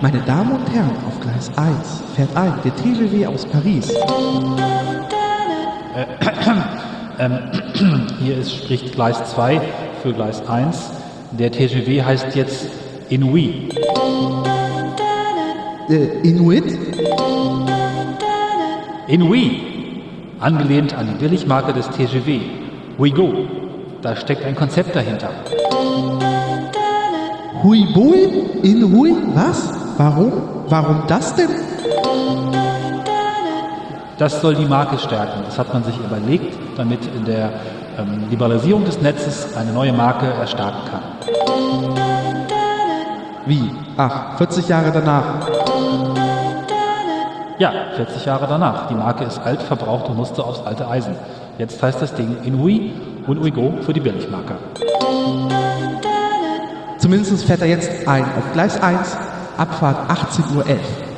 [0.00, 3.88] Meine Damen und Herren, auf Gleis 1 fährt ein der TGW aus Paris.
[8.20, 9.60] Hier ist, spricht Gleis 2
[10.02, 10.90] für Gleis 1.
[11.32, 12.66] Der TGW heißt jetzt
[13.08, 13.72] Inouï.
[15.88, 16.64] Äh, Inuit?
[19.06, 19.60] Inouï.
[20.40, 22.40] Angelehnt an die Billigmarke des TGW.
[22.98, 23.32] Ouigo.
[24.02, 25.30] Da steckt ein Konzept dahinter.
[27.62, 28.24] Hui Bui?
[28.62, 29.14] In Hui?
[29.34, 29.70] Was?
[29.98, 30.32] Warum?
[30.68, 31.50] Warum das denn?
[34.16, 35.42] Das soll die Marke stärken.
[35.44, 37.50] Das hat man sich überlegt, damit in der
[37.98, 41.02] ähm, Liberalisierung des Netzes eine neue Marke erstarken kann.
[43.46, 43.70] Wie?
[43.96, 45.48] Ach, 40 Jahre danach.
[47.58, 48.88] Ja, 40 Jahre danach.
[48.88, 51.14] Die Marke ist alt, verbraucht und musste aufs alte Eisen.
[51.58, 52.92] Jetzt heißt das Ding Inui
[53.26, 54.54] und Uigo für die Billigmarke.
[57.10, 59.16] Zumindest fährt er jetzt ein auf Gleis 1,
[59.56, 61.09] Abfahrt 18.11 Uhr.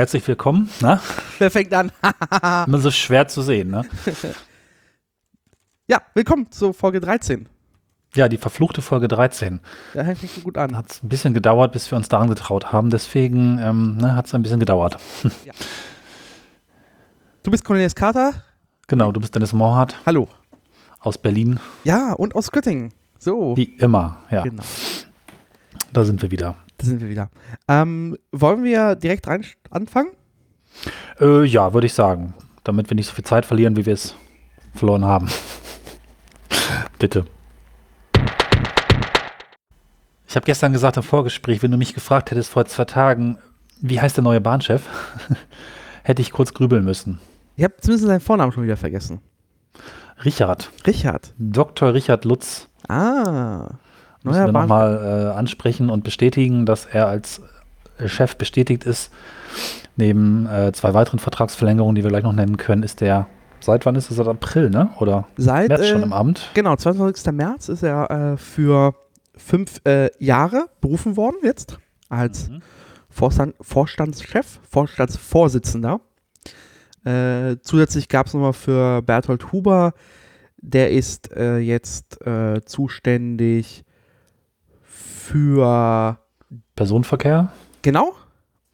[0.00, 0.70] Herzlich willkommen.
[0.80, 0.98] Na?
[1.38, 1.92] Wer fängt an?
[2.66, 3.84] Immer so schwer zu sehen, ne?
[5.88, 7.46] ja, willkommen zur Folge 13.
[8.14, 9.60] Ja, die verfluchte Folge 13.
[9.92, 10.74] Da hängt nicht so gut an.
[10.74, 12.88] Hat es ein bisschen gedauert, bis wir uns daran getraut haben.
[12.88, 14.98] Deswegen ähm, ne, hat es ein bisschen gedauert.
[17.42, 18.34] Du bist Cornelius Carter.
[18.86, 20.28] Genau, du bist Dennis Morhardt Hallo.
[20.98, 21.58] aus Berlin.
[21.84, 22.92] Ja, und aus Göttingen.
[23.18, 23.56] So.
[23.56, 24.42] Wie immer, ja.
[24.42, 24.62] Genau.
[25.90, 26.56] Da sind wir wieder.
[26.80, 27.30] Da sind wir wieder.
[27.68, 30.12] Ähm, wollen wir direkt rein anfangen?
[31.20, 32.32] Äh, ja, würde ich sagen.
[32.64, 34.14] Damit wir nicht so viel Zeit verlieren, wie wir es
[34.74, 35.28] verloren haben.
[36.98, 37.26] Bitte.
[40.26, 43.36] Ich habe gestern gesagt im Vorgespräch, wenn du mich gefragt hättest vor zwei Tagen,
[43.82, 44.82] wie heißt der neue Bahnchef,
[46.02, 47.20] hätte ich kurz grübeln müssen.
[47.56, 49.20] Ich habe zumindest seinen Vornamen schon wieder vergessen.
[50.24, 50.70] Richard.
[50.86, 51.34] Richard.
[51.36, 51.92] Dr.
[51.92, 52.68] Richard Lutz.
[52.88, 53.68] Ah.
[54.22, 54.62] Müssen Neuer wir Bahn.
[54.62, 57.40] nochmal äh, ansprechen und bestätigen, dass er als
[57.98, 59.10] äh, Chef bestätigt ist.
[59.96, 63.26] Neben äh, zwei weiteren Vertragsverlängerungen, die wir gleich noch nennen können, ist der,
[63.60, 64.16] seit wann ist es?
[64.16, 64.90] Seit April, ne?
[64.98, 66.50] Oder Seit, März schon äh, im Amt?
[66.54, 67.32] Genau, 22.
[67.32, 68.94] März ist er äh, für
[69.36, 71.78] fünf äh, Jahre berufen worden jetzt
[72.08, 72.62] als Mhm.
[73.08, 76.00] Vorstand, Vorstandschef, Vorstandsvorsitzender.
[77.62, 79.94] Zusätzlich gab es nochmal für Berthold Huber,
[80.58, 82.18] der ist jetzt
[82.66, 83.84] zuständig
[85.30, 86.18] für
[86.74, 87.52] Personenverkehr?
[87.82, 88.14] Genau.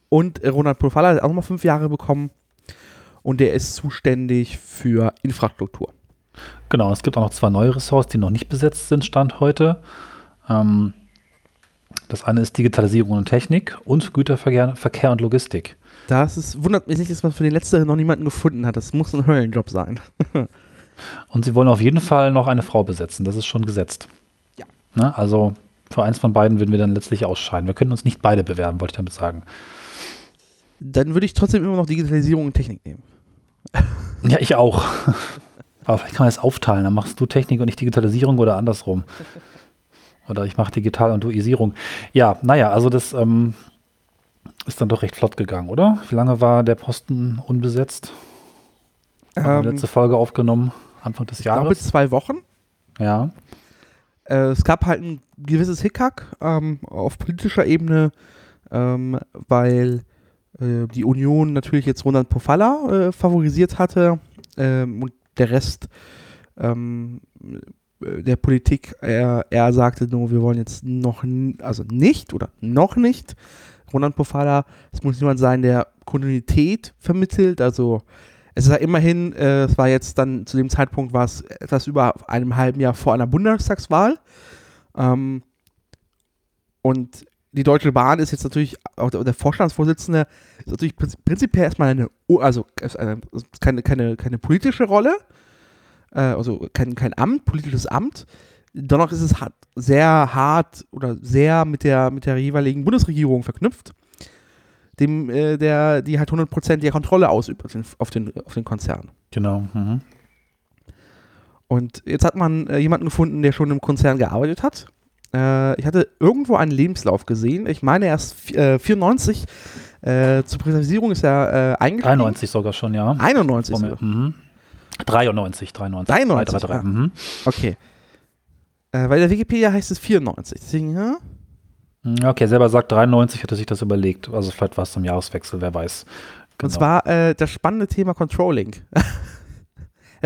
[0.08, 2.30] Und Ronald Pulfalla hat auch nochmal fünf Jahre bekommen.
[3.22, 5.92] Und der ist zuständig für Infrastruktur.
[6.68, 9.82] Genau, es gibt auch noch zwei neue Ressorts, die noch nicht besetzt sind, Stand heute.
[10.48, 10.94] Ähm,
[12.08, 15.76] das eine ist Digitalisierung und Technik und Güterverkehr Verkehr und Logistik.
[16.08, 18.76] Das ist, wundert mich nicht, dass man für den letzteren noch niemanden gefunden hat.
[18.76, 19.98] Das muss ein Höllenjob sein.
[21.28, 24.08] Und sie wollen auf jeden Fall noch eine Frau besetzen, das ist schon gesetzt.
[24.58, 24.64] Ja.
[24.94, 25.14] Ne?
[25.18, 25.52] Also
[25.96, 27.66] für eins von beiden würden wir dann letztlich ausscheiden.
[27.66, 29.44] Wir können uns nicht beide bewerben, wollte ich damit sagen.
[30.78, 33.02] Dann würde ich trotzdem immer noch Digitalisierung und Technik nehmen.
[34.22, 34.82] Ja, ich auch.
[35.84, 36.82] Aber vielleicht kann man das aufteilen.
[36.84, 39.04] Dann machst du Technik und ich Digitalisierung oder andersrum.
[40.28, 41.74] Oder ich mache Digital und du Isierung.
[42.12, 43.54] Ja, naja, also das ähm,
[44.66, 46.02] ist dann doch recht flott gegangen, oder?
[46.08, 48.12] Wie lange war der Posten unbesetzt?
[49.36, 51.86] Ähm, letzte Folge aufgenommen, Anfang des ich glaube Jahres.
[51.86, 52.38] zwei Wochen.
[52.98, 53.30] Ja.
[54.24, 58.12] Äh, es gab halt ein gewisses Hickhack ähm, auf politischer Ebene,
[58.70, 60.02] ähm, weil
[60.58, 64.18] äh, die Union natürlich jetzt Ronald Pofalla äh, favorisiert hatte
[64.56, 65.88] ähm, und der Rest
[66.56, 67.20] ähm,
[68.02, 71.24] äh, der Politik, er, er sagte nur, wir wollen jetzt noch,
[71.60, 73.34] also nicht oder noch nicht
[73.92, 78.02] Ronald Pofalla, es muss jemand sein, der Kontinuität vermittelt, also
[78.54, 81.86] es ist ja immerhin, äh, es war jetzt dann zu dem Zeitpunkt, war es etwas
[81.86, 84.18] über einem halben Jahr vor einer Bundestagswahl.
[84.96, 85.42] Ähm,
[86.82, 90.26] und die Deutsche Bahn ist jetzt natürlich, auch der, Vorstandsvorsitzende,
[90.58, 92.66] ist natürlich prinzip- prinzipiell erstmal eine, also
[93.60, 95.16] keine, keine, keine politische Rolle,
[96.12, 98.26] äh, also kein, kein Amt, politisches Amt.
[98.74, 103.94] Dennoch ist es hart, sehr hart oder sehr mit der, mit der jeweiligen Bundesregierung verknüpft,
[105.00, 108.64] dem, äh, der, die halt 100% der Kontrolle ausübt auf den, auf den, auf den
[108.64, 109.10] Konzern.
[109.30, 109.66] Genau.
[109.72, 110.02] Mhm.
[111.68, 114.86] Und jetzt hat man äh, jemanden gefunden, der schon im Konzern gearbeitet hat.
[115.34, 117.66] Äh, ich hatte irgendwo einen Lebenslauf gesehen.
[117.66, 119.44] Ich meine, erst äh, 94
[120.02, 122.18] äh, zur Privatisierung ist er äh, eingestiegen.
[122.18, 123.16] 93 sogar schon, ja.
[123.18, 124.04] 91 Vor mir- sogar.
[124.04, 124.34] Mhm.
[125.04, 126.14] 93, 93.
[126.14, 126.82] 93, 3, 3, 3, ah.
[126.82, 127.12] mhm.
[127.44, 127.76] Okay.
[128.92, 130.60] Äh, bei der Wikipedia heißt es 94.
[130.60, 131.16] Deswegen, ja?
[132.04, 134.32] Mhm, Okay, selber sagt 93, hätte sich das überlegt.
[134.32, 136.04] Also vielleicht war es zum Jahreswechsel, wer weiß.
[136.04, 136.72] Und Genau.
[136.72, 138.76] zwar äh, das spannende Thema Controlling.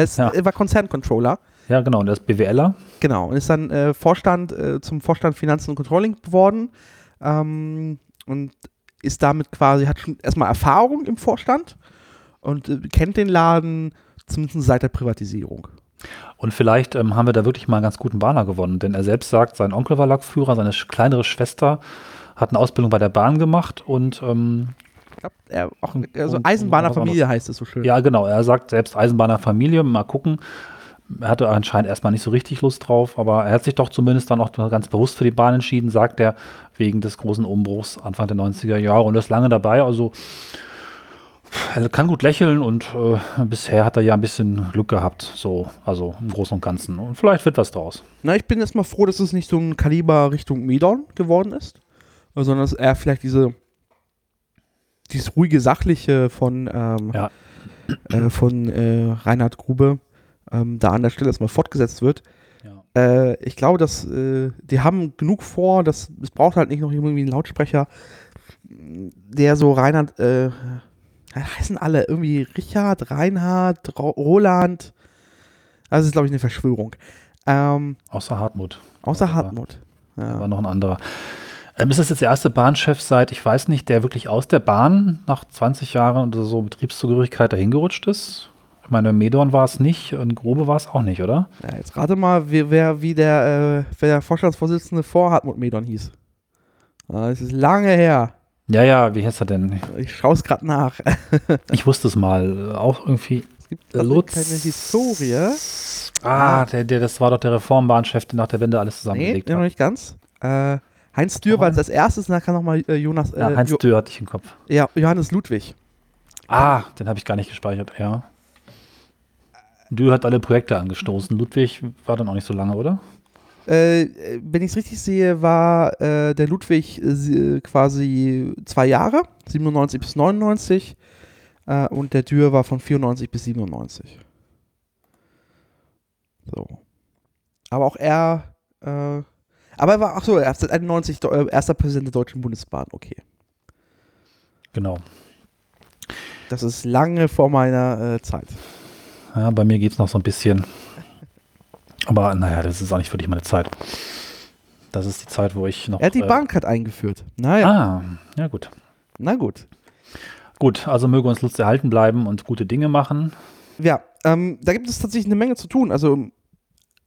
[0.03, 0.29] es Ja.
[0.29, 1.39] er war Konzerncontroller.
[1.69, 2.01] Ja, genau.
[2.01, 2.75] Und der ist BWLer.
[3.01, 3.27] Genau.
[3.29, 6.71] Und ist dann äh, Vorstand äh, zum Vorstand Finanzen und Controlling geworden.
[7.21, 8.53] Ähm, und
[9.03, 11.77] ist damit quasi, hat schon erstmal Erfahrung im Vorstand
[12.41, 13.95] und äh, kennt den Laden
[14.27, 15.69] zumindest seit der Privatisierung.
[16.37, 19.05] Und vielleicht ähm, haben wir da wirklich mal einen ganz guten Bahner gewonnen, denn er
[19.05, 21.81] selbst sagt, sein Onkel war Lokführer, seine kleinere Schwester
[22.37, 24.69] hat eine Ausbildung bei der Bahn gemacht und ähm,
[25.11, 27.85] Ich glaube, er auch also Eisenbahnerfamilie heißt es so schön.
[27.85, 30.41] ja, genau, er sagt selbst Eisenbahnerfamilie, mal gucken.
[31.21, 34.31] Er hatte anscheinend erstmal nicht so richtig Lust drauf, aber er hat sich doch zumindest
[34.31, 36.37] dann auch ganz bewusst für die Bahn entschieden, sagt er,
[36.77, 39.83] wegen des großen Umbruchs Anfang der 90er Jahre und ist lange dabei.
[39.83, 40.13] Also
[41.75, 45.69] er kann gut lächeln und äh, bisher hat er ja ein bisschen Glück gehabt, so,
[45.85, 46.99] also im Großen und Ganzen.
[46.99, 48.05] Und vielleicht wird was draus.
[48.23, 51.81] Na, ich bin erstmal froh, dass es nicht so ein Kaliber Richtung Medon geworden ist,
[52.35, 53.55] sondern dass er vielleicht diese
[55.13, 57.31] dieses ruhige Sachliche von ähm, Ja.
[58.11, 59.99] äh, von äh, Reinhard Grube
[60.53, 62.23] ähm, da an der Stelle erstmal fortgesetzt wird.
[62.65, 62.83] Ja.
[63.01, 66.93] Äh, ich glaube, dass äh, die haben genug vor, dass es braucht halt nicht noch
[66.93, 67.89] irgendwie einen Lautsprecher,
[68.65, 70.51] der so Reinhard äh,
[71.35, 74.93] heißen alle irgendwie Richard, Reinhard, Ro Roland.
[75.89, 76.95] Das ist glaube ich eine Verschwörung.
[77.47, 78.81] Ähm, Außer Hartmut.
[79.03, 79.79] Außer Hartmut.
[80.17, 80.41] Da Ja.
[80.41, 80.99] war noch ein anderer.
[81.81, 84.61] Ähm, ist das jetzt der erste Bahnchef seit, ich weiß nicht, der wirklich aus der
[84.61, 88.51] Bahn nach 20 Jahren oder so Betriebszugehörigkeit dahin gerutscht ist?
[88.85, 91.49] Ich meine, Medorn war es nicht und Grobe war es auch nicht, oder?
[91.63, 95.85] Ja, jetzt rate mal, wie, wer, wie der, äh, wer der Vorstandsvorsitzende vor Hartmut Medon
[95.85, 96.11] hieß.
[97.09, 98.35] Ah, Das ist lange her.
[98.69, 99.81] Ja, ja, wie heißt er denn?
[99.97, 100.95] Ich schaue es gerade nach.
[101.73, 102.73] Ich wusste es mal.
[102.73, 103.45] äh, Auch irgendwie.
[103.59, 104.33] Es gibt Lutz.
[104.35, 105.55] keine Historie.
[106.23, 109.49] Ah, der, der, das war doch der Reformbahnchef, der nach der Wende alles Nee, zusammengelegt
[109.49, 109.63] noch hat.
[109.65, 110.17] nicht ganz.
[110.41, 110.79] Äh,
[111.21, 113.77] Heinz Dürr war als erstes, und dann kam nochmal äh, Jonas, äh, Ja, Heinz jo
[113.77, 114.45] Dürr hatte ich im Kopf.
[114.69, 115.75] ja, Johannes Ludwig.
[116.49, 118.25] Ah, den habe ich gar nicht gespeichert, ja.
[119.91, 121.37] Dürr hat alle Projekte angestoßen.
[121.39, 123.01] Ludwig war dann auch nicht so lange, oder?
[123.67, 124.07] Äh,
[124.43, 130.17] wenn ich es richtig sehe, war äh, der Ludwig äh, quasi zwei Jahre, 97 bis
[130.17, 130.97] 99.
[131.67, 134.19] Äh, und der Dürr war von 94 bis 97.
[136.53, 136.67] So.
[137.71, 139.23] Aber auch er, äh,
[139.81, 142.41] aber er war, ach so, er ist seit 91 do- äh, erster Präsident der Deutschen
[142.41, 143.17] Bundesbahn, okay.
[144.73, 144.99] Genau.
[146.49, 148.47] Das ist lange vor meiner äh, Zeit.
[149.35, 150.65] Ja, bei mir geht es noch so ein bisschen.
[152.07, 153.69] Aber naja, das ist auch nicht wirklich meine Zeit.
[154.93, 156.01] Das ist die Zeit, wo ich noch.
[156.01, 157.25] Er hat die äh, Bahncard eingeführt.
[157.37, 158.03] Naja, Ah,
[158.37, 158.71] ja gut.
[159.19, 159.67] na gut.
[160.59, 163.33] Gut, also möge uns Lutz erhalten bleiben und gute Dinge machen.
[163.79, 165.91] Ja, ähm, da gibt es tatsächlich eine Menge zu tun.
[165.93, 166.27] Also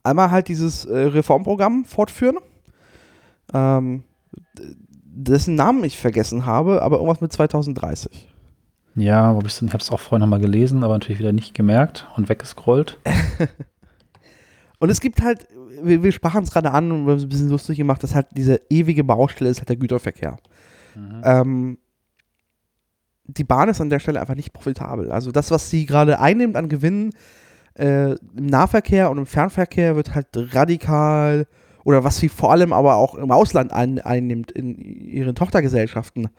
[0.03, 2.37] einmal halt dieses äh, Reformprogramm fortführen,
[3.53, 4.03] ähm,
[5.05, 8.29] dessen Namen ich vergessen habe, aber irgendwas mit 2030.
[8.95, 9.61] Ja, wo bist du?
[9.61, 9.67] denn?
[9.69, 12.99] Ich habe es auch vorhin nochmal gelesen, aber natürlich wieder nicht gemerkt und weggescrollt.
[14.79, 15.47] Und es gibt halt,
[15.81, 18.13] wir, wir sprachen es gerade an und wir haben es ein bisschen lustig gemacht, dass
[18.13, 20.35] halt diese ewige Baustelle ist halt der Güterverkehr.
[21.23, 21.77] Ähm,
[23.23, 25.09] die Bahn ist an der Stelle einfach nicht profitabel.
[25.09, 27.11] Also das, was sie gerade einnimmt an Gewinnen
[27.75, 31.47] äh, im Nahverkehr und im Fernverkehr, wird halt radikal
[31.83, 36.29] oder was sie vor allem aber auch im Ausland ein, einnimmt in ihren Tochtergesellschaften,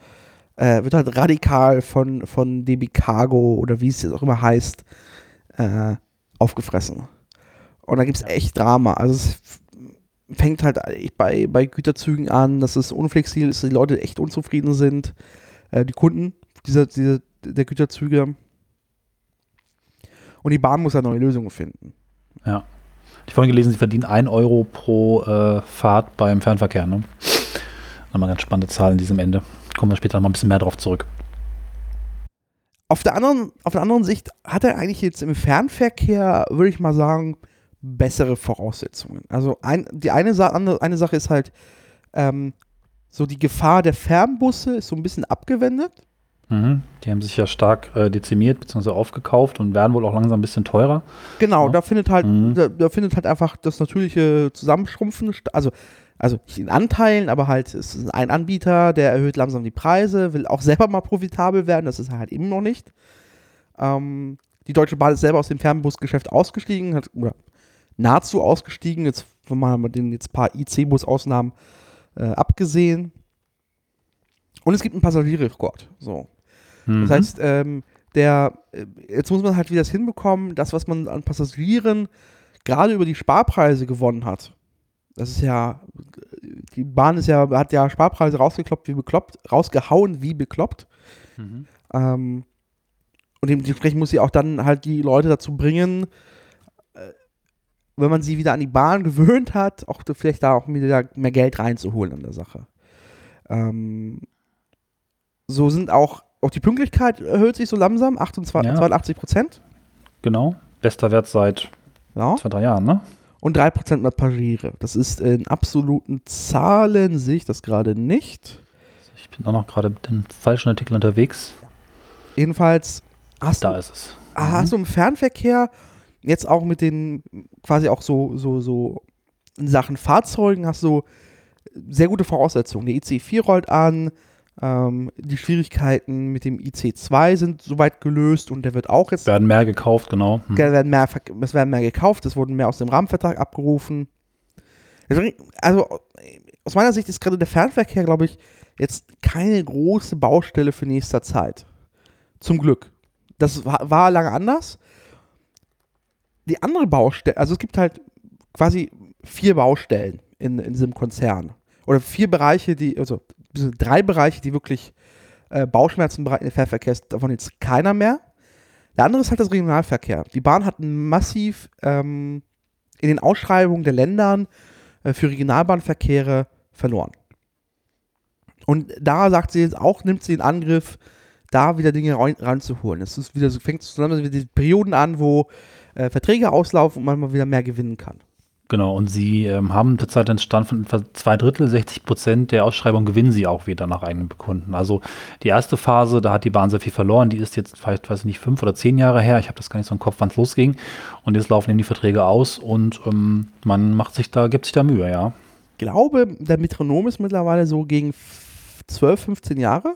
[0.57, 4.85] äh, wird halt radikal von, von DB Cargo oder wie es jetzt auch immer heißt,
[5.57, 5.97] äh,
[6.39, 7.09] aufgefressen.
[7.83, 8.29] Und da gibt es Ja.
[8.29, 8.95] echt Drama.
[8.95, 9.39] Also es
[10.31, 10.79] fängt halt
[11.19, 15.15] bei, bei Güterzügen an, dass es unflexibel ist, dass die Leute echt unzufrieden sind.
[15.71, 16.33] Äh, die Kunden
[16.67, 18.35] dieser, dieser, der Güterzüge.
[20.43, 21.93] Und die Bahn muss ja neue Lösungen finden.
[23.27, 26.87] Ich vorhin gelesen, sie verdienen 1 Euro pro äh, Fahrt beim Fernverkehr.
[26.87, 27.03] Ne?
[28.13, 29.43] Nochmal ganz spannende Zahlen in diesem Ende.
[29.77, 31.07] Kommen wir später noch mal ein bisschen mehr drauf zurück.
[32.89, 36.79] Auf der anderen, auf der anderen Sicht hat er eigentlich jetzt im Fernverkehr, würde ich
[36.79, 37.37] mal sagen,
[37.81, 39.23] bessere Voraussetzungen.
[39.29, 41.53] Also ein, die eine, andere, eine Sache ist halt,
[42.13, 42.53] ähm,
[43.11, 46.07] so die Gefahr der Fernbusse ist so ein bisschen abgewendet.
[46.49, 46.83] Mhm.
[47.03, 48.91] Die haben sich ja stark äh, dezimiert bzw.
[48.91, 51.03] aufgekauft und werden wohl auch langsam ein bisschen teurer.
[51.39, 51.73] Genau, Ja.
[51.73, 52.55] da findet halt, Mhm.
[52.55, 55.71] da, da findet halt einfach das natürliche Zusammenschrumpfen, also,
[56.19, 60.33] also nicht in Anteilen, aber halt es ist ein Anbieter, der erhöht langsam die Preise,
[60.33, 62.93] will auch selber mal profitabel werden, das ist er halt eben noch nicht.
[63.79, 67.35] Ähm, die Deutsche Bahn ist selber aus dem Fernbusgeschäft ausgestiegen, hat, oder
[67.97, 71.53] nahezu ausgestiegen, jetzt wenn man mal den jetzt paar IC-Bus-Ausnahmen
[72.17, 73.13] äh, abgesehen.
[74.65, 75.91] Und es gibt einen Passagierrekord.
[75.99, 76.29] So.
[76.87, 77.03] Mhm.
[77.03, 77.83] Das heißt, ähm,
[78.15, 82.09] der, äh, jetzt muss man halt wieder das hinbekommen, das, was man an Passagieren
[82.65, 84.55] gerade über die Sparpreise gewonnen hat.
[85.17, 85.81] Das ist ja,
[86.75, 90.87] die Bahn ist ja, hat ja Sparpreise rausgekloppt wie bekloppt, rausgehauen wie bekloppt.
[91.37, 91.67] Mhm.
[91.93, 92.45] Ähm,
[93.41, 96.07] und dementsprechend muss sie auch dann halt die Leute dazu bringen,
[96.95, 97.13] äh,
[97.97, 101.31] wenn man sie wieder an die Bahn gewöhnt hat, auch vielleicht da auch wieder mehr
[101.31, 102.67] Geld reinzuholen in der Sache.
[103.49, 104.23] Ähm,
[105.47, 108.77] so sind auch, auch die Pünktlichkeit erhöht sich so langsam, 28, Ja.
[108.79, 109.61] 82 Prozent.
[110.23, 110.57] Genau.
[110.81, 111.71] Bester Wert seit
[112.15, 112.37] Ja.
[112.37, 113.01] zwei, drei Jahren, ne?
[113.41, 114.73] Und 3% mehr Passagiere.
[114.79, 118.63] Das ist in absoluten Zahlen, sehe ich das gerade nicht.
[119.17, 121.53] Ich bin auch noch gerade mit dem falschen Artikel unterwegs.
[122.37, 123.03] Jedenfalls
[123.41, 124.17] hast Da du, ist es.
[124.35, 125.71] ah, hast du im Fernverkehr
[126.23, 127.23] jetzt auch mit den
[127.63, 129.03] quasi auch so, so, so
[129.59, 131.03] in Sachen Fahrzeugen hast du
[131.75, 132.87] sehr gute Voraussetzungen.
[132.87, 134.11] Der IC4 rollt an,
[134.63, 139.49] ähm, die Schwierigkeiten mit dem IC2 sind soweit gelöst und der wird auch jetzt Werden
[139.49, 140.43] mehr gekauft, genau.
[140.47, 140.57] Hm.
[140.57, 141.09] Es werden mehr,
[141.41, 144.09] es werden mehr gekauft, es wurden mehr aus dem Rahmenvertrag abgerufen.
[145.61, 146.01] Also
[146.65, 148.39] aus meiner Sicht ist gerade der Fernverkehr, glaube ich,
[148.79, 151.67] jetzt keine große Baustelle für nächster Zeit.
[152.41, 152.91] Zum Glück.
[153.39, 154.79] Das war, war lange anders.
[156.47, 158.01] Die andere Baustelle, also es gibt halt
[158.53, 158.91] quasi
[159.25, 161.55] vier Baustellen in, in diesem Konzern.
[161.87, 163.23] Oder vier Bereiche, die, also
[163.55, 164.93] drei Bereiche, die wirklich
[165.51, 168.21] äh, Bauchschmerzen bereiten im Fernverkehr, ist davon jetzt keiner mehr.
[168.97, 170.25] Der andere ist halt das Regionalverkehr.
[170.33, 172.43] Die Bahn hat massiv ähm,
[173.01, 174.47] in den Ausschreibungen der Ländern
[175.03, 177.13] äh, für Regionalbahnverkehre verloren.
[178.67, 180.99] Und da sagt sie jetzt auch, nimmt sie in Angriff,
[181.51, 183.03] da wieder Dinge rein, reinzuholen.
[183.03, 185.49] Es ist wieder so, fängt langsam wieder die Perioden an, wo
[185.95, 188.19] äh, Verträge auslaufen und man mal wieder mehr gewinnen kann.
[188.69, 192.65] Genau, und sie ähm, haben zurzeit einen Stand von etwa zwei Drittel, 60 Prozent der
[192.65, 194.75] Ausschreibung gewinnen sie auch wieder nach eigenen Bekunden.
[194.75, 195.03] Also
[195.43, 198.21] die erste Phase, da hat die Bahn sehr viel verloren, die ist jetzt vielleicht, weiß
[198.21, 199.39] ich nicht, fünf oder zehn Jahre her.
[199.39, 200.77] Ich habe das gar nicht so im Kopf, wann es losging.
[201.25, 204.73] Und jetzt laufen eben die Verträge aus und ähm, man macht sich da, gibt sich
[204.73, 205.33] da Mühe, ja.
[205.73, 209.93] Ich glaube, der Metronom ist mittlerweile so gegen f- 12, 15 Jahre.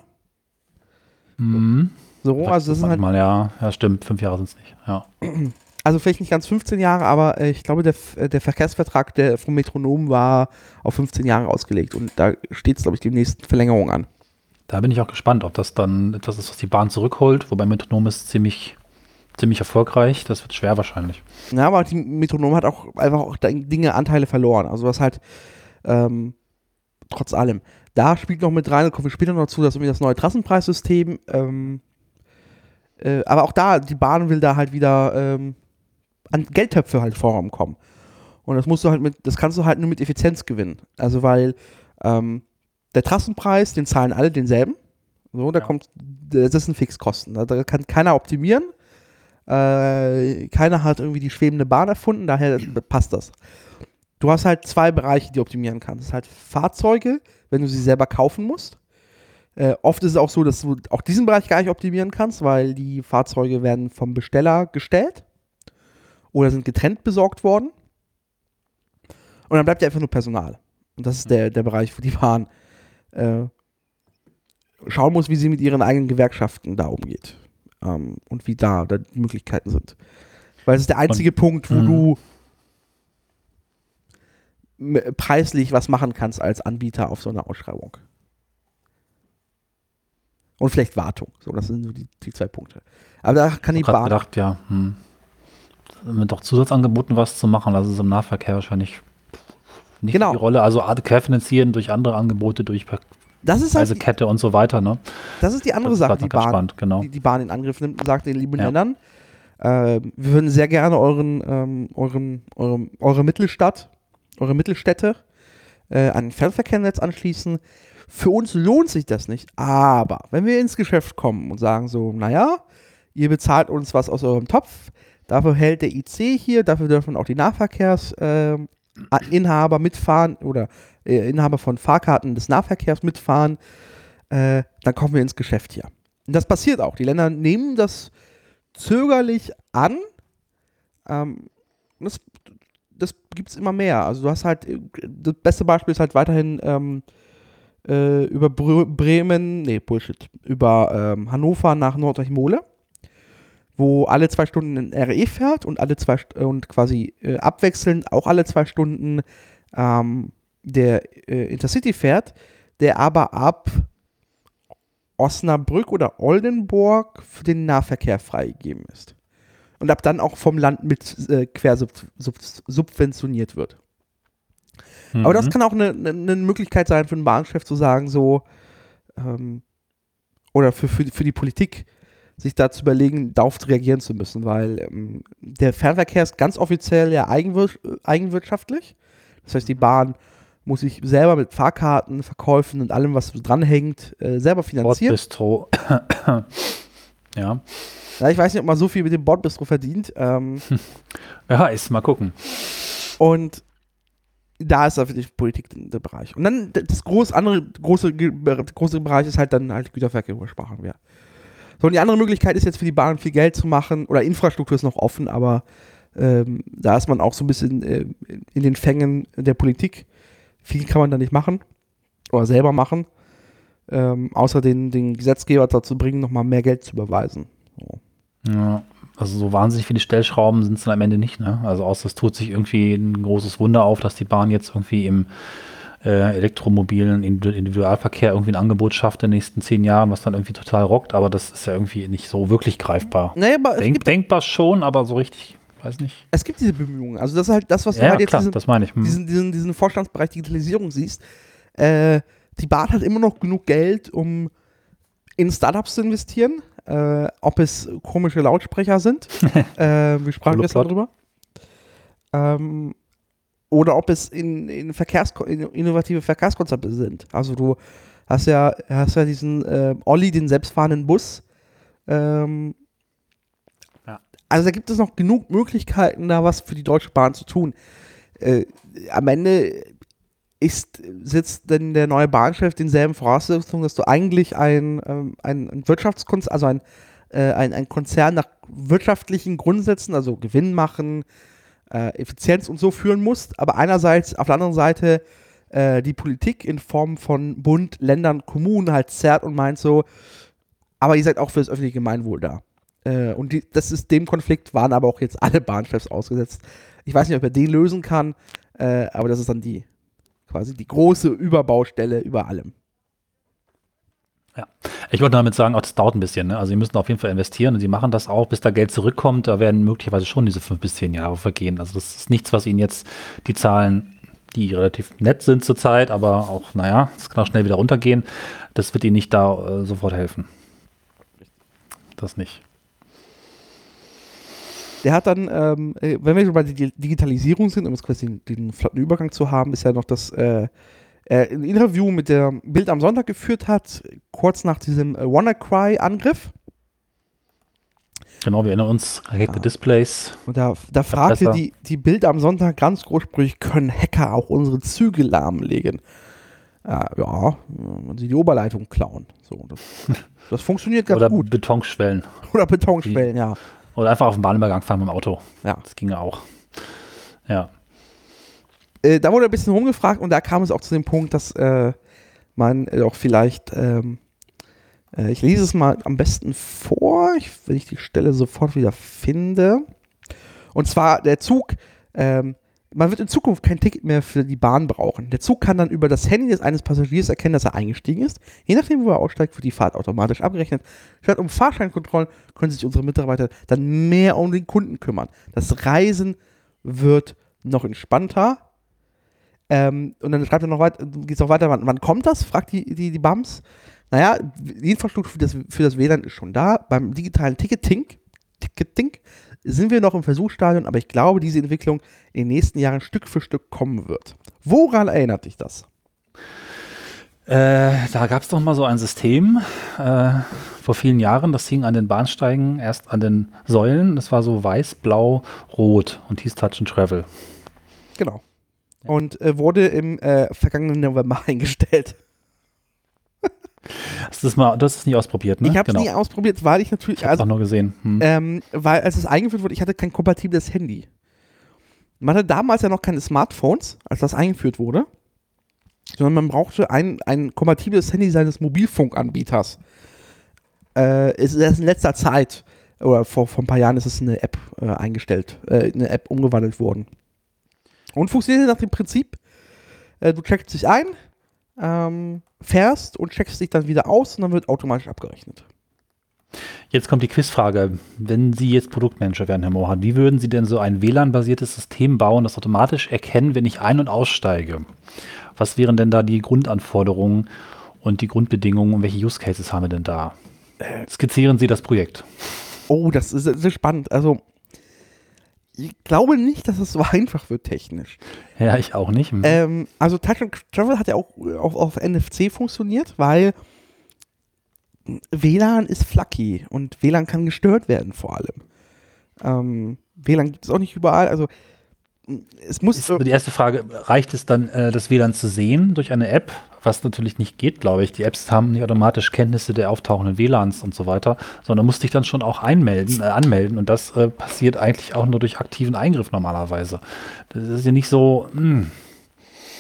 [1.38, 1.90] Mhm.
[2.22, 4.76] So, also das sind halt Manchmal, ja, ja, stimmt, fünf Jahre sind es nicht.
[4.86, 5.06] Ja.
[5.84, 9.38] also vielleicht nicht ganz 15 Jahre, aber äh, ich glaube, der, äh, der Verkehrsvertrag der,
[9.38, 10.48] vom Metronom war
[10.82, 14.06] auf 15 Jahre ausgelegt und da steht es, glaube ich, die nächsten Verlängerung an.
[14.66, 17.64] Da bin ich auch gespannt, ob das dann etwas ist, was die Bahn zurückholt, wobei
[17.64, 18.76] Metronom ist ziemlich,
[19.38, 20.24] ziemlich erfolgreich.
[20.24, 21.22] Das wird schwer wahrscheinlich.
[21.52, 24.66] Ja, aber die Metronom hat auch einfach auch Dinge, Anteile verloren.
[24.66, 25.20] Also was halt
[25.84, 26.34] ähm,
[27.10, 27.62] trotz allem.
[27.94, 30.14] Da spielt noch mit rein, da kommen wir später noch dazu, dass irgendwie das neue
[30.14, 31.80] Trassenpreissystem, ähm,
[32.98, 35.56] äh, aber auch da, die Bahn will da halt wieder ähm,
[36.32, 37.76] an Geldtöpfe halt vorkommen.
[38.44, 40.78] Und das musst du halt mit, das kannst du halt nur mit Effizienz gewinnen.
[40.96, 41.54] Also weil
[42.02, 42.42] ähm,
[42.94, 44.74] der Trassenpreis, den zahlen alle denselben.
[45.32, 45.64] So, da Ja.
[45.66, 47.34] kommt, das sind Fixkosten.
[47.34, 48.64] Da, da kann keiner optimieren.
[49.46, 52.58] Äh, keiner hat irgendwie die schwebende Bahn erfunden, daher
[52.88, 53.32] passt das.
[54.18, 56.00] Du hast halt zwei Bereiche, die du optimieren kannst.
[56.00, 57.20] Das ist halt Fahrzeuge,
[57.50, 58.78] wenn du sie selber kaufen musst.
[59.54, 62.42] Äh, oft ist es auch so, dass du auch diesen Bereich gar nicht optimieren kannst,
[62.42, 65.24] weil die Fahrzeuge werden vom Besteller gestellt
[66.32, 67.70] oder sind getrennt besorgt worden.
[69.48, 70.58] Und dann bleibt ja einfach nur Personal.
[70.96, 72.46] Und das ist der, der Bereich, wo die Bahn
[73.12, 73.44] äh,
[74.88, 77.36] schauen muss, wie sie mit ihren eigenen Gewerkschaften da umgeht.
[77.82, 79.96] Ähm, und wie da, da die Möglichkeiten sind.
[80.64, 81.86] Weil es ist der einzige Punkt, wo Mhm.
[81.86, 82.18] du
[85.16, 87.96] preislich was machen kannst als Anbieter auf so einer Ausschreibung.
[90.60, 91.32] Und vielleicht Wartung.
[91.40, 92.82] So, das sind so die, die zwei Punkte.
[93.22, 94.04] Aber da kann die Bahn.
[94.04, 94.96] gedacht, ja, hm.
[96.04, 99.00] Mit auch Zusatzangeboten was zu machen, das ist im Nahverkehr wahrscheinlich
[100.00, 100.30] nicht Genau.
[100.32, 100.62] die Rolle.
[100.62, 102.86] Also querfinanzieren durch andere Angebote, durch
[103.42, 104.80] Das ist halt, die- Kette und so weiter.
[104.80, 104.98] Ne?
[105.40, 107.00] das ist die andere ist Sache, die Bahn, spannend, genau.
[107.02, 108.66] die, die Bahn in Angriff nimmt und sagt den lieben Ja.
[108.66, 108.96] Ländern,
[109.58, 113.88] äh, wir würden sehr gerne euren, ähm, euren, eurem, eure Mittelstadt,
[114.38, 115.16] eure Mittelstädte
[115.90, 117.58] äh, an ein Fernverkehrsnetz anschließen.
[118.10, 122.12] Für uns lohnt sich das nicht, aber wenn wir ins Geschäft kommen und sagen so,
[122.12, 122.58] naja,
[123.14, 124.90] ihr bezahlt uns was aus eurem Topf,
[125.28, 128.66] dafür hält der IC hier, dafür dürfen auch die Nahverkehrsinhaber
[129.30, 130.68] Inhaber mitfahren oder
[131.04, 133.58] äh, Inhaber von Fahrkarten des Nahverkehrs mitfahren,
[134.30, 135.84] äh, dann kommen wir ins Geschäft hier.
[136.26, 136.96] Und das passiert auch.
[136.96, 138.10] Die Länder nehmen das
[138.74, 139.98] zögerlich an.
[141.08, 141.46] Ähm,
[142.00, 142.20] das
[142.98, 144.04] das gibt es immer mehr.
[144.04, 147.02] Also du hast halt, äh, das beste Beispiel ist halt weiterhin ähm,
[147.88, 152.60] äh, über Bremen, nee, Bullshit, über ähm, Hannover nach Nordrhein-Mole.
[153.78, 158.26] Wo alle zwei Stunden ein RE fährt und alle zwei und quasi äh, abwechselnd auch
[158.26, 159.22] alle zwei Stunden
[159.74, 160.32] ähm,
[160.62, 162.34] der äh, Intercity fährt,
[162.80, 163.70] der aber ab
[165.16, 169.14] Osnabrück oder Oldenburg für den Nahverkehr freigegeben ist.
[169.80, 173.78] Und ab dann auch vom Land mit äh, quersub sub subventioniert wird.
[175.14, 175.50] Aber das Mhm.
[175.50, 178.42] kann auch eine, eine, eine Möglichkeit sein für einen Bahnchef zu sagen, so,
[179.16, 179.62] ähm,
[180.52, 181.86] oder für, für, für die Politik,
[182.38, 187.12] sich da zu überlegen, darauf reagieren zu müssen, weil ähm, der Fernverkehr ist ganz offiziell
[187.12, 187.68] ja eigenwir
[188.04, 188.96] eigenwirtschaftlich.
[189.44, 190.14] Das heißt, die Bahn
[190.64, 195.10] muss sich selber mit Fahrkarten, Verkäufen und allem, was dranhängt, äh, selber finanzieren.
[195.10, 195.68] Bordbistro.
[197.36, 197.60] ja.
[198.20, 200.12] Ja, ich weiß nicht, ob man so viel mit dem Bordbistro verdient.
[200.16, 200.60] Ähm,
[201.48, 202.32] Ja, ist mal gucken.
[203.18, 203.62] Und
[204.58, 206.36] da ist da wirklich Politik der Bereich.
[206.36, 210.82] Und dann das groß, andere große, große Bereich ist halt dann halt Güterverkehr, worüber sprachen
[210.82, 210.94] wir.
[211.80, 214.22] So, und die andere Möglichkeit ist jetzt für die Bahn viel Geld zu machen, oder
[214.22, 215.62] Infrastruktur ist noch offen, aber
[216.16, 218.04] ähm, da ist man auch so ein bisschen äh,
[218.54, 220.06] in den Fängen der Politik.
[220.62, 221.60] Viel kann man da nicht machen
[222.32, 223.06] oder selber machen,
[223.90, 227.46] ähm, außer den, den Gesetzgeber dazu bringen, nochmal mehr Geld zu überweisen.
[227.78, 228.00] So.
[228.52, 228.82] Ja,
[229.16, 231.60] also so wahnsinnig viele Stellschrauben sind es dann am Ende nicht, ne?
[231.64, 235.06] Also außer es tut sich irgendwie ein großes Wunder auf, dass die Bahn jetzt irgendwie
[235.06, 235.26] im
[236.04, 240.34] äh, elektromobilen Individu- Individualverkehr irgendwie ein Angebot schafft in den nächsten zehn Jahren, was dann
[240.34, 243.32] irgendwie total rockt, aber das ist ja irgendwie nicht so wirklich greifbar.
[243.36, 246.14] Naja, aber Denk, denkbar schon, aber so richtig, weiß nicht.
[246.30, 247.18] es gibt diese Bemühungen.
[247.18, 248.94] Also das ist halt das, was du Ja, halt jetzt klar, diesen, das meine ich.
[248.94, 249.02] Hm.
[249.04, 251.20] diesen, diesen, diesen Vorstandsbereich Digitalisierung siehst,
[251.74, 252.20] äh,
[252.60, 254.50] die Bahn hat immer noch genug Geld, um
[255.36, 256.62] in Startups zu investieren.
[256.84, 259.28] Äh, ob es komische Lautsprecher sind,
[259.76, 261.08] äh, wir sprachen gestern drüber.
[262.32, 262.94] Ähm,
[263.70, 267.26] oder ob es in, in, Verkehrs in innovative Verkehrskonzepte sind.
[267.32, 267.76] Also du
[268.26, 271.42] hast ja, hast ja diesen äh, Olli, den selbstfahrenden Bus.
[272.06, 272.74] Ähm,
[274.06, 274.20] Ja.
[274.48, 277.74] Also da gibt es noch genug Möglichkeiten, da was für die Deutsche Bahn zu tun.
[278.40, 278.64] Äh,
[279.10, 279.84] am Ende
[280.60, 286.52] ist, sitzt denn der neue Bahnchef denselben Voraussetzungen, dass du eigentlich ein, ähm, ein, Wirtschaftskonzern,
[286.52, 286.80] also ein,
[287.28, 291.24] äh, ein, ein Konzern nach wirtschaftlichen Grundsätzen, also Gewinn machen,
[291.92, 295.22] äh, Effizienz und so führen musst, aber einerseits, auf der anderen Seite
[295.70, 300.04] äh, die Politik in Form von Bund, Ländern, Kommunen halt zerrt und meint so,
[301.00, 302.62] aber ihr seid auch für das öffentliche Gemeinwohl da.
[303.04, 306.60] Äh, und die, das ist dem Konflikt waren aber auch jetzt alle Bahnchefs ausgesetzt.
[307.04, 308.34] Ich weiß nicht, ob er den lösen kann,
[308.78, 309.84] äh, aber das ist dann die
[310.48, 312.72] quasi die große Überbaustelle über allem.
[315.10, 316.48] Ich wollte damit sagen, auch das dauert ein bisschen.
[316.48, 316.58] Ne?
[316.58, 318.90] Also sie müssen auf jeden Fall investieren und sie machen das auch, bis da Geld
[318.90, 319.46] zurückkommt.
[319.46, 321.78] Da werden möglicherweise schon diese fünf bis zehn Jahre vergehen.
[321.80, 323.06] Also das ist nichts, was ihnen jetzt
[323.46, 324.18] die Zahlen,
[324.56, 328.24] die relativ nett sind zurzeit, aber auch, naja, es kann auch schnell wieder runtergehen.
[328.74, 330.46] Das wird ihnen nicht da äh, sofort helfen.
[332.16, 332.62] Das nicht.
[335.04, 338.02] Der hat dann, ähm, äh, wenn wir schon bei der Di- Digitalisierung sind, um jetzt
[338.02, 340.68] quasi den, den flotten Übergang zu haben, ist ja noch das äh,
[341.28, 346.50] äh, ein Interview mit der Bild am Sonntag geführt hat, kurz nach diesem äh, WannaCry-Angriff.
[348.44, 349.58] Genau, wir erinnern uns, Hacked Ah.
[349.58, 350.38] Displays.
[350.46, 351.52] Und da, da fragte besser.
[351.56, 356.00] die, die Bild am Sonntag ganz großsprüchig, können Hacker auch unsere Züge lahmlegen?
[356.84, 359.26] Äh, ja, wenn sie die Oberleitung klauen.
[359.48, 359.80] So, das,
[360.50, 361.50] das funktioniert ganz Oder gut.
[361.50, 362.22] Betonschwellen.
[362.54, 363.54] Oder Betonschwellen, ja.
[363.96, 365.40] Oder einfach auf den Bahnübergang fahren mit dem Auto.
[365.64, 365.76] Ja.
[365.82, 366.42] Das ginge auch.
[367.48, 367.70] Ja.
[369.02, 371.52] Äh, da wurde ein bisschen rumgefragt und da kam es auch zu dem Punkt, dass
[371.52, 371.92] äh,
[372.54, 374.18] man äh, auch vielleicht, ähm,
[375.16, 378.92] äh, ich lese es mal am besten vor, ich, wenn ich die Stelle sofort wieder
[378.92, 379.80] finde.
[380.74, 381.74] Und zwar der Zug,
[382.14, 382.56] ähm,
[382.94, 385.28] man wird in Zukunft kein Ticket mehr für die Bahn brauchen.
[385.30, 388.40] Der Zug kann dann über das Handy des eines Passagiers erkennen, dass er eingestiegen ist.
[388.64, 390.82] Je nachdem, wo er aussteigt, wird die Fahrt automatisch abgerechnet.
[391.20, 395.28] Statt um Fahrscheinkontrollen können sich unsere Mitarbeiter dann mehr um den Kunden kümmern.
[395.52, 396.36] Das Reisen
[396.82, 398.58] wird noch entspannter.
[399.70, 402.42] Ähm, und dann schreibt er noch weiter, geht es noch weiter, wann, wann kommt das?
[402.42, 403.62] fragt die, die, die BAMS.
[404.10, 406.78] Naja, die Infrastruktur für das, für das WLAN ist schon da.
[406.78, 408.06] Beim digitalen Ticketing,
[408.60, 409.12] Ticketing
[409.64, 412.00] sind wir noch im Versuchsstadion, aber ich glaube, diese Entwicklung
[412.32, 414.36] in den nächsten Jahren Stück für Stück kommen wird.
[414.64, 415.84] Woran erinnert dich das?
[417.44, 419.60] Äh, da gab es doch mal so ein System
[419.98, 420.32] äh,
[420.82, 424.16] vor vielen Jahren, das hing an den Bahnsteigen, erst an den Säulen.
[424.16, 425.42] Das war so weiß, blau,
[425.76, 427.24] rot und hieß Touch and Travel.
[428.18, 428.42] Genau.
[429.04, 432.16] Und äh, wurde im äh, vergangenen November eingestellt.
[434.28, 435.68] Hast du das mal, du hast es nie ausprobiert, ne?
[435.68, 436.04] Ich habe es genau.
[436.04, 437.94] nie ausprobiert, weil ich natürlich, ich habe es also, auch nur gesehen.
[438.02, 438.18] Hm.
[438.22, 441.08] ähm, weil als es eingeführt wurde, ich hatte kein kompatibles Handy.
[442.18, 445.06] Man hatte damals ja noch keine Smartphones, als das eingeführt wurde,
[446.16, 449.78] sondern man brauchte ein, ein kompatibles Handy seines Mobilfunkanbieters.
[450.96, 452.64] Äh, es ist erst in letzter Zeit
[453.00, 456.30] oder vor, vor ein paar Jahren ist es eine App äh, eingestellt, äh, eine App
[456.30, 457.06] umgewandelt worden.
[458.14, 459.36] Und funktioniert nach dem Prinzip,
[460.20, 461.06] äh, du checkst dich ein,
[461.80, 465.64] ähm, fährst und checkst dich dann wieder aus und dann wird automatisch abgerechnet.
[466.88, 467.98] Jetzt kommt die Quizfrage.
[468.16, 472.16] Wenn Sie jetzt Produktmanager wären, Herr Mohan, wie würden Sie denn so ein WLAN-basiertes System
[472.16, 474.86] bauen, das automatisch erkennt, wenn ich ein- und aussteige?
[475.56, 477.50] Was wären denn da die Grundanforderungen
[478.00, 480.34] und die Grundbedingungen und welche Use Cases haben wir denn da?
[481.10, 482.24] Skizzieren Sie das Projekt.
[482.86, 484.10] Oh, das ist sehr spannend.
[484.10, 484.38] Also,
[485.78, 488.18] ich glaube nicht, dass es so einfach wird technisch.
[488.58, 489.32] Ja, ich auch nicht.
[489.32, 489.42] Hm.
[489.44, 493.54] Ähm, also Touch and Travel hat ja auch auf, auf NFC funktioniert, weil
[495.30, 498.62] WLAN ist flaky und WLAN kann gestört werden vor allem.
[499.42, 501.28] Ähm, WLAN gibt es auch nicht überall.
[501.28, 501.48] Also
[502.66, 502.98] es muss.
[502.98, 506.52] Ist die erste Frage, reicht es dann, äh, das WLAN zu sehen durch eine App?
[506.82, 508.12] Was natürlich nicht geht, glaube ich.
[508.12, 512.10] Die Apps haben nicht automatisch Kenntnisse der auftauchenden WLANs und so weiter, sondern musst dich
[512.10, 513.78] dann schon auch einmelden, äh, anmelden.
[513.78, 517.00] Und das äh, passiert eigentlich auch nur durch aktiven Eingriff normalerweise.
[517.50, 518.48] Das ist ja nicht so.
[518.52, 518.60] Mh.
[518.60, 518.90] Hm.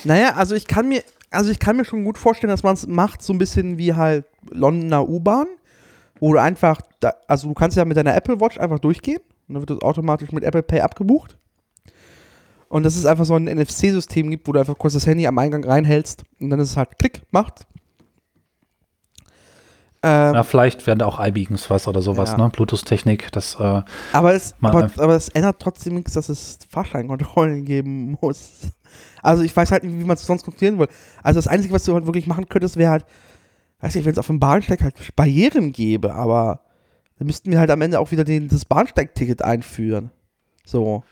[0.04, 2.86] Naja, also ich kann mir, also ich kann mir schon gut vorstellen, dass man es
[2.86, 5.46] macht, so ein bisschen wie halt Londoner U-Bahn,
[6.20, 9.54] wo du einfach, da, also du kannst ja mit deiner Apple Watch einfach durchgehen und
[9.54, 11.36] dann wird das automatisch mit Apple Pay abgebucht.
[12.68, 15.38] Und dass es einfach so ein NFC-System gibt, wo du einfach kurz das Handy am
[15.38, 17.66] Eingang reinhältst und dann ist es halt Klick, macht.
[20.02, 22.36] Ähm, ja, vielleicht werden da auch iBeacons was oder sowas, ja.
[22.36, 22.50] ne?
[22.50, 23.56] Bluetooth-Technik, das.
[23.58, 28.50] Äh, aber, es, aber, aber es ändert trotzdem nichts, dass es Fahrscheinkontrollen geben muss.
[29.20, 30.86] Also ich weiß halt nicht, wie man es sonst kontrollieren will.
[31.24, 33.04] Also das Einzige, was du halt wirklich machen könntest, wäre halt,
[33.80, 36.60] weiß nicht, wenn es auf dem Bahnsteig halt Barrieren gäbe, aber
[37.18, 40.12] dann müssten wir halt am Ende auch wieder den, das Bahnsteigticket einführen.
[40.64, 41.02] So.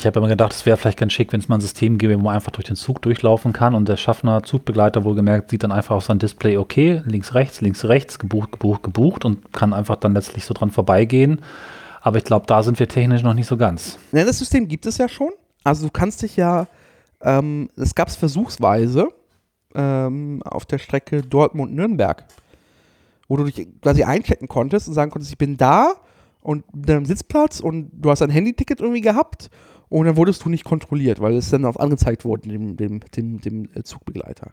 [0.00, 2.18] Ich habe immer gedacht, es wäre vielleicht ganz schick, wenn es mal ein System gäbe,
[2.18, 5.72] wo man einfach durch den Zug durchlaufen kann und der Schaffner, Zugbegleiter wohlgemerkt, sieht dann
[5.72, 9.96] einfach auf sein Display, okay, links, rechts, links, rechts, gebucht, gebucht, gebucht und kann einfach
[9.96, 11.42] dann letztlich so dran vorbeigehen.
[12.00, 13.98] Aber ich glaube, da sind wir technisch noch nicht so ganz.
[14.12, 15.32] Ja, das System gibt es ja schon.
[15.64, 16.66] Also du kannst dich ja,
[17.20, 19.08] ähm, das gab es versuchsweise
[19.74, 22.24] ähm, auf der Strecke Dortmund-Nürnberg,
[23.28, 25.92] wo du dich quasi einchecken konntest und sagen konntest, ich bin da
[26.40, 29.50] und mit deinem Sitzplatz und du hast ein Handyticket irgendwie gehabt
[29.90, 33.40] und dann wurdest du nicht kontrolliert, weil es dann auch angezeigt wurde, dem, dem, dem,
[33.40, 34.52] dem äh, Zugbegleiter.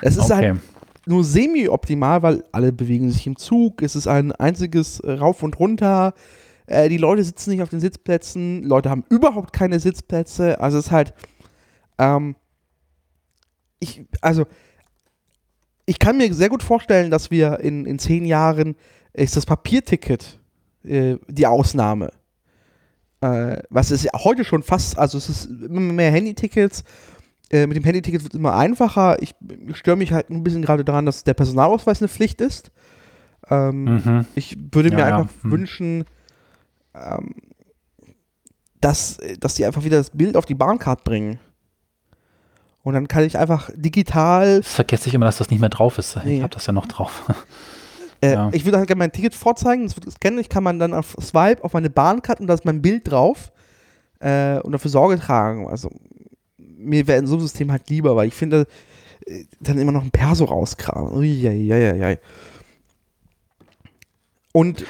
[0.00, 0.50] Es ist okay.
[0.50, 0.60] halt
[1.06, 5.60] nur semi-optimal, weil alle bewegen sich im Zug, es ist ein einziges äh, Rauf und
[5.60, 6.14] Runter,
[6.66, 10.86] äh, die Leute sitzen nicht auf den Sitzplätzen, Leute haben überhaupt keine Sitzplätze, also es
[10.86, 11.12] ist halt,
[11.98, 12.34] ähm,
[13.80, 14.46] ich, also,
[15.84, 18.76] ich kann mir sehr gut vorstellen, dass wir in, in zehn Jahren
[19.12, 20.40] ist das Papierticket
[20.84, 22.10] äh, die Ausnahme
[23.24, 26.84] äh, was ist ja heute schon fast, also es ist immer mehr Handytickets.
[27.50, 29.22] Äh, mit dem Handyticket wird es immer einfacher.
[29.22, 29.34] Ich,
[29.66, 32.70] ich störe mich halt ein bisschen gerade daran, dass der Personalausweis eine Pflicht ist.
[33.48, 34.26] Ähm, mhm.
[34.34, 35.48] Ich würde mir ja, einfach ja.
[35.48, 35.52] Mhm.
[35.52, 36.04] wünschen,
[36.94, 37.34] ähm,
[38.80, 41.38] dass, dass die einfach wieder das Bild auf die Bahncard bringen.
[42.82, 44.58] Und dann kann ich einfach digital.
[44.58, 46.18] Das vergesse ich immer, dass das nicht mehr drauf ist.
[46.24, 46.36] Nee.
[46.36, 47.24] Ich habe das ja noch drauf.
[48.24, 48.50] Äh, ja.
[48.52, 51.14] Ich würde halt gerne mein Ticket vorzeigen, das wird gescannt, ich kann man dann auf
[51.20, 53.52] Swipe auf meine Bahncard und da ist mein Bild drauf
[54.20, 55.68] äh, und dafür Sorge tragen.
[55.68, 55.90] Also
[56.56, 58.66] mir wäre in so einem System halt lieber, weil ich finde,
[59.26, 61.12] äh, dann immer noch ein Perso rauskramen.
[61.12, 62.18] Uiuiuiui.
[64.52, 64.86] Und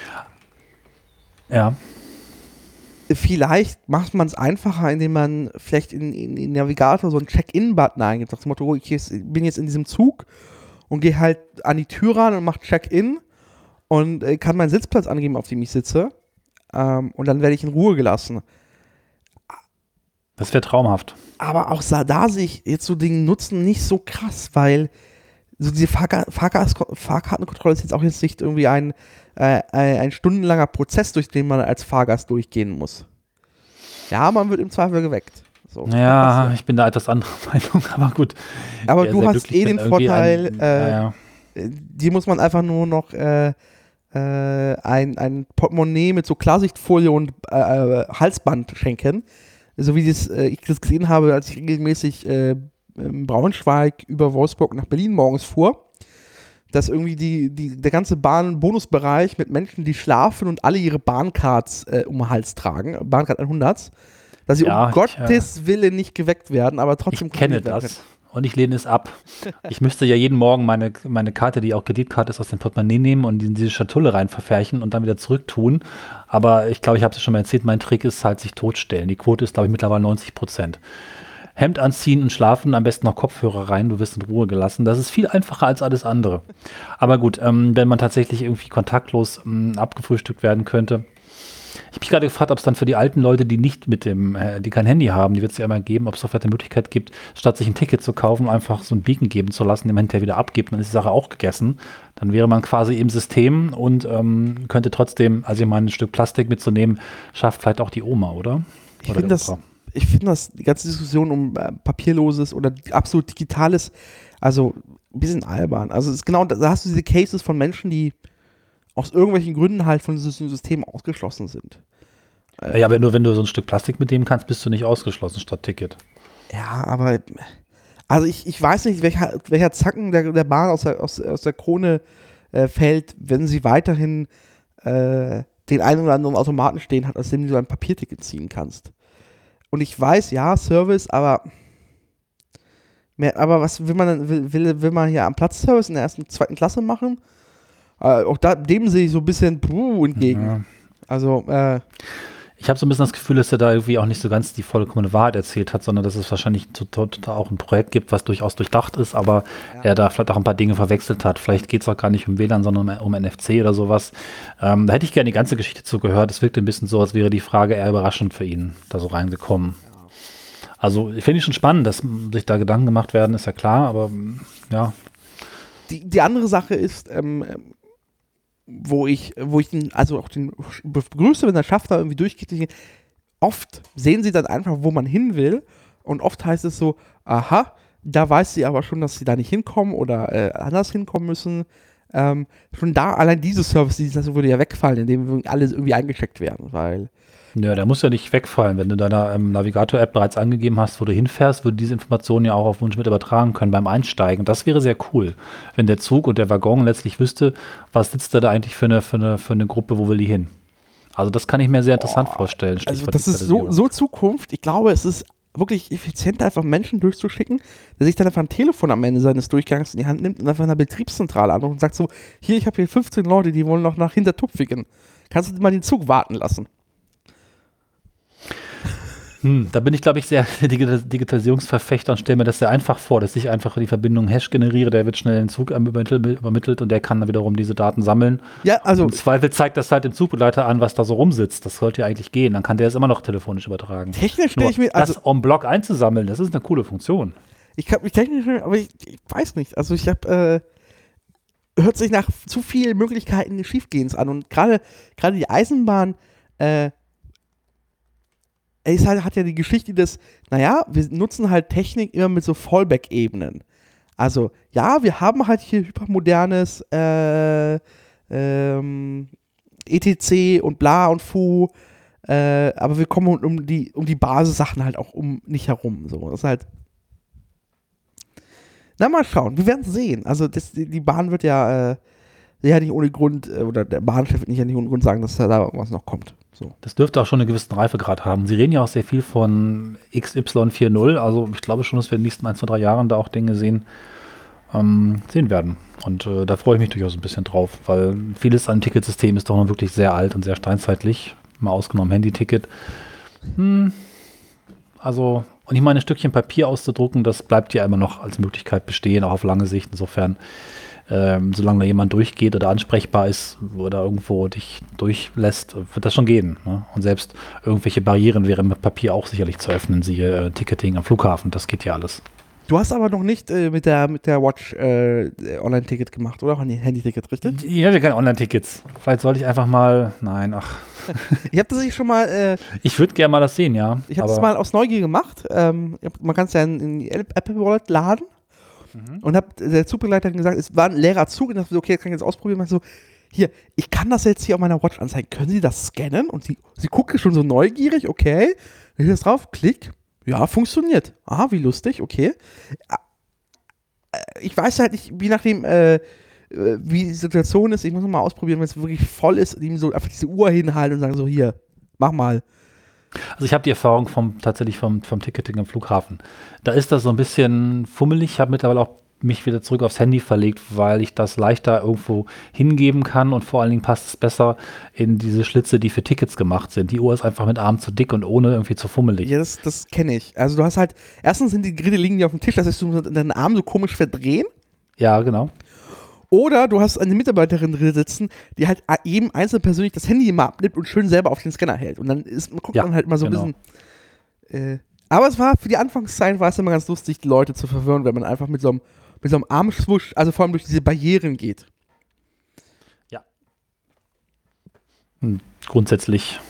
[1.49, 1.75] ja.
[3.13, 8.01] Vielleicht macht man es einfacher, indem man vielleicht in, in, in Navigator so einen Check-in-Button
[8.01, 8.33] eingibt.
[8.33, 10.25] Nach dem Motto, oh, ich bin jetzt in diesem Zug
[10.95, 13.19] und gehe halt an die Tür ran und mache Check-in
[13.89, 16.11] und äh, kann meinen Sitzplatz angeben, auf dem ich sitze.
[16.73, 18.43] Ähm, und dann werde ich in Ruhe gelassen.
[20.37, 21.17] Das wäre traumhaft.
[21.39, 24.89] Aber auch da sehe ich jetzt so den Nutzen nicht so krass, weil
[25.59, 28.95] so diese Fahrka Fahrkartenkontrolle ist jetzt auch jetzt nicht irgendwie ein,
[29.35, 33.05] äh, ein stundenlanger Prozess, durch den man als Fahrgast durchgehen muss.
[34.11, 35.44] Ja, man wird im Zweifel geweckt.
[35.75, 38.33] So, ja, ich bin da etwas anderer Meinung, aber gut.
[38.87, 41.15] Aber du hast eh den Vorteil, ein, äh, ja.
[41.57, 43.55] die muss man einfach nur noch äh, äh,
[44.15, 49.25] ein, ein Portemonnaie mit so Klarsichtfolie und äh, äh, Halsband schenken.
[49.77, 52.25] So wie das, äh, ich das gesehen habe, als ich regelmäßig
[52.95, 55.81] Braunschweig über Wolfsburg nach Berlin morgens fuhr
[56.71, 61.85] dass irgendwie die, die, der ganze Bahn-Bonusbereich mit Menschen, die schlafen und alle ihre Bahncards
[61.85, 63.93] äh, um den Hals tragen, Bahncard 100,
[64.47, 68.03] dass sie ja, um Gottes ich, Willen nicht geweckt werden, aber trotzdem Ich kenne das
[68.35, 69.11] und ich lehne es ab.
[69.69, 72.99] ich müsste ja jeden Morgen meine, meine Karte, die auch Kreditkarte ist, aus dem Portemonnaie
[72.99, 75.81] nehmen und in diese Schatulle rein verfärchen und dann wieder zurücktun.
[76.27, 79.09] Aber ich glaube, ich habe es schon mal erzählt, mein Trick ist halt sich totstellen.
[79.09, 80.81] Die Quote ist, glaube ich, mittlerweile 90 Prozent.
[81.55, 84.85] Hemd anziehen und schlafen, am besten noch Kopfhörer rein, du wirst in Ruhe gelassen.
[84.85, 86.43] Das ist viel einfacher als alles andere.
[86.99, 91.05] Aber gut, ähm, wenn man tatsächlich irgendwie kontaktlos ähm, abgefrühstückt werden könnte.
[91.95, 94.05] Ich habe mich gerade gefragt, ob es dann für die alten Leute, die nicht mit
[94.05, 96.43] dem, äh, die kein Handy haben, die wird es ja immer geben, ob es vielleicht
[96.43, 99.63] eine Möglichkeit gibt, statt sich ein Ticket zu kaufen, einfach so ein Beacon geben zu
[99.63, 101.79] lassen, den man hinterher wieder abgibt, dann ist die Sache auch gegessen.
[102.17, 106.11] Dann wäre man quasi im System und ähm, könnte trotzdem, also ich meine, ein Stück
[106.11, 106.99] Plastik mitzunehmen,
[107.33, 108.63] schafft vielleicht auch die Oma, oder?
[109.05, 109.55] Ich finde das,
[109.93, 113.93] ich finde das, die ganze Diskussion um äh, papierloses oder absolut digitales,
[114.41, 114.75] also
[115.15, 115.93] ein bisschen albern.
[115.93, 118.13] Also es ist genau, da hast du diese Cases von Menschen, die
[118.95, 121.79] aus irgendwelchen Gründen halt von diesem System ausgeschlossen sind.
[122.75, 125.41] Ja, aber nur wenn du so ein Stück Plastik mitnehmen kannst, bist du nicht ausgeschlossen
[125.41, 125.97] statt Ticket.
[126.53, 127.19] Ja, aber
[128.07, 131.43] also ich, ich weiß nicht, welcher, welcher Zacken der, der Bahn aus der, aus, aus
[131.43, 132.01] der Krone
[132.53, 134.29] äh, fällt, wenn sie weiterhin
[134.83, 138.93] äh, den einen oder anderen Automaten stehen hat, aus dem du ein Papierticket ziehen kannst.
[139.71, 141.43] Und ich weiß, ja, Service, aber
[143.17, 146.05] mehr, aber was will man dann, will, will, will man hier am Platzservice in der
[146.05, 147.21] ersten, zweiten Klasse machen?
[148.01, 150.47] Äh, auch da, dem sehe ich so ein bisschen puh, entgegen.
[150.47, 150.61] Ja.
[151.07, 151.81] Also, äh,
[152.57, 154.55] ich habe so ein bisschen das Gefühl, dass er da irgendwie auch nicht so ganz
[154.55, 156.67] die vollkommene Wahrheit erzählt hat, sondern dass es wahrscheinlich
[157.27, 159.83] auch ein Projekt gibt, was durchaus durchdacht ist, aber ja.
[159.83, 161.39] er da vielleicht auch ein paar Dinge verwechselt hat.
[161.39, 164.13] Vielleicht geht es auch gar nicht um WLAN, sondern um, um NFC oder sowas.
[164.63, 166.31] Ähm, da hätte ich gerne die ganze Geschichte zugehört.
[166.31, 169.09] Es wirkte ein bisschen so, als wäre die Frage eher überraschend für ihn da so
[169.09, 169.75] reingekommen.
[170.79, 172.03] Also finde ich schon spannend, dass
[172.33, 174.11] sich da Gedanken gemacht werden, ist ja klar, aber
[174.71, 174.95] ja.
[175.91, 177.45] Die, die andere Sache ist, ähm,
[178.67, 182.69] wo ich, wo ich den, also auch den begrüße, wenn der Schafter irgendwie durchgeht.
[183.41, 185.65] Oft sehen sie dann einfach, wo man hin will.
[186.03, 187.73] Und oft heißt es so, aha,
[188.03, 191.65] da weiß sie aber schon, dass sie da nicht hinkommen oder äh, anders hinkommen müssen.
[192.13, 196.73] Ähm, schon da, allein diese Service, diese würde ja wegfallen, indem alle irgendwie eingecheckt werden,
[196.73, 197.11] weil
[197.55, 198.79] ja, der muss ja nicht wegfallen.
[198.79, 202.55] Wenn du deiner ähm, Navigator-App bereits angegeben hast, wo du hinfährst, würde diese Information ja
[202.55, 204.45] auch auf Wunsch mit übertragen können beim Einsteigen.
[204.45, 205.35] Das wäre sehr cool,
[205.77, 207.55] wenn der Zug und der Waggon letztlich wüsste,
[207.93, 210.49] was sitzt da eigentlich für eine, für eine, für eine Gruppe, wo will die hin.
[211.15, 212.81] Also das kann ich mir sehr interessant Boah, vorstellen.
[212.87, 214.53] Also das ist so, so Zukunft.
[214.53, 215.25] Ich glaube, es ist
[215.57, 217.61] wirklich effizient, einfach Menschen durchzuschicken,
[217.99, 220.49] der sich dann einfach ein Telefon am Ende seines Durchgangs in die Hand nimmt und
[220.49, 222.09] einfach in der Betriebszentrale anruft und sagt so,
[222.41, 224.87] hier, ich habe hier 15 Leute, die wollen noch nach Hintertupfigen.
[225.31, 226.67] Kannst du mal den Zug warten lassen?
[229.45, 233.21] Hm, da bin ich, glaube ich, sehr Digitalisierungsverfechter und stelle mir das sehr einfach vor,
[233.21, 236.89] dass ich einfach die Verbindung Hash generiere, der wird schnell in den Zug übermittelt und
[236.89, 238.41] der kann dann wiederum diese Daten sammeln.
[238.63, 239.05] Ja, also.
[239.05, 241.67] Im Zweifel zeigt das halt dem Zugbegleiter an, was da so rumsitzt.
[241.67, 242.55] Das sollte ja eigentlich gehen.
[242.55, 244.13] Dann kann der es immer noch telefonisch übertragen.
[244.13, 244.95] Technisch stelle ich mir.
[244.95, 247.35] Also, das en bloc einzusammeln, das ist eine coole Funktion.
[247.77, 249.77] Ich kann mich technisch, aber ich, ich weiß nicht.
[249.77, 250.63] Also, ich habe.
[250.65, 250.75] Äh
[251.77, 254.29] hört sich nach zu vielen Möglichkeiten des Schiefgehens an.
[254.29, 254.81] Und gerade
[255.33, 256.15] die Eisenbahn
[256.59, 256.93] äh,
[258.85, 260.19] es halt, hat ja die Geschichte des,
[260.51, 263.65] naja, wir nutzen halt Technik immer mit so Fallback-Ebenen.
[264.17, 267.79] Also, ja, wir haben halt hier hypermodernes äh,
[268.31, 269.29] ähm,
[269.87, 271.69] ETC und bla und fu,
[272.29, 276.09] äh, aber wir kommen um die, um die Basissachen halt auch um nicht herum.
[276.09, 276.67] So, das ist halt.
[278.99, 279.57] Na, mal schauen.
[279.57, 280.25] Wir werden sehen.
[280.25, 281.97] Also, das, die Bahn wird ja, äh,
[282.63, 285.37] ja nicht ohne Grund, äh, oder der Bahnchef wird nicht, nicht ohne Grund sagen, dass
[285.37, 286.35] da was noch kommt.
[286.55, 286.73] So.
[286.81, 288.47] Das dürfte auch schon einen gewissen Reifegrad haben.
[288.47, 292.21] Sie reden ja auch sehr viel von XY40, also ich glaube schon, dass wir in
[292.21, 293.85] den nächsten ein, zwei, drei Jahren da auch Dinge sehen,
[294.73, 295.77] ähm, sehen werden.
[296.05, 299.51] Und äh, da freue ich mich durchaus ein bisschen drauf, weil vieles an Ticketsystem ist
[299.51, 302.69] doch noch wirklich sehr alt und sehr steinzeitlich, mal ausgenommen Handy-Ticket.
[303.57, 303.93] Hm,
[305.01, 308.87] also, und ich meine, ein Stückchen Papier auszudrucken, das bleibt ja immer noch als Möglichkeit
[308.87, 309.89] bestehen, auch auf lange Sicht.
[309.91, 310.37] Insofern
[311.11, 316.27] ähm, solange da jemand durchgeht oder ansprechbar ist oder irgendwo dich durchlässt, wird das schon
[316.27, 316.57] gehen.
[316.65, 316.85] Ne?
[316.95, 321.05] Und selbst irgendwelche Barrieren wären mit Papier auch sicherlich zu öffnen, siehe äh, Ticketing am
[321.05, 322.23] Flughafen, das geht ja alles.
[322.67, 326.59] Du hast aber noch nicht äh, mit, der, mit der Watch äh, Online-Ticket gemacht, oder?
[326.59, 327.63] Handy-Ticket, richtig?
[327.63, 328.83] Ich habe keine Online-Tickets.
[329.01, 330.15] Vielleicht sollte ich einfach mal.
[330.23, 330.79] Nein, ach.
[331.53, 332.27] ich habe das nicht schon mal.
[332.27, 334.01] Äh, ich würde gerne mal das sehen, ja.
[334.09, 335.45] Ich habe das mal aus Neugier gemacht.
[335.51, 338.25] Ähm, man kann es ja in, in die Apple Wallet laden
[338.95, 339.19] Mhm.
[339.21, 342.13] Und hab der Zugbegleiter gesagt, es war ein leerer Zug und dachte, okay, das kann
[342.13, 342.61] ich jetzt ausprobieren.
[342.61, 342.81] Und so,
[343.31, 345.29] hier, ich kann das jetzt hier auf meiner Watch anzeigen.
[345.29, 346.31] Können Sie das scannen?
[346.31, 348.55] Und sie, sie guckte schon so neugierig, okay.
[348.97, 349.91] Dann ich das drauf, klick.
[350.25, 351.15] Ja, funktioniert.
[351.27, 352.33] Ah, wie lustig, okay.
[352.89, 356.01] Äh, ich weiß halt nicht, wie nachdem, äh, äh,
[356.51, 357.85] wie die Situation ist.
[357.85, 360.51] Ich muss noch mal ausprobieren, wenn es wirklich voll ist ihm so einfach diese Uhr
[360.51, 361.55] hinhalten und sagen so, hier,
[361.99, 362.43] mach mal.
[363.35, 366.19] Also ich habe die Erfahrung vom tatsächlich vom, vom Ticketing am Flughafen.
[366.63, 368.33] Da ist das so ein bisschen fummelig.
[368.33, 368.91] Ich habe mittlerweile auch
[369.25, 373.63] mich wieder zurück aufs Handy verlegt, weil ich das leichter irgendwo hingeben kann und vor
[373.63, 374.57] allen Dingen passt es besser
[374.93, 376.91] in diese Schlitze, die für Tickets gemacht sind.
[376.91, 379.29] Die Uhr ist einfach mit Arm zu dick und ohne irgendwie zu fummelig.
[379.29, 380.39] Ja, das, das kenne ich.
[380.39, 382.83] Also du hast halt, erstens sind die Geräte liegen die auf dem Tisch, das heißt,
[382.83, 384.47] du musst deinen Arm so komisch verdrehen.
[384.99, 385.51] Ja, genau.
[386.31, 390.45] Oder du hast eine Mitarbeiterin drin sitzen, die halt jedem einzeln persönlich das Handy immer
[390.45, 391.99] abnimmt und schön selber auf den Scanner hält.
[391.99, 393.45] Und dann ist, guckt Ja, man halt mal so genau.
[393.45, 393.55] ein
[394.51, 394.75] bisschen.
[394.75, 397.67] Äh, aber es war für die Anfangszeit war es immer ganz lustig, die Leute zu
[397.67, 398.81] verwirren, wenn man einfach mit so einem,
[399.21, 401.67] mit so einem Armschwusch, also vor allem durch diese Barrieren geht.
[405.25, 406.41] Hm, Grundsätzlich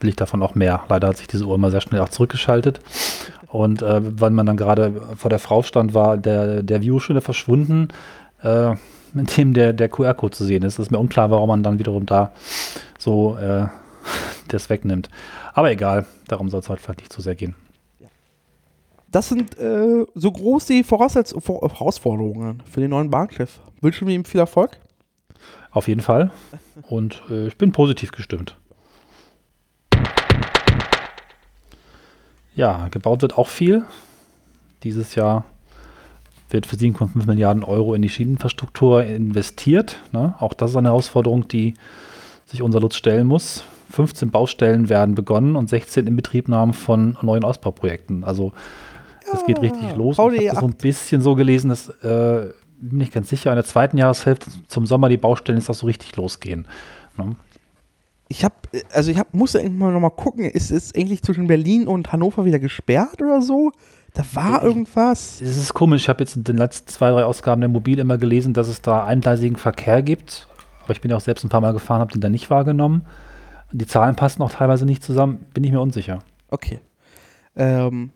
[0.00, 0.84] will ich davon auch mehr.
[0.88, 2.80] Leider hat sich diese Uhr immer sehr schnell auch zurückgeschaltet.
[3.48, 7.20] Und äh, wenn man dann gerade vor der Frau stand, war der, der View schon
[7.20, 7.88] verschwunden,
[8.42, 8.74] äh,
[9.12, 10.74] mit dem der, der QR-Code zu sehen ist.
[10.74, 12.32] Es ist mir unklar, warum man dann wiederum da
[12.98, 13.66] so äh,
[14.48, 15.08] das wegnimmt.
[15.54, 17.54] Aber egal, darum soll es halt vielleicht nicht zu sehr gehen.
[19.10, 23.60] Das sind äh, so groß die Voraussetz Vor Herausforderungen für den neuen Bahnchef.
[23.82, 24.78] Wünschen wir ihm viel Erfolg.
[25.70, 26.30] Auf jeden Fall.
[26.88, 28.56] Und äh, ich bin positiv gestimmt.
[32.54, 33.84] Ja, gebaut wird auch viel.
[34.82, 35.44] Dieses Jahr
[36.52, 39.98] wird für 7,5 Milliarden Euro in die Schieneninfrastruktur investiert.
[40.12, 40.34] Ne?
[40.38, 41.74] Auch das ist eine Herausforderung, die
[42.46, 43.64] sich unser Lutz stellen muss.
[43.90, 48.24] 15 Baustellen werden begonnen und 16 Inbetriebnahmen von neuen Ausbauprojekten.
[48.24, 48.52] Also
[49.32, 50.18] es geht richtig los.
[50.18, 53.64] Ich habe so ein bisschen so gelesen, dass äh, bin nicht ganz sicher, in der
[53.64, 56.66] zweiten Jahreshälfte zum Sommer die Baustellen ist das so richtig losgehen.
[57.16, 57.36] Ne?
[58.28, 58.54] Ich habe,
[58.92, 62.44] also ich hab, muss irgendwann noch mal gucken, ist es eigentlich zwischen Berlin und Hannover
[62.44, 63.72] wieder gesperrt oder so?
[64.14, 65.40] Da war irgendwas.
[65.40, 68.18] Es ist komisch, ich habe jetzt in den letzten zwei, drei Ausgaben der Mobil immer
[68.18, 70.48] gelesen, dass es da eingleisigen Verkehr gibt.
[70.84, 73.06] Aber ich bin ja auch selbst ein paar Mal gefahren, habe den da nicht wahrgenommen.
[73.70, 76.18] Die Zahlen passen auch teilweise nicht zusammen, bin ich mir unsicher.
[76.48, 76.80] Okay.
[77.56, 78.10] Ähm,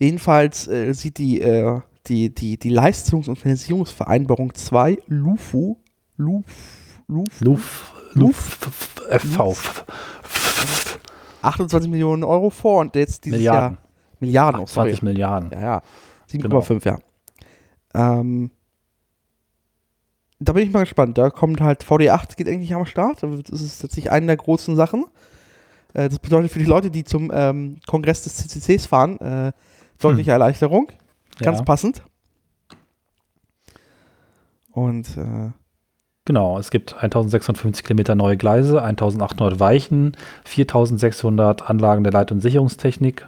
[0.00, 5.76] jedenfalls äh, sieht die, äh, die, die, die Leistungs- und Finanzierungsvereinbarung 2, LUFU,
[6.16, 6.44] Luf,
[7.06, 8.58] Luf, Luf, Luf,
[9.08, 9.56] FV,
[11.42, 13.76] 28 Millionen Euro vor und jetzt dieses Milliarden.
[13.76, 13.91] Jahr
[14.22, 14.90] Milliarden, sorry.
[14.90, 15.50] 20 Milliarden.
[15.52, 15.82] Ja, ja.
[16.30, 16.98] 7,5, ja.
[17.94, 18.50] Ähm,
[20.40, 21.18] da bin ich mal gespannt.
[21.18, 23.22] Da kommt halt VD8 geht eigentlich am Start.
[23.22, 25.04] Das ist tatsächlich eine der großen Sachen.
[25.94, 29.52] Äh, das bedeutet für die Leute, die zum ähm, Kongress des CCCs fahren, äh,
[30.00, 30.90] deutliche Erleichterung.
[31.38, 31.64] Ganz Ja.
[31.64, 32.02] passend.
[34.70, 35.50] Und äh,
[36.24, 43.26] Genau, es gibt 1650 Kilometer neue Gleise, 1800 Weichen, 4600 Anlagen der Leit- und Sicherungstechnik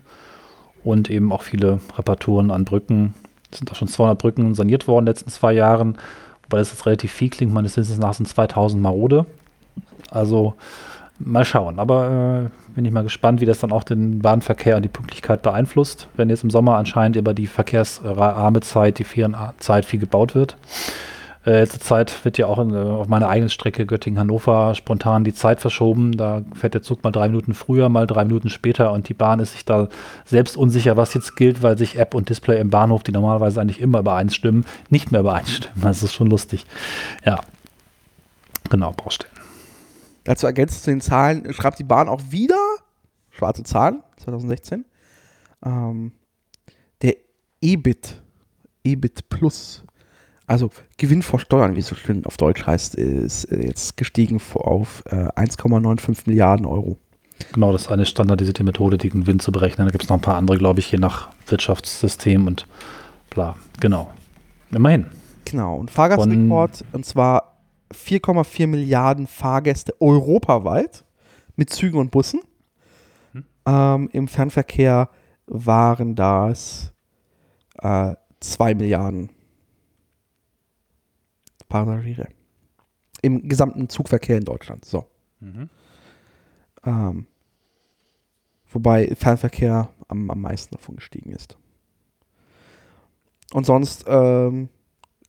[0.84, 3.14] und eben auch viele Reparaturen an Brücken.
[3.50, 5.96] Es sind auch schon 200 Brücken saniert worden in den letzten zwei Jahren,
[6.44, 7.52] wobei das jetzt relativ viel klingt.
[7.52, 9.26] Meines Wissens nach sind 2000 marode.
[10.10, 10.54] Also
[11.18, 11.78] mal schauen.
[11.78, 15.42] Aber äh, bin ich mal gespannt, wie das dann auch den Bahnverkehr und die Pünktlichkeit
[15.42, 20.56] beeinflusst, wenn jetzt im Sommer anscheinend über die verkehrsarme Zeit, die Ferienzeit viel gebaut wird.
[21.46, 25.34] Äh, letzte Zeit wird ja auch in, äh, auf meiner eigenen Strecke Göttingen-Hannover spontan die
[25.34, 26.12] Zeit verschoben.
[26.16, 29.40] Da fährt der Zug mal drei Minuten früher, mal drei Minuten später und die Bahn
[29.40, 29.88] ist sich da
[30.24, 33.80] selbst unsicher, was jetzt gilt, weil sich App und Display im Bahnhof, die normalerweise eigentlich
[33.80, 35.82] immer übereinstimmen, nicht mehr übereinstimmen.
[35.82, 36.64] Das ist schon lustig.
[37.24, 37.40] Ja.
[38.70, 39.34] Genau, Baustellen.
[40.24, 42.58] dazu ergänzt zu den Zahlen, schreibt die Bahn auch wieder,
[43.30, 44.86] schwarze Zahlen, 2016,
[45.66, 46.12] ähm,
[47.02, 47.16] der
[47.60, 48.22] EBIT,
[48.82, 49.83] EBIT Plus,
[50.46, 54.40] also Gewinn vor Steuern, wie es so schön auf Deutsch heißt, ist äh, jetzt gestiegen
[54.54, 56.98] auf äh, 1,95 Milliarden Euro.
[57.52, 59.86] Genau, das ist eine standardisierte Methode, den Gewinn zu berechnen.
[59.86, 62.66] Da gibt es noch ein paar andere, glaube ich, je nach Wirtschaftssystem und
[63.30, 63.56] bla.
[63.80, 64.12] Genau.
[64.70, 65.06] Immerhin.
[65.44, 67.58] Genau, und Fahrgastrekord, und zwar
[67.92, 71.04] 4,4 Milliarden Fahrgäste europaweit
[71.56, 72.40] mit Zügen und Bussen.
[73.66, 75.10] Ähm, Im Fernverkehr
[75.46, 76.92] waren das
[77.80, 79.30] äh, 2 Milliarden
[81.68, 82.28] Passagiere.
[83.22, 84.84] Im gesamten Zugverkehr in Deutschland.
[84.84, 85.06] So.
[86.86, 87.26] Ähm,
[88.72, 91.56] wobei Fernverkehr am, am meisten davon gestiegen ist.
[93.52, 94.68] Und sonst ähm,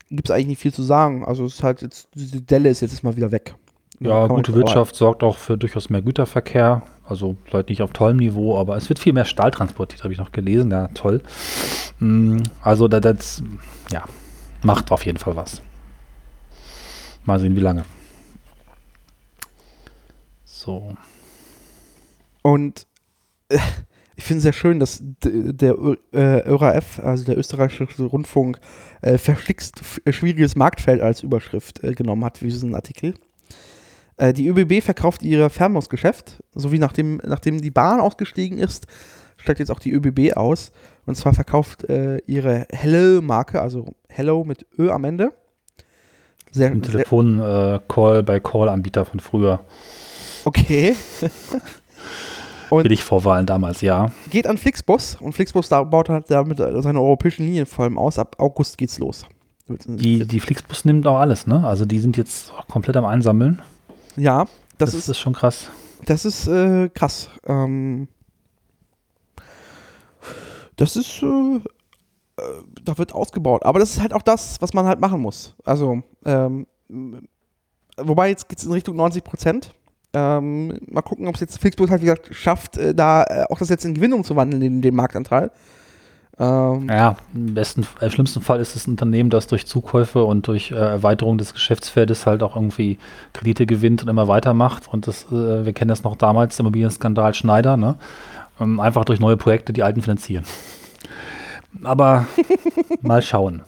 [0.09, 1.23] gibt es eigentlich nicht viel zu sagen.
[1.25, 3.55] Also es ist halt jetzt, diese Delle ist jetzt mal wieder weg.
[3.99, 6.83] Ja, gute Wirtschaft sorgt auch für durchaus mehr Güterverkehr.
[7.05, 10.19] Also vielleicht nicht auf tollem Niveau, aber es wird viel mehr Stahl transportiert, habe ich
[10.19, 10.71] noch gelesen.
[10.71, 11.21] Ja, toll.
[11.99, 13.41] Mm, Also da- das,
[13.91, 14.03] ja,
[14.63, 15.61] macht auf jeden Fall was.
[17.25, 17.85] Mal sehen, wie lange.
[20.43, 20.95] So.
[22.41, 22.87] Und
[23.49, 23.57] äh,
[24.15, 25.75] ich finde es sehr schön, dass der
[26.13, 28.59] äh, ÖRF, also der österreichische Rundfunk,
[29.01, 33.15] äh, verschlickst äh, schwieriges Marktfeld als Überschrift äh, genommen hat für diesen Artikel.
[34.17, 38.87] Äh, die ÖBB verkauft ihr Fernbusgeschäft, sowie nachdem, nachdem die Bahn ausgestiegen ist,
[39.37, 40.71] steigt jetzt auch die ÖBB aus.
[41.05, 45.33] Und zwar verkauft äh, ihre Hello-Marke, also Hello mit Ö am Ende.
[46.55, 49.59] Sehr, Ein Telefon-Call äh, bei Call-Anbieter von früher.
[50.45, 50.95] Okay.
[52.69, 54.13] und Billigvorwahlen damals, ja.
[54.29, 58.17] Geht an Flixbus und Flixbus baut halt damit seine europäischen Linien vor allem aus.
[58.17, 59.25] Ab August geht's los.
[59.67, 61.67] Die, die Flixbus nimmt auch alles, ne?
[61.67, 63.61] Also die sind jetzt komplett am Einsammeln.
[64.15, 64.45] Ja,
[64.77, 65.69] das, das ist, ist, schon krass.
[66.05, 67.29] Das ist äh, krass.
[67.45, 68.07] Ähm,
[70.77, 71.59] das ist, äh,
[72.37, 72.41] äh,
[72.83, 73.63] da wird ausgebaut.
[73.63, 75.55] Aber das ist halt auch das, was man halt machen muss.
[75.63, 76.67] Also, ähm,
[77.97, 79.73] wobei jetzt geht es in Richtung 90 Prozent.
[80.13, 83.59] Ähm, mal gucken, ob es jetzt Flixbus halt, wie gesagt, schafft, äh, da äh, auch
[83.59, 85.51] das jetzt in Gewinnung zu wandeln, den Marktanteil.
[86.37, 90.47] Ähm, ja, im besten, im schlimmsten Fall ist es ein Unternehmen, das durch Zukäufe und
[90.47, 92.97] durch äh, Erweiterung des Geschäftsfeldes halt auch irgendwie
[93.31, 94.87] Kredite gewinnt und immer weitermacht.
[94.91, 97.95] Und das, äh, wir kennen das noch damals, der Immobilienskandal Schneider, ne?
[98.59, 100.45] Ähm, einfach durch neue Projekte die alten finanzieren.
[101.83, 102.27] Aber
[103.01, 103.63] mal schauen.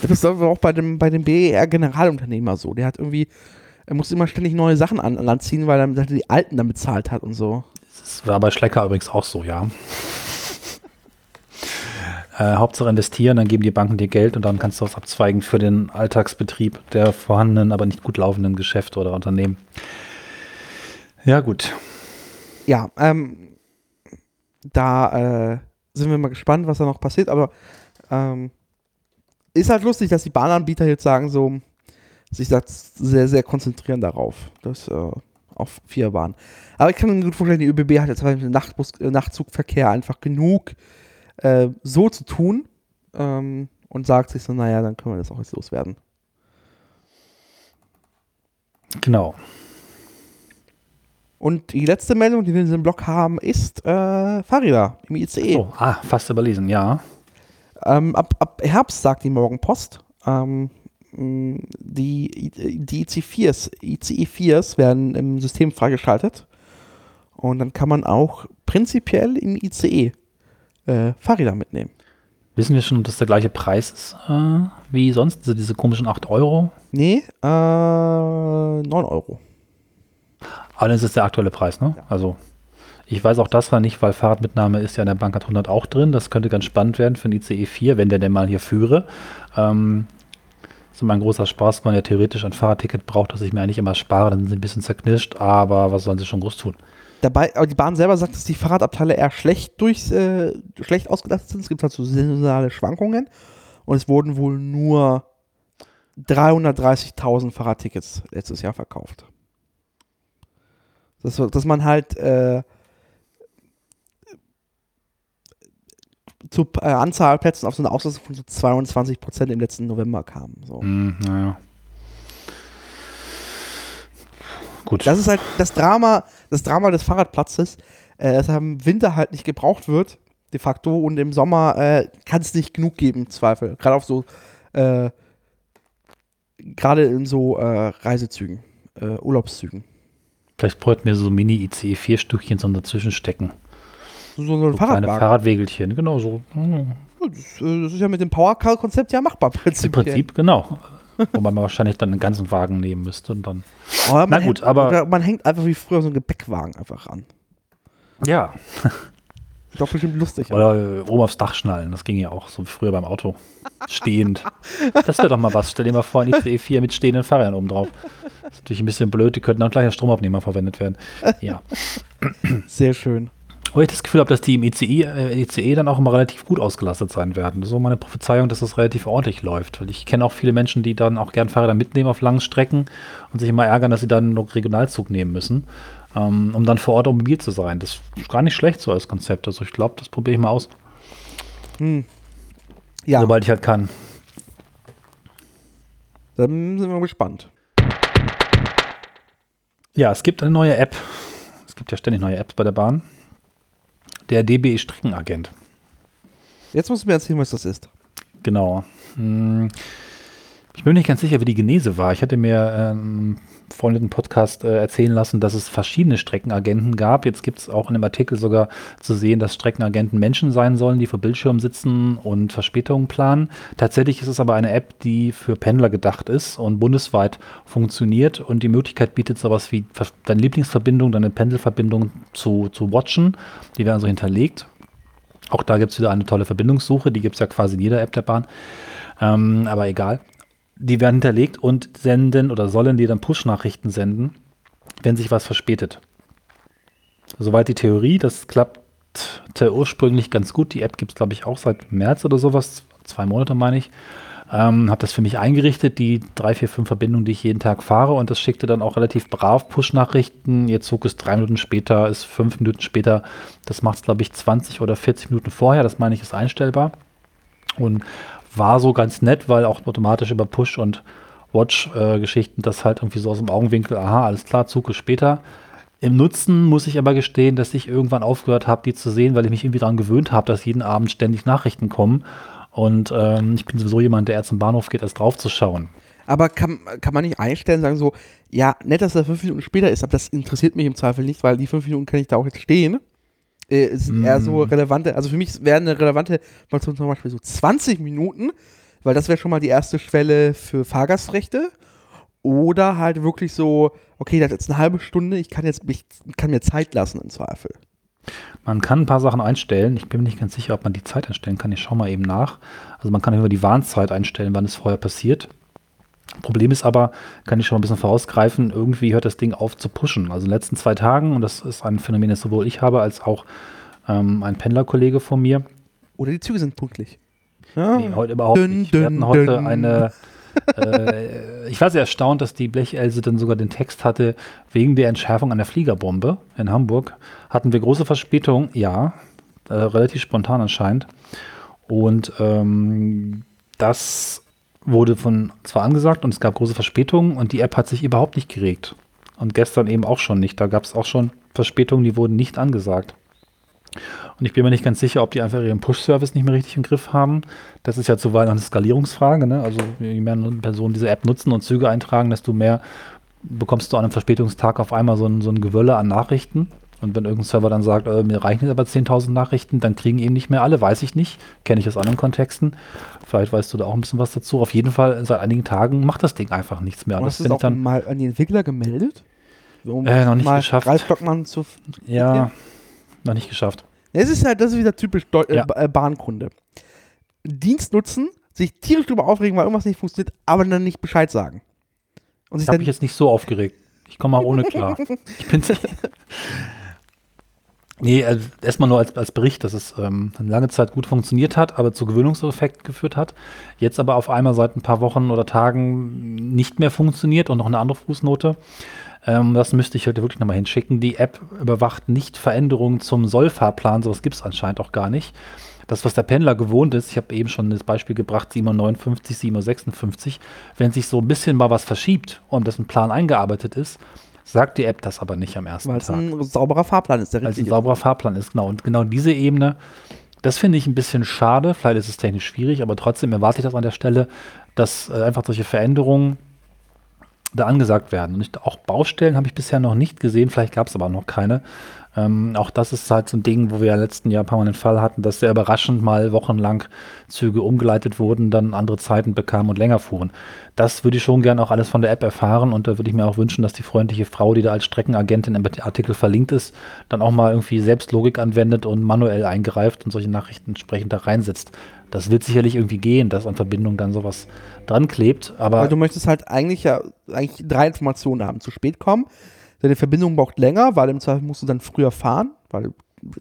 [0.00, 2.74] Das ist aber auch bei dem, bei dem BER Generalunternehmer so.
[2.74, 3.28] Der hat irgendwie
[3.86, 7.10] er muss immer ständig neue Sachen an Land ziehen, weil er die alten dann bezahlt
[7.10, 7.64] hat und so.
[8.00, 9.68] Das war bei Schlecker übrigens auch so, ja.
[12.38, 15.42] äh, Hauptsache investieren, dann geben die Banken dir Geld und dann kannst du was abzweigen
[15.42, 19.56] für den Alltagsbetrieb der vorhandenen, aber nicht gut laufenden Geschäfte oder Unternehmen.
[21.24, 21.72] Ja, gut.
[22.66, 23.56] Ja, ähm,
[24.72, 25.58] da äh,
[25.94, 27.50] sind wir mal gespannt, was da noch passiert, aber
[28.10, 28.50] ähm,
[29.54, 31.60] ist halt lustig, dass die Bahnanbieter jetzt sagen so,
[32.30, 34.50] sich das sehr, sehr konzentrieren darauf.
[34.62, 35.10] Das äh,
[35.54, 36.34] auf vier Bahnen.
[36.78, 39.90] Aber ich kann mir gut vorstellen, die ÖBB hat jetzt mit dem Nachtbus, äh, Nachtzugverkehr
[39.90, 40.72] einfach genug
[41.38, 42.68] äh, so zu tun
[43.14, 45.96] ähm, und sagt sich so, naja, dann können wir das auch jetzt loswerden.
[49.00, 49.34] Genau.
[51.42, 55.56] Und die letzte Meldung, die wir in diesem Blog haben, ist äh, Fahrräder im ICE.
[55.56, 57.00] Oh, ah, fast überlesen, ja.
[57.84, 59.98] Ähm, ab, ab Herbst sagt die Morgenpost.
[60.24, 60.70] Ähm,
[61.10, 66.46] die, die IC4s, ICE4s werden im System freigeschaltet.
[67.34, 70.12] Und dann kann man auch prinzipiell im ICE
[70.86, 71.90] äh, Fahrräder mitnehmen.
[72.54, 74.60] Wissen wir schon, ob das der gleiche Preis ist äh,
[74.92, 75.38] wie sonst?
[75.40, 76.70] Also diese komischen 8 Euro?
[76.92, 79.40] Nee, äh, 9 Euro.
[80.82, 81.94] Aber das ist der aktuelle Preis, ne?
[81.96, 82.02] Ja.
[82.08, 82.34] Also
[83.06, 85.86] ich weiß auch das war nicht, weil Fahrradmitnahme ist ja in der Bankart 100 auch
[85.86, 86.10] drin.
[86.10, 89.06] Das könnte ganz spannend werden für den ICE 4, wenn der denn mal hier führe.
[89.56, 90.08] Ähm,
[90.92, 93.78] ist immer ein großer Spaß, man ja theoretisch ein Fahrradticket braucht, das ich mir eigentlich
[93.78, 96.74] immer spare, dann sind sie ein bisschen zerknirscht, aber was sollen sie schon groß tun?
[97.20, 101.50] Dabei, aber die Bahn selber sagt, dass die Fahrradabteile eher schlecht durch, äh, schlecht ausgelastet
[101.50, 101.60] sind.
[101.60, 103.28] Es gibt halt so saisonale Schwankungen
[103.84, 105.26] und es wurden wohl nur
[106.18, 109.26] 330.000 Fahrradtickets letztes Jahr verkauft.
[111.22, 112.62] Das, dass man halt äh,
[116.50, 120.22] zur äh, Anzahl Plätzen auf so eine Auslastung von so 22 Prozent im letzten November
[120.22, 120.54] kam.
[120.64, 120.80] So.
[120.82, 121.56] Mm, naja.
[124.84, 125.06] Gut.
[125.06, 127.78] Das ist halt das Drama, das Drama des Fahrradplatzes,
[128.18, 130.18] äh, dass im Winter halt nicht gebraucht wird,
[130.52, 133.76] de facto, und im Sommer äh, kann es nicht genug geben, im Zweifel.
[133.76, 134.24] Gerade auf so,
[134.72, 135.10] äh,
[136.58, 138.62] gerade in so äh, Reisezügen,
[139.00, 139.84] äh, Urlaubszügen.
[140.62, 143.50] Vielleicht bräuchten wir so Mini-ICE-4-Stückchen so dazwischen stecken.
[144.36, 146.40] So, so, ein so kleine Fahrradwegelchen, genau so.
[146.54, 149.50] Das, äh, das, ist ja mit dem Powercar-Konzept ja machbar.
[149.50, 150.06] Prinzipiell.
[150.06, 150.78] Im Prinzip, genau.
[151.16, 153.64] Wobei man wahrscheinlich dann einen ganzen Wagen nehmen müsste und dann.
[154.08, 155.04] Aber Na gut, hängt, aber.
[155.04, 157.24] Man hängt einfach wie früher so einen Gepäckwagen einfach an.
[158.24, 158.54] Ja.
[159.78, 160.50] Doch bestimmt lustig.
[160.50, 163.34] Oder äh, oben aufs Dach schnallen, das ging ja auch so früher beim Auto.
[163.88, 164.44] Stehend.
[165.06, 165.70] Das wäre doch mal was.
[165.70, 167.88] Stell dir mal vor, ein ICE4 mit stehenden Fahrrädern oben drauf.
[168.42, 170.96] Das ist natürlich ein bisschen blöd, die könnten dann gleich als Stromabnehmer verwendet werden.
[171.40, 171.62] Ja.
[172.66, 173.30] Sehr schön.
[173.74, 176.44] Wo ich das Gefühl habe, dass die im ECE, äh, ECE dann auch immer relativ
[176.44, 177.62] gut ausgelastet sein werden.
[177.62, 179.80] So meine Prophezeiung, dass das relativ ordentlich läuft.
[179.80, 182.84] Weil ich kenne auch viele Menschen, die dann auch gern Fahrräder mitnehmen auf langen Strecken
[183.32, 185.64] und sich immer ärgern, dass sie dann noch Regionalzug nehmen müssen,
[186.14, 187.78] ähm, um dann vor Ort auch mobil zu sein.
[187.78, 189.46] Das ist gar nicht schlecht so als Konzept.
[189.46, 190.68] Also ich glaube, das probiere ich mal aus.
[191.78, 192.04] Hm.
[193.04, 193.20] Ja.
[193.20, 193.88] Sobald ich halt kann.
[196.36, 197.48] Dann sind wir gespannt.
[199.94, 200.96] Ja, es gibt eine neue App.
[201.66, 203.02] Es gibt ja ständig neue Apps bei der Bahn
[204.32, 205.50] der DB Streckenagent.
[206.72, 207.88] Jetzt musst du mir erzählen, was das ist.
[208.42, 208.82] Genau.
[209.16, 209.68] Hm.
[210.74, 212.12] Ich bin nicht ganz sicher, wie die Genese war.
[212.12, 213.36] Ich hatte mir ähm,
[213.82, 217.26] im Podcast äh, erzählen lassen, dass es verschiedene Streckenagenten gab.
[217.26, 218.68] Jetzt gibt es auch in dem Artikel sogar
[219.00, 223.50] zu sehen, dass Streckenagenten Menschen sein sollen, die vor Bildschirmen sitzen und Verspätungen planen.
[223.76, 228.62] Tatsächlich ist es aber eine App, die für Pendler gedacht ist und bundesweit funktioniert und
[228.62, 229.84] die Möglichkeit bietet, sowas wie
[230.24, 233.36] deine Lieblingsverbindung, deine Pendelverbindung zu, zu watchen.
[233.78, 234.66] Die werden so hinterlegt
[235.50, 238.00] Auch da gibt es wieder eine tolle Verbindungssuche, die gibt es ja quasi in jeder
[238.00, 238.46] App der Bahn.
[239.20, 240.20] Ähm, aber egal.
[240.84, 244.34] Die werden hinterlegt und senden oder sollen dir dann Push-Nachrichten senden,
[245.02, 246.00] wenn sich was verspätet.
[247.38, 248.80] Soweit die Theorie, das klappt
[249.60, 250.74] ursprünglich ganz gut.
[250.74, 253.90] Die App gibt es, glaube ich, auch seit März oder sowas, zwei Monate meine ich.
[254.52, 257.82] Ähm, habe das für mich eingerichtet, die drei, vier, fünf Verbindungen, die ich jeden Tag
[257.82, 260.68] fahre und das schickte dann auch relativ brav Push-Nachrichten.
[260.68, 263.22] Ihr Zug ist drei Minuten später, ist fünf Minuten später.
[263.64, 265.82] Das macht es, glaube ich, 20 oder 40 Minuten vorher.
[265.82, 266.92] Das meine ich, ist einstellbar.
[267.78, 268.04] Und
[268.54, 271.02] war so ganz nett, weil auch automatisch über Push- und
[271.52, 275.40] Watch-Geschichten äh, das halt irgendwie so aus dem Augenwinkel, aha, alles klar, Zug ist später.
[276.00, 279.44] Im Nutzen muss ich aber gestehen, dass ich irgendwann aufgehört habe, die zu sehen, weil
[279.44, 282.24] ich mich irgendwie daran gewöhnt habe, dass jeden Abend ständig Nachrichten kommen
[282.72, 285.90] und ähm, ich bin sowieso jemand, der erst zum Bahnhof geht, erst drauf zu schauen.
[286.26, 288.12] Aber kann, kann man nicht einstellen, sagen so,
[288.50, 291.42] ja, nett, dass er fünf Minuten später ist, aber das interessiert mich im Zweifel nicht,
[291.42, 293.00] weil die fünf Minuten kann ich da auch jetzt stehen.
[293.72, 294.24] Äh, sind mm.
[294.26, 298.50] eher so relevante, also für mich wäre eine relevante Information zum Beispiel so 20 Minuten,
[299.02, 301.70] weil das wäre schon mal die erste Schwelle für Fahrgastrechte.
[302.42, 306.04] Oder halt wirklich so, okay, das ist jetzt eine halbe Stunde, ich kann jetzt mich,
[306.36, 307.70] kann mir Zeit lassen im Zweifel.
[308.64, 309.96] Man kann ein paar Sachen einstellen.
[309.96, 311.72] Ich bin mir nicht ganz sicher, ob man die Zeit einstellen kann.
[311.72, 312.58] Ich schaue mal eben nach.
[312.98, 315.48] Also man kann über die Warnzeit einstellen, wann es vorher passiert.
[316.40, 317.12] Problem ist aber,
[317.44, 320.30] kann ich schon ein bisschen vorausgreifen, irgendwie hört das Ding auf zu pushen.
[320.30, 323.02] Also in den letzten zwei Tagen, und das ist ein Phänomen, das sowohl ich habe,
[323.02, 323.44] als auch
[324.08, 325.62] ähm, ein Pendlerkollege von mir.
[326.16, 327.18] Oder die Züge sind pünktlich.
[327.76, 327.96] Ja.
[327.96, 328.92] Nee, heute überhaupt dün, nicht.
[328.92, 329.66] Wir hatten heute dün.
[329.66, 330.12] eine
[330.76, 334.34] äh, ich war sehr erstaunt, dass die Blechelse dann sogar den Text hatte,
[334.70, 337.16] wegen der Entschärfung einer Fliegerbombe in Hamburg
[337.50, 339.14] hatten wir große Verspätung, ja,
[339.68, 341.06] äh, relativ spontan anscheinend.
[341.88, 343.42] Und ähm,
[343.78, 344.41] das
[344.84, 348.36] wurde von zwar angesagt und es gab große Verspätungen und die App hat sich überhaupt
[348.36, 348.96] nicht geregt.
[349.36, 350.60] Und gestern eben auch schon nicht.
[350.60, 353.14] Da gab es auch schon Verspätungen, die wurden nicht angesagt.
[354.38, 356.76] Und ich bin mir nicht ganz sicher, ob die einfach ihren Push-Service nicht mehr richtig
[356.76, 357.42] im Griff haben.
[357.82, 359.46] Das ist ja zuweilen eine Skalierungsfrage.
[359.46, 359.62] Ne?
[359.62, 362.80] Also je mehr Personen diese App nutzen und Züge eintragen, desto mehr
[363.42, 366.68] bekommst du an einem Verspätungstag auf einmal so ein, so ein Gewölle an Nachrichten.
[367.02, 370.20] Und wenn irgendein Server dann sagt, äh, mir reichen jetzt aber 10.000 Nachrichten, dann kriegen
[370.20, 371.40] eben nicht mehr alle, weiß ich nicht.
[371.64, 372.76] Kenne ich aus anderen Kontexten.
[373.26, 374.60] Vielleicht weißt du da auch ein bisschen was dazu.
[374.60, 377.18] Auf jeden Fall, seit einigen Tagen macht das Ding einfach nichts mehr.
[377.18, 379.24] Und hast du es auch dann mal an die Entwickler gemeldet?
[379.84, 380.86] Um äh, noch nicht geschafft.
[380.86, 381.66] Ralf Blockmann zu
[382.06, 382.52] ja,
[383.24, 383.84] noch nicht geschafft.
[384.12, 385.66] Es ist halt, das ist wieder typisch Deu äh, ja.
[385.74, 386.50] äh, Bahnkunde.
[387.42, 391.62] Dienst nutzen, sich tierisch drüber aufregen, weil irgendwas nicht funktioniert, aber dann nicht Bescheid sagen.
[392.48, 393.74] Und ich habe mich jetzt nicht so aufgeregt.
[394.08, 394.96] Ich komme mal ohne klar.
[395.38, 395.62] ich bin
[398.04, 401.78] Nee, also erstmal nur als, als Bericht, dass es ähm, lange Zeit gut funktioniert hat,
[401.78, 403.32] aber zu Gewöhnungseffekten geführt hat.
[403.78, 407.66] Jetzt aber auf einmal seit ein paar Wochen oder Tagen nicht mehr funktioniert und noch
[407.66, 408.56] eine andere Fußnote.
[409.24, 410.98] Ähm, das müsste ich heute wirklich nochmal hinschicken.
[410.98, 415.32] Die App überwacht nicht Veränderungen zum Sollfahrplan, sowas gibt es anscheinend auch gar nicht.
[415.86, 420.40] Das, was der Pendler gewohnt ist, ich habe eben schon das Beispiel gebracht, 759, 756,
[420.76, 424.00] wenn sich so ein bisschen mal was verschiebt und das ein Plan eingearbeitet ist,
[424.44, 426.16] sagt die App das aber nicht am ersten Weil Tag.
[426.16, 428.68] Weil es ein sauberer Fahrplan ist, der Weil es ein sauberer Fahrplan ist, genau.
[428.68, 429.76] Und genau diese Ebene,
[430.42, 431.74] das finde ich ein bisschen schade.
[431.74, 434.28] Vielleicht ist es technisch schwierig, aber trotzdem erwarte ich das an der Stelle,
[434.74, 436.38] dass äh, einfach solche Veränderungen
[437.54, 438.36] da angesagt werden.
[438.36, 441.62] Und auch Baustellen habe ich bisher noch nicht gesehen, vielleicht gab es aber noch keine.
[442.14, 444.58] Ähm, auch das ist halt so ein Ding, wo wir ja letzten Jahr ein paar
[444.58, 446.84] Mal den Fall hatten, dass sehr überraschend mal wochenlang
[447.28, 450.30] Züge umgeleitet wurden, dann andere Zeiten bekamen und länger fuhren.
[450.76, 453.16] Das würde ich schon gerne auch alles von der App erfahren und da würde ich
[453.16, 456.74] mir auch wünschen, dass die freundliche Frau, die da als Streckenagentin im Artikel verlinkt ist,
[457.08, 461.18] dann auch mal irgendwie selbst Logik anwendet und manuell eingreift und solche Nachrichten entsprechend da
[461.18, 461.72] reinsetzt.
[462.10, 464.46] Das wird sicherlich irgendwie gehen, dass an Verbindung dann sowas
[464.84, 465.54] dran klebt.
[465.56, 467.00] Aber Weil du möchtest halt eigentlich ja
[467.32, 468.60] eigentlich drei Informationen haben.
[468.60, 469.24] Zu spät kommen,
[469.82, 472.92] deine Verbindung braucht länger, weil im Zweifel musst du dann früher fahren, weil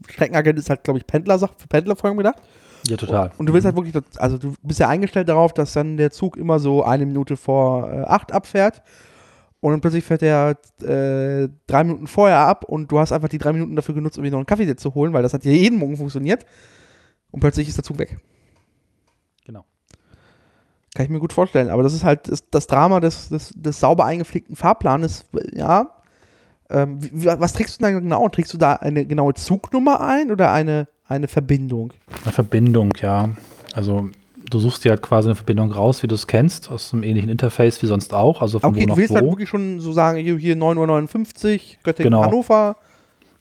[0.09, 2.41] Streckenagent ist halt, glaube ich, Pendler-Sache für Pendlerfolgen gedacht.
[2.87, 3.31] Ja, total.
[3.37, 6.35] Und du willst halt wirklich, also du bist ja eingestellt darauf, dass dann der Zug
[6.37, 8.81] immer so eine Minute vor äh, acht abfährt.
[9.59, 13.37] Und dann plötzlich fährt er äh, drei Minuten vorher ab und du hast einfach die
[13.37, 15.51] drei Minuten dafür genutzt, um dir noch einen Kaffee zu holen, weil das hat ja
[15.51, 16.45] jeden Morgen funktioniert.
[17.29, 18.17] Und plötzlich ist der Zug weg.
[19.45, 19.63] Genau.
[20.95, 21.69] Kann ich mir gut vorstellen.
[21.69, 25.25] Aber das ist halt das, das Drama des, des, des sauber eingepflegten Fahrplanes.
[25.53, 26.00] Ja.
[26.71, 28.29] Ähm, was trägst du da genau?
[28.29, 31.91] Trägst du da eine genaue Zugnummer ein oder eine, eine Verbindung?
[32.23, 33.29] Eine Verbindung, ja.
[33.73, 34.09] Also
[34.49, 37.29] du suchst dir halt quasi eine Verbindung raus, wie du es kennst, aus einem ähnlichen
[37.29, 38.41] Interface wie sonst auch.
[38.41, 39.27] Also von okay, wo nach du willst halt wo.
[39.27, 42.25] halt wirklich schon so sagen, hier, hier 9.59 Uhr, Göttingen, genau.
[42.25, 42.77] Hannover.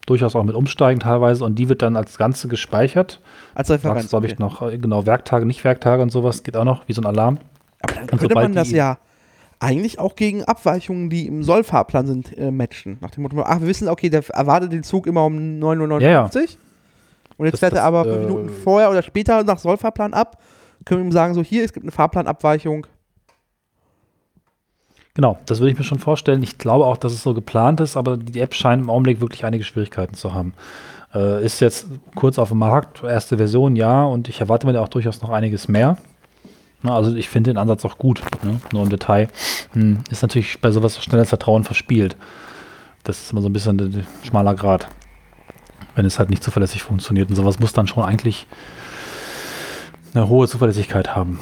[0.06, 3.20] Durchaus auch mit Umsteigen teilweise und die wird dann als Ganze gespeichert.
[3.54, 4.08] Als Referenz.
[4.08, 7.02] glaube ich, noch, äh, genau, Werktage, nicht Werktage und sowas geht auch noch, wie so
[7.02, 7.38] ein Alarm.
[7.82, 8.98] Aber dann könnte man das ja
[9.60, 12.98] eigentlich auch gegen Abweichungen, die im Sollfahrplan sind, äh, matchen.
[13.00, 16.00] Nach dem Motto, ach, wir wissen, okay, der erwartet den Zug immer um 9.59 Uhr.
[16.00, 16.30] Ja, ja.
[17.36, 20.42] Und jetzt fährt er aber fünf äh, Minuten vorher oder später nach Sollfahrplan ab.
[20.84, 22.86] Können wir ihm sagen, so hier, es gibt eine Fahrplanabweichung.
[25.14, 26.42] Genau, das würde ich mir schon vorstellen.
[26.42, 29.44] Ich glaube auch, dass es so geplant ist, aber die App scheint im Augenblick wirklich
[29.44, 30.54] einige Schwierigkeiten zu haben.
[31.14, 34.82] Äh, ist jetzt kurz auf dem Markt, erste Version, ja, und ich erwarte mir da
[34.82, 35.98] auch durchaus noch einiges mehr.
[36.82, 38.60] Na, also ich finde den Ansatz auch gut, ne?
[38.72, 39.28] nur im Detail.
[39.72, 42.16] Hm, ist natürlich bei sowas schnell das Vertrauen verspielt.
[43.04, 44.88] Das ist immer so ein bisschen ein schmaler Grad.
[45.94, 47.28] Wenn es halt nicht zuverlässig funktioniert.
[47.28, 48.46] Und sowas muss dann schon eigentlich
[50.14, 51.40] eine hohe Zuverlässigkeit haben.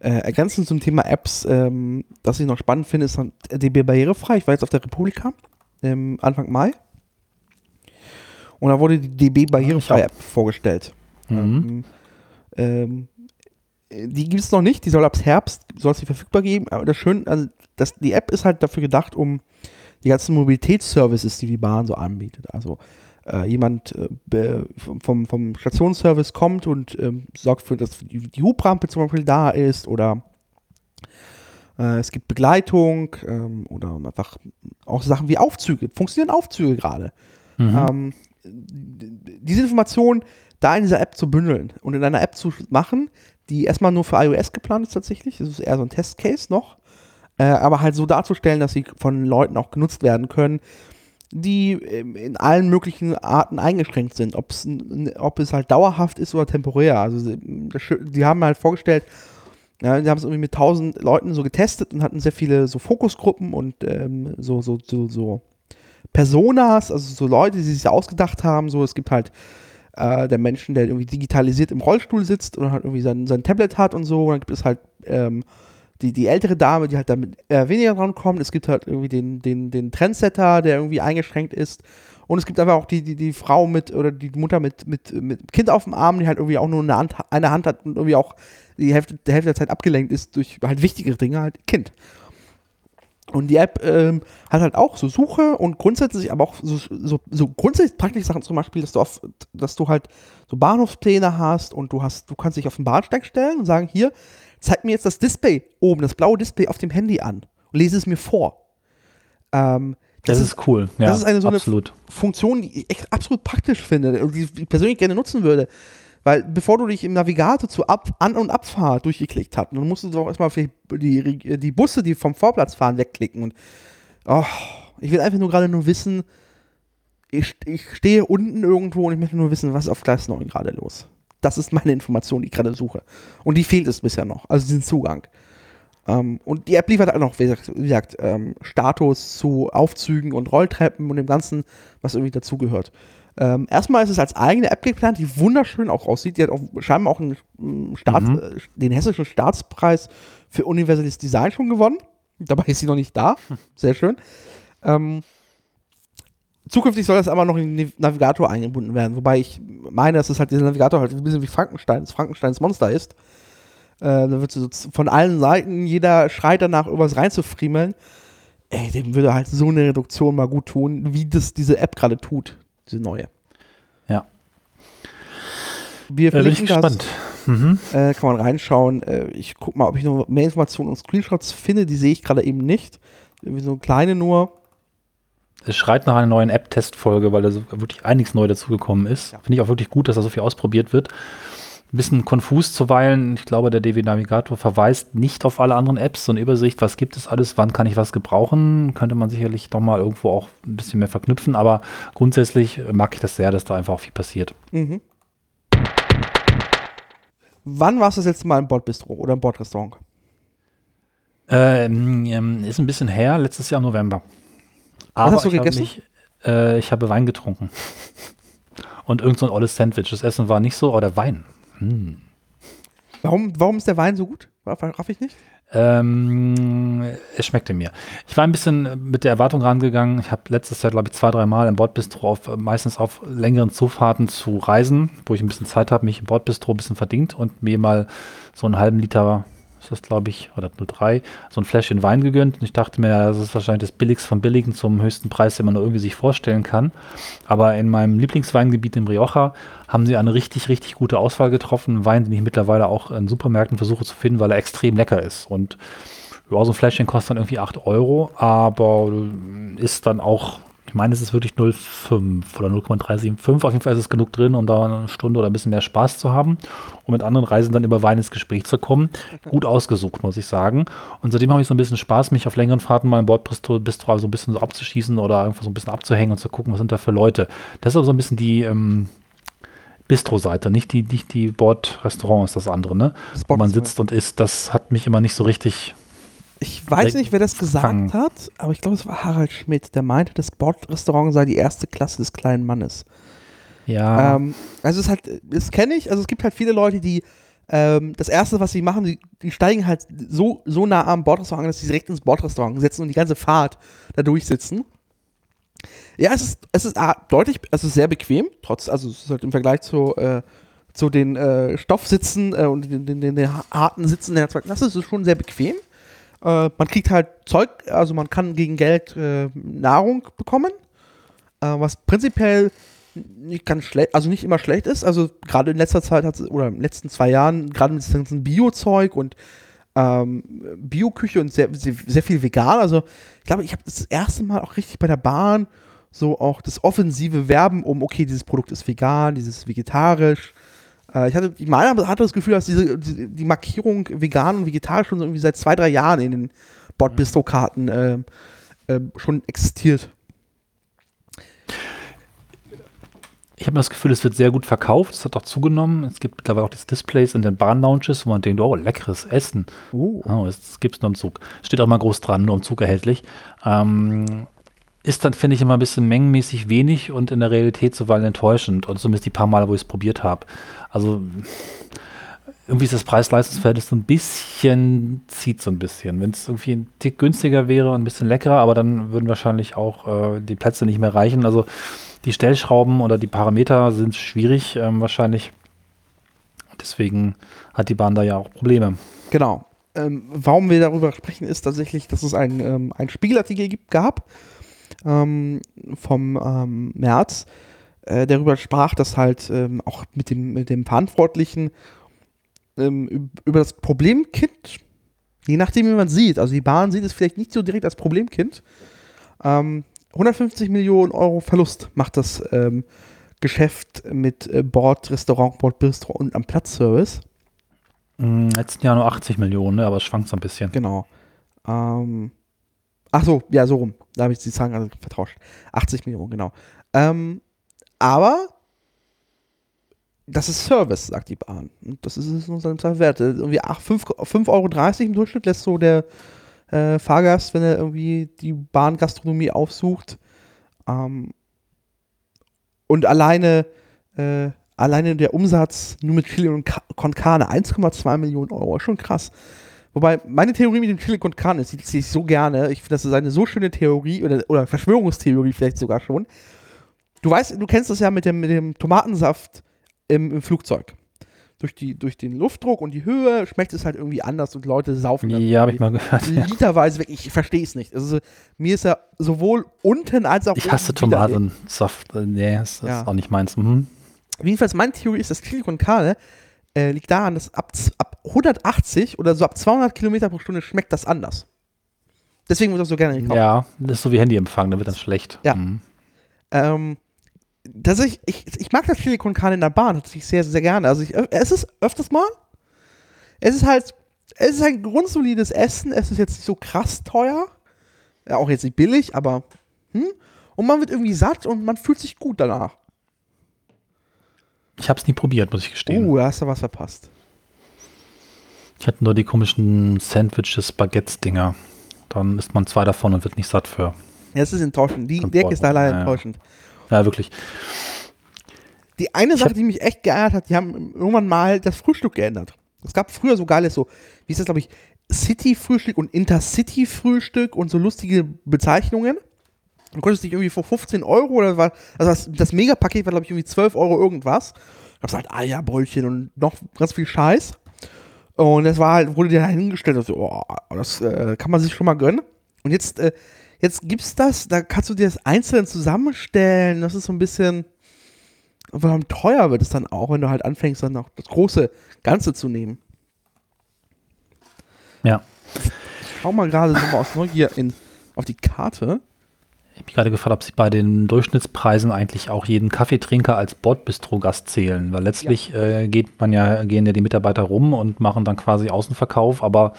[0.00, 4.38] Äh, ergänzend zum Thema Apps, ähm, das ich noch spannend finde, ist dann DB barrierefrei.
[4.38, 5.32] Ich war jetzt auf der Republika
[5.82, 6.72] ähm, Anfang Mai.
[8.58, 10.92] Und da wurde die DB barrierefrei App vorgestellt.
[11.28, 11.38] Mhm.
[11.38, 11.84] Ähm,
[12.56, 12.86] äh,
[13.90, 16.84] die gibt es noch nicht, die soll ab Herbst, soll es die verfügbar geben, aber
[16.84, 17.46] das Schöne, also
[17.76, 19.40] das, die App ist halt dafür gedacht, um
[20.04, 22.52] die ganzen Mobilitätsservices, die die Bahn so anbietet.
[22.52, 22.78] Also
[23.26, 24.64] äh, jemand äh,
[25.02, 29.50] vom, vom Stationsservice kommt und ähm, sorgt für, dass die, die Hubrampe zum Beispiel da
[29.50, 30.24] ist oder
[31.78, 34.38] äh, es gibt Begleitung ähm, oder einfach
[34.86, 35.90] auch Sachen wie Aufzüge.
[35.94, 37.12] Funktionieren Aufzüge gerade?
[37.58, 37.86] Mhm.
[37.88, 38.12] ähm,
[38.44, 40.24] diese Informationen
[40.62, 43.10] da in dieser App zu bündeln und in einer App zu machen,
[43.48, 45.38] die erstmal nur für iOS geplant ist tatsächlich.
[45.38, 46.78] Das ist eher so ein Testcase noch.
[47.38, 50.60] Äh, aber halt so darzustellen, dass sie von Leuten auch genutzt werden können,
[51.32, 54.36] die ähm, in allen möglichen Arten eingeschränkt sind.
[54.36, 54.68] Ob's,
[55.18, 57.00] ob es halt dauerhaft ist oder temporär.
[57.00, 59.04] Also die haben halt vorgestellt,
[59.82, 62.78] ja, die haben es irgendwie mit 1000 Leuten so getestet und hatten sehr viele so
[62.78, 65.42] Fokusgruppen und ähm, so, so, so, so
[66.12, 68.68] Personas, also so Leute, die sich ausgedacht haben.
[68.68, 69.32] So, es gibt halt
[69.94, 73.78] äh, der Menschen, der irgendwie digitalisiert im Rollstuhl sitzt und halt irgendwie sein, sein Tablet
[73.78, 74.26] hat und so.
[74.26, 75.44] Und dann gibt es halt ähm,
[76.00, 78.40] die, die ältere Dame, die halt damit äh, weniger dran kommt.
[78.40, 81.82] Es gibt halt irgendwie den, den, den Trendsetter, der irgendwie eingeschränkt ist.
[82.26, 85.12] Und es gibt aber auch die, die, die Frau mit oder die Mutter mit, mit,
[85.12, 87.84] mit Kind auf dem Arm, die halt irgendwie auch nur eine Hand, eine Hand hat
[87.84, 88.34] und irgendwie auch
[88.78, 91.92] die Hälfte, der Hälfte der Zeit abgelenkt ist durch halt wichtigere Dinge, halt Kind.
[93.34, 97.20] Und die App ähm, hat halt auch so Suche und grundsätzlich aber auch so, so,
[97.30, 99.20] so grundsätzlich praktische Sachen zum Beispiel, dass du, auf,
[99.52, 100.08] dass du halt
[100.50, 103.88] so Bahnhofspläne hast und du hast, du kannst dich auf den Bahnsteig stellen und sagen,
[103.92, 104.12] hier,
[104.60, 107.36] zeig mir jetzt das Display oben, das blaue Display auf dem Handy an
[107.72, 108.66] und lese es mir vor.
[109.52, 110.88] Ähm, Das, ist cool.
[110.98, 111.92] Ja, das ist eine so eine- absolut.
[112.08, 115.68] Funktion, die ich echt absolut praktisch finde und die ich persönlich gerne nutzen würde.
[116.24, 120.04] Weil bevor du dich im Navigator zu Ab An- und Abfahrt durchgeklickt hast, dann musst
[120.04, 120.50] du doch erstmal
[120.92, 123.42] die, die Busse, die vom Vorplatz fahren, wegklicken.
[123.42, 123.54] Und
[124.26, 124.44] oh,
[125.00, 126.22] ich will einfach nur gerade nur wissen,
[127.32, 130.70] ich, ich stehe unten irgendwo und ich möchte nur wissen, was auf Gleis 9 gerade
[130.70, 131.08] los.
[131.40, 133.02] Das ist meine Information, die ich gerade suche.
[133.42, 135.26] Und die fehlt es bisher noch, also diesen Zugang.
[136.06, 140.32] Ähm, und die App liefert auch noch, wie gesagt, wie gesagt ähm, Status zu Aufzügen
[140.32, 141.64] und Rolltreppen und dem Ganzen,
[142.00, 142.92] was irgendwie dazugehört.
[143.38, 146.36] Ähm, erstmal ist es als eigene App geplant, die wunderschön auch aussieht.
[146.36, 148.38] Die hat auch scheinbar auch einen, mm, Staats, Mhm.
[148.38, 150.08] äh, den hessischen Staatspreis
[150.50, 151.98] für universelles Design schon gewonnen.
[152.38, 153.36] Dabei ist sie noch nicht da.
[153.74, 154.16] Sehr schön.
[154.82, 155.22] Ähm,
[156.68, 159.60] zukünftig soll das aber noch in den Navigator eingebunden werden, wobei ich
[159.90, 163.14] meine, dass es halt dieser Navigator halt ein bisschen wie Frankenstein, das Frankensteins Monster ist.
[164.00, 167.94] Äh, da wird so von allen Seiten jeder schreit danach, irgendwas reinzufriemeln.
[168.70, 172.16] Ey, dem würde halt so eine Reduktion mal gut tun, wie das diese App gerade
[172.16, 172.58] tut,
[172.92, 173.28] diese neue.
[174.08, 174.26] Ja.
[176.08, 177.04] Wir Äh, bin ich gespannt.
[177.46, 177.78] Mhm.
[177.92, 179.02] äh, kann man reinschauen.
[179.02, 182.22] Äh, ich guck mal, ob ich noch mehr Informationen und Screenshots finde, die sehe ich
[182.22, 183.00] gerade eben nicht.
[183.42, 184.52] Irgendwie so kleine nur.
[185.64, 189.32] Es schreit nach einer neuen App-Testfolge, weil da so wirklich einiges neu dazugekommen ist.
[189.32, 189.38] Ja.
[189.40, 191.08] Finde ich auch wirklich gut, dass da so viel ausprobiert wird.
[191.92, 193.34] Ein bisschen konfus zuweilen.
[193.34, 196.96] Ich glaube, der DW Navigator verweist nicht auf alle anderen Apps, so eine Übersicht, was
[196.96, 200.48] gibt es alles, wann kann ich was gebrauchen, könnte man sicherlich doch mal irgendwo auch
[200.66, 201.82] ein bisschen mehr verknüpfen, aber
[202.14, 204.54] grundsätzlich mag ich das sehr, dass da einfach auch viel passiert.
[204.70, 205.02] Mhm.
[207.64, 209.96] Wann warst du das letzte Mal im Bordbistro oder im Bordrestaurant?
[211.48, 214.22] Ähm, ähm, ist ein bisschen her, letztes Jahr im November.
[215.14, 215.82] Aber hast du ich habe gegessen?
[215.82, 216.02] mich-
[216.44, 217.70] äh, ich habe Wein getrunken.
[219.04, 220.08] Und irgend so ein olles Sandwich.
[220.10, 221.44] Das Essen war nicht so, oder Wein.
[221.78, 222.18] Hm.
[223.22, 224.48] Warum, warum ist der Wein so gut?
[224.66, 225.36] Raff ich nicht?
[225.74, 227.02] Ähm,
[227.36, 227.92] es schmeckte mir.
[228.28, 230.18] Ich war ein bisschen mit der Erwartung rangegangen.
[230.20, 233.70] Ich habe letztes Jahr, glaube ich, zwei, drei Mal im Bordbistro auf, meistens auf längeren
[233.70, 237.34] Zufahrten zu reisen, wo ich ein bisschen Zeit habe, mich im Bordbistro ein bisschen verdient
[237.34, 238.06] und mir mal
[238.54, 239.44] so einen halben Liter,
[239.80, 242.56] ist das glaube ich, oder nur drei, so ein Fläschchen Wein gegönnt.
[242.56, 245.64] Und ich dachte mir, das ist wahrscheinlich das Billigste vom Billigen zum höchsten Preis, den
[245.64, 246.92] man nur irgendwie sich vorstellen kann.
[247.46, 249.54] Aber in meinem Lieblingsweingebiet in Rioja
[249.92, 252.06] haben sie eine richtig, richtig gute Auswahl getroffen.
[252.06, 255.50] Wein, den ich mittlerweile auch in Supermärkten versuche zu finden, weil er extrem lecker ist.
[255.50, 255.76] Und
[256.50, 259.12] ja, so ein Fläschchen kostet dann irgendwie 8 Euro, aber
[259.76, 263.64] ist dann auch Ich meine, es ist wirklich 0,5 oder 0,375.
[263.64, 265.82] Auf jeden Fall ist es genug drin, um da eine Stunde oder ein bisschen mehr
[265.82, 266.56] Spaß zu haben,
[267.04, 269.10] um mit anderen Reisen dann über Wein ins Gespräch zu kommen.
[269.48, 270.86] Gut ausgesucht, muss ich sagen.
[271.20, 273.78] Und seitdem habe ich so ein bisschen Spaß, mich auf längeren Fahrten mal im Bordbistro
[273.78, 276.72] Bistro so ein bisschen so abzuschießen oder einfach so ein bisschen abzuhängen und zu gucken,
[276.72, 277.46] was sind da für Leute.
[277.82, 279.08] Das ist aber so ein bisschen die ähm,
[280.12, 283.14] Bistro-Seite, nicht die, nicht die Bordrestaurant ist das andere, ne?
[283.48, 284.40] Wo man sitzt und isst.
[284.40, 285.94] Das hat mich immer nicht so richtig
[286.60, 288.12] ich weiß nicht, wer das gesagt fangen.
[288.12, 291.86] hat, aber ich glaube, es war Harald Schmidt, der meinte, das Bordrestaurant sei die erste
[291.86, 293.06] Klasse des kleinen Mannes.
[293.86, 294.36] Ja.
[294.36, 297.24] Ähm, also es halt, das kenne ich, also es gibt halt viele Leute, die
[297.70, 301.66] ähm, das erste, was sie machen, die, die, steigen halt so, so nah am Bordrestaurant,
[301.66, 303.78] dass sie direkt ins Bordrestaurant setzen und die ganze Fahrt
[304.14, 304.84] da durchsitzen.
[306.16, 309.44] Ja, es ist, es ist deutlich, es ist sehr bequem, trotz, also es ist halt
[309.44, 310.42] im Vergleich zu, äh,
[310.92, 314.94] zu den äh, Stoffsitzen äh, und den, den, den, harten Sitzen der zweiten Klasse, ist
[314.94, 315.74] es schon sehr bequem.
[316.44, 320.70] Äh, man kriegt halt Zeug, also man kann gegen Geld äh, Nahrung bekommen,
[321.60, 322.70] äh, was prinzipiell
[323.14, 325.04] nicht ganz schlecht, also nicht immer schlecht ist.
[325.04, 328.12] Also gerade in letzter Zeit hat oder in den letzten zwei Jahren, gerade mit dem
[328.12, 329.36] ganzen Bio-Zeug und
[329.94, 330.42] ähm,
[330.76, 332.80] Bioküche und sehr, sehr, sehr, viel vegan.
[332.80, 333.02] Also
[333.38, 335.66] ich glaube, ich habe das erste Mal auch richtig bei der Bahn
[336.10, 340.52] so auch das offensive Werben um, okay, dieses Produkt ist vegan, dieses vegetarisch,
[341.14, 344.66] äh, ich hatte, ich meine, hatte das Gefühl, dass diese, die, die Markierung vegan und
[344.66, 346.50] vegetarisch schon irgendwie seit zwei, drei Jahren in den
[346.98, 348.18] Bordbistro-Karten äh,
[348.88, 350.08] äh, schon existiert.
[353.62, 355.14] Ich habe das Gefühl, es wird sehr gut verkauft.
[355.14, 356.02] Es hat auch zugenommen.
[356.02, 359.66] Es gibt mittlerweile auch das Displays in den Bahn-Lounges, wo man denkt, oh, leckeres Essen.
[359.92, 360.20] Uh.
[360.24, 361.38] Oh, das gibt es nur im Zug.
[361.62, 363.22] Steht auch mal groß dran, nur im Zug erhältlich.
[363.64, 364.48] Ähm,
[365.04, 368.88] ist dann, finde ich, immer ein bisschen mengenmäßig wenig und in der Realität zuweilen enttäuschend.
[368.88, 370.44] Und zumindest die paar Male, wo ich es probiert habe.
[370.90, 371.22] Also
[372.66, 376.20] irgendwie ist das Preis-Leistungs-Verhältnis so ein bisschen, zieht so ein bisschen.
[376.20, 379.76] Wenn es irgendwie ein Tick günstiger wäre und ein bisschen leckerer, aber dann würden wahrscheinlich
[379.76, 381.46] auch äh, die Plätze nicht mehr reichen.
[381.46, 381.64] Also
[382.24, 385.52] die Stellschrauben oder die Parameter sind schwierig ähm, wahrscheinlich.
[386.80, 387.34] Deswegen
[387.74, 388.96] hat die Bahn da ja auch Probleme.
[389.30, 389.66] Genau.
[389.94, 394.26] Ähm, warum wir darüber sprechen, ist tatsächlich, dass es einen, ähm, einen Spiegelartikel gibt, gab
[395.04, 395.60] ähm,
[395.94, 397.46] vom ähm, März,
[398.02, 401.70] äh, darüber sprach, dass halt ähm, auch mit dem, mit dem Verantwortlichen
[402.78, 404.78] ähm, über das Problemkind,
[405.46, 407.96] je nachdem, wie man sieht, also die Bahn sieht es vielleicht nicht so direkt als
[407.96, 408.62] Problemkind,
[410.12, 412.84] 150 ähm, Millionen Euro Verlust macht das ähm,
[413.40, 417.20] Geschäft mit äh, Bord, Restaurant, Bord, Bistro und am Platzservice.
[418.18, 419.86] Mm, letzten Jahr nur 80 Millionen, ne?
[419.86, 420.70] aber es schwankt so ein bisschen.
[420.72, 421.06] Genau.
[421.66, 422.30] Ähm,
[423.10, 423.94] ach so, ja, so rum.
[424.14, 425.36] Da habe ich die Zahlen also vertauscht.
[425.72, 426.52] 80 Millionen, genau.
[426.92, 427.40] Ähm,
[427.98, 428.48] aber
[430.26, 431.70] das ist Service, sagt die Bahn.
[431.84, 433.20] Und das ist es in unserem wert.
[433.20, 436.04] Irgendwie 5,30 Euro im Durchschnitt lässt so der
[436.72, 440.18] äh, Fahrgast, wenn er irgendwie die Bahngastronomie aufsucht.
[440.88, 441.32] Ähm,
[442.86, 443.66] und alleine,
[444.16, 448.78] äh, alleine der Umsatz nur mit Chili und Con Carne 1,2 Millionen Euro.
[448.78, 449.30] Schon krass.
[449.94, 452.72] Wobei meine Theorie mit dem Chili con Carne die ziehe ich so gerne.
[452.72, 456.26] Ich finde, das ist eine so schöne Theorie oder, oder Verschwörungstheorie vielleicht sogar schon.
[457.20, 459.62] Du weißt, du kennst das ja mit dem, mit dem Tomatensaft
[460.08, 460.94] im, im Flugzeug.
[461.62, 464.96] Durch, die, durch den Luftdruck und die Höhe schmeckt es halt irgendwie anders und Leute
[464.96, 466.26] saufen dann Ja, habe ich mal gehört.
[466.26, 467.08] Literweise weg.
[467.08, 467.94] Ich verstehe es nicht.
[467.94, 468.18] Also,
[468.58, 470.66] mir ist ja sowohl unten als auch ich.
[470.66, 472.12] Ich hasse Tomatensaft.
[472.16, 473.06] Nee, das ist ja.
[473.06, 473.56] auch nicht meins.
[473.56, 473.86] Mhm.
[474.42, 476.16] Jedenfalls, meine Theorie ist, dass Chili con Carne
[476.74, 480.92] äh, liegt daran, dass ab, ab 180 oder so ab 200 Kilometer pro Stunde schmeckt
[480.92, 481.46] das anders.
[482.48, 483.36] Deswegen wird das so gerne gekauft.
[483.36, 485.38] Ja, das ist so wie Handyempfang, da wird dann schlecht.
[485.44, 485.54] Ja.
[485.54, 485.80] Mhm.
[486.50, 486.96] Ähm,
[487.64, 490.60] dass ich, ich, ich mag das Chili con Carne in der Bahn tatsächlich sehr, sehr
[490.60, 490.88] gerne.
[490.88, 492.26] Also ich, es ist öfters mal.
[493.40, 493.94] Es ist halt,
[494.36, 495.92] es ist ein grundsolides Essen.
[495.92, 497.46] Es ist jetzt nicht so krass teuer.
[498.28, 499.44] Ja, auch jetzt nicht billig, aber
[499.92, 500.12] hm?
[500.54, 502.76] Und man wird irgendwie satt und man fühlt sich gut danach.
[504.78, 506.06] Ich habe es nie probiert, muss ich gestehen.
[506.06, 507.10] Uh, da hast du was verpasst.
[508.78, 511.54] Ich hatte nur die komischen Sandwiches, Baguettes-Dinger.
[512.08, 513.94] Dann isst man zwei davon und wird nicht satt für.
[514.34, 515.10] Ja, es ist enttäuschend.
[515.10, 516.38] Die Decke ist da leider ja, enttäuschend.
[516.92, 517.04] Ja.
[517.04, 517.30] Wirklich.
[518.98, 522.54] Die eine Sache, die mich echt geärgert hat, die haben irgendwann mal das Frühstück geändert.
[522.84, 523.88] Es gab früher so geiles, so,
[524.26, 524.68] wie ist das, glaube ich,
[525.10, 529.16] City-Frühstück und Intercity-Frühstück und so lustige Bezeichnungen.
[529.92, 533.24] Du konntest dich irgendwie vor 15 Euro oder war, also das, das Megapaket war, glaube
[533.24, 534.54] ich, irgendwie 12 Euro irgendwas.
[535.00, 537.52] Da gab halt Eierbrötchen und noch ganz viel Scheiß.
[538.36, 541.74] Und das war halt, wurde dir da hingestellt, also, oh, das äh, kann man sich
[541.74, 542.22] schon mal gönnen.
[542.62, 543.12] Und jetzt äh,
[543.62, 546.80] Jetzt gibt's das, da kannst du dir das einzeln zusammenstellen.
[546.80, 547.64] Das ist so ein bisschen.
[548.72, 551.70] Warum teuer wird es dann auch, wenn du halt anfängst, dann auch das große
[552.02, 552.78] Ganze zu nehmen?
[555.04, 555.22] Ja.
[555.54, 555.70] Ich
[556.20, 557.72] schau mal gerade so mal aus Neugier in,
[558.14, 559.00] auf die Karte.
[559.72, 563.54] Ich habe mich gerade gefragt, ob Sie bei den Durchschnittspreisen eigentlich auch jeden Kaffeetrinker als
[563.54, 565.62] Bordbistro-Gast zählen, weil letztlich ja.
[565.62, 569.72] Äh, geht man ja, gehen ja die Mitarbeiter rum und machen dann quasi Außenverkauf, aber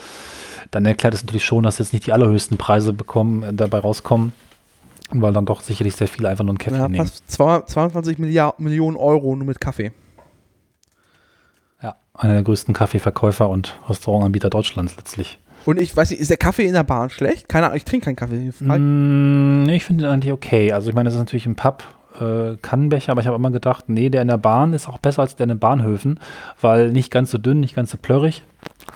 [0.72, 4.34] dann erklärt es natürlich schon, dass jetzt nicht die allerhöchsten Preise bekommen, äh, dabei rauskommen,
[5.12, 7.06] weil dann doch sicherlich sehr viele einfach nur einen Kaffee ja, nehmen.
[7.06, 9.92] Fast 22 Milliard, Millionen Euro nur mit Kaffee.
[11.84, 15.38] Ja, einer der größten Kaffeeverkäufer und Restaurantanbieter Deutschlands letztlich.
[15.66, 17.48] Und ich weiß nicht, ist der Kaffee in der Bahn schlecht?
[17.48, 18.52] Keine Ahnung, ich trinke keinen Kaffee.
[18.60, 20.72] Mm, ich finde den eigentlich okay.
[20.72, 21.84] Also ich meine, das ist natürlich ein Pub,
[22.20, 25.22] äh, Kannenbecher, aber ich habe immer gedacht, nee, der in der Bahn ist auch besser
[25.22, 26.20] als der in den Bahnhöfen,
[26.62, 28.44] weil nicht ganz so dünn, nicht ganz so plörrig,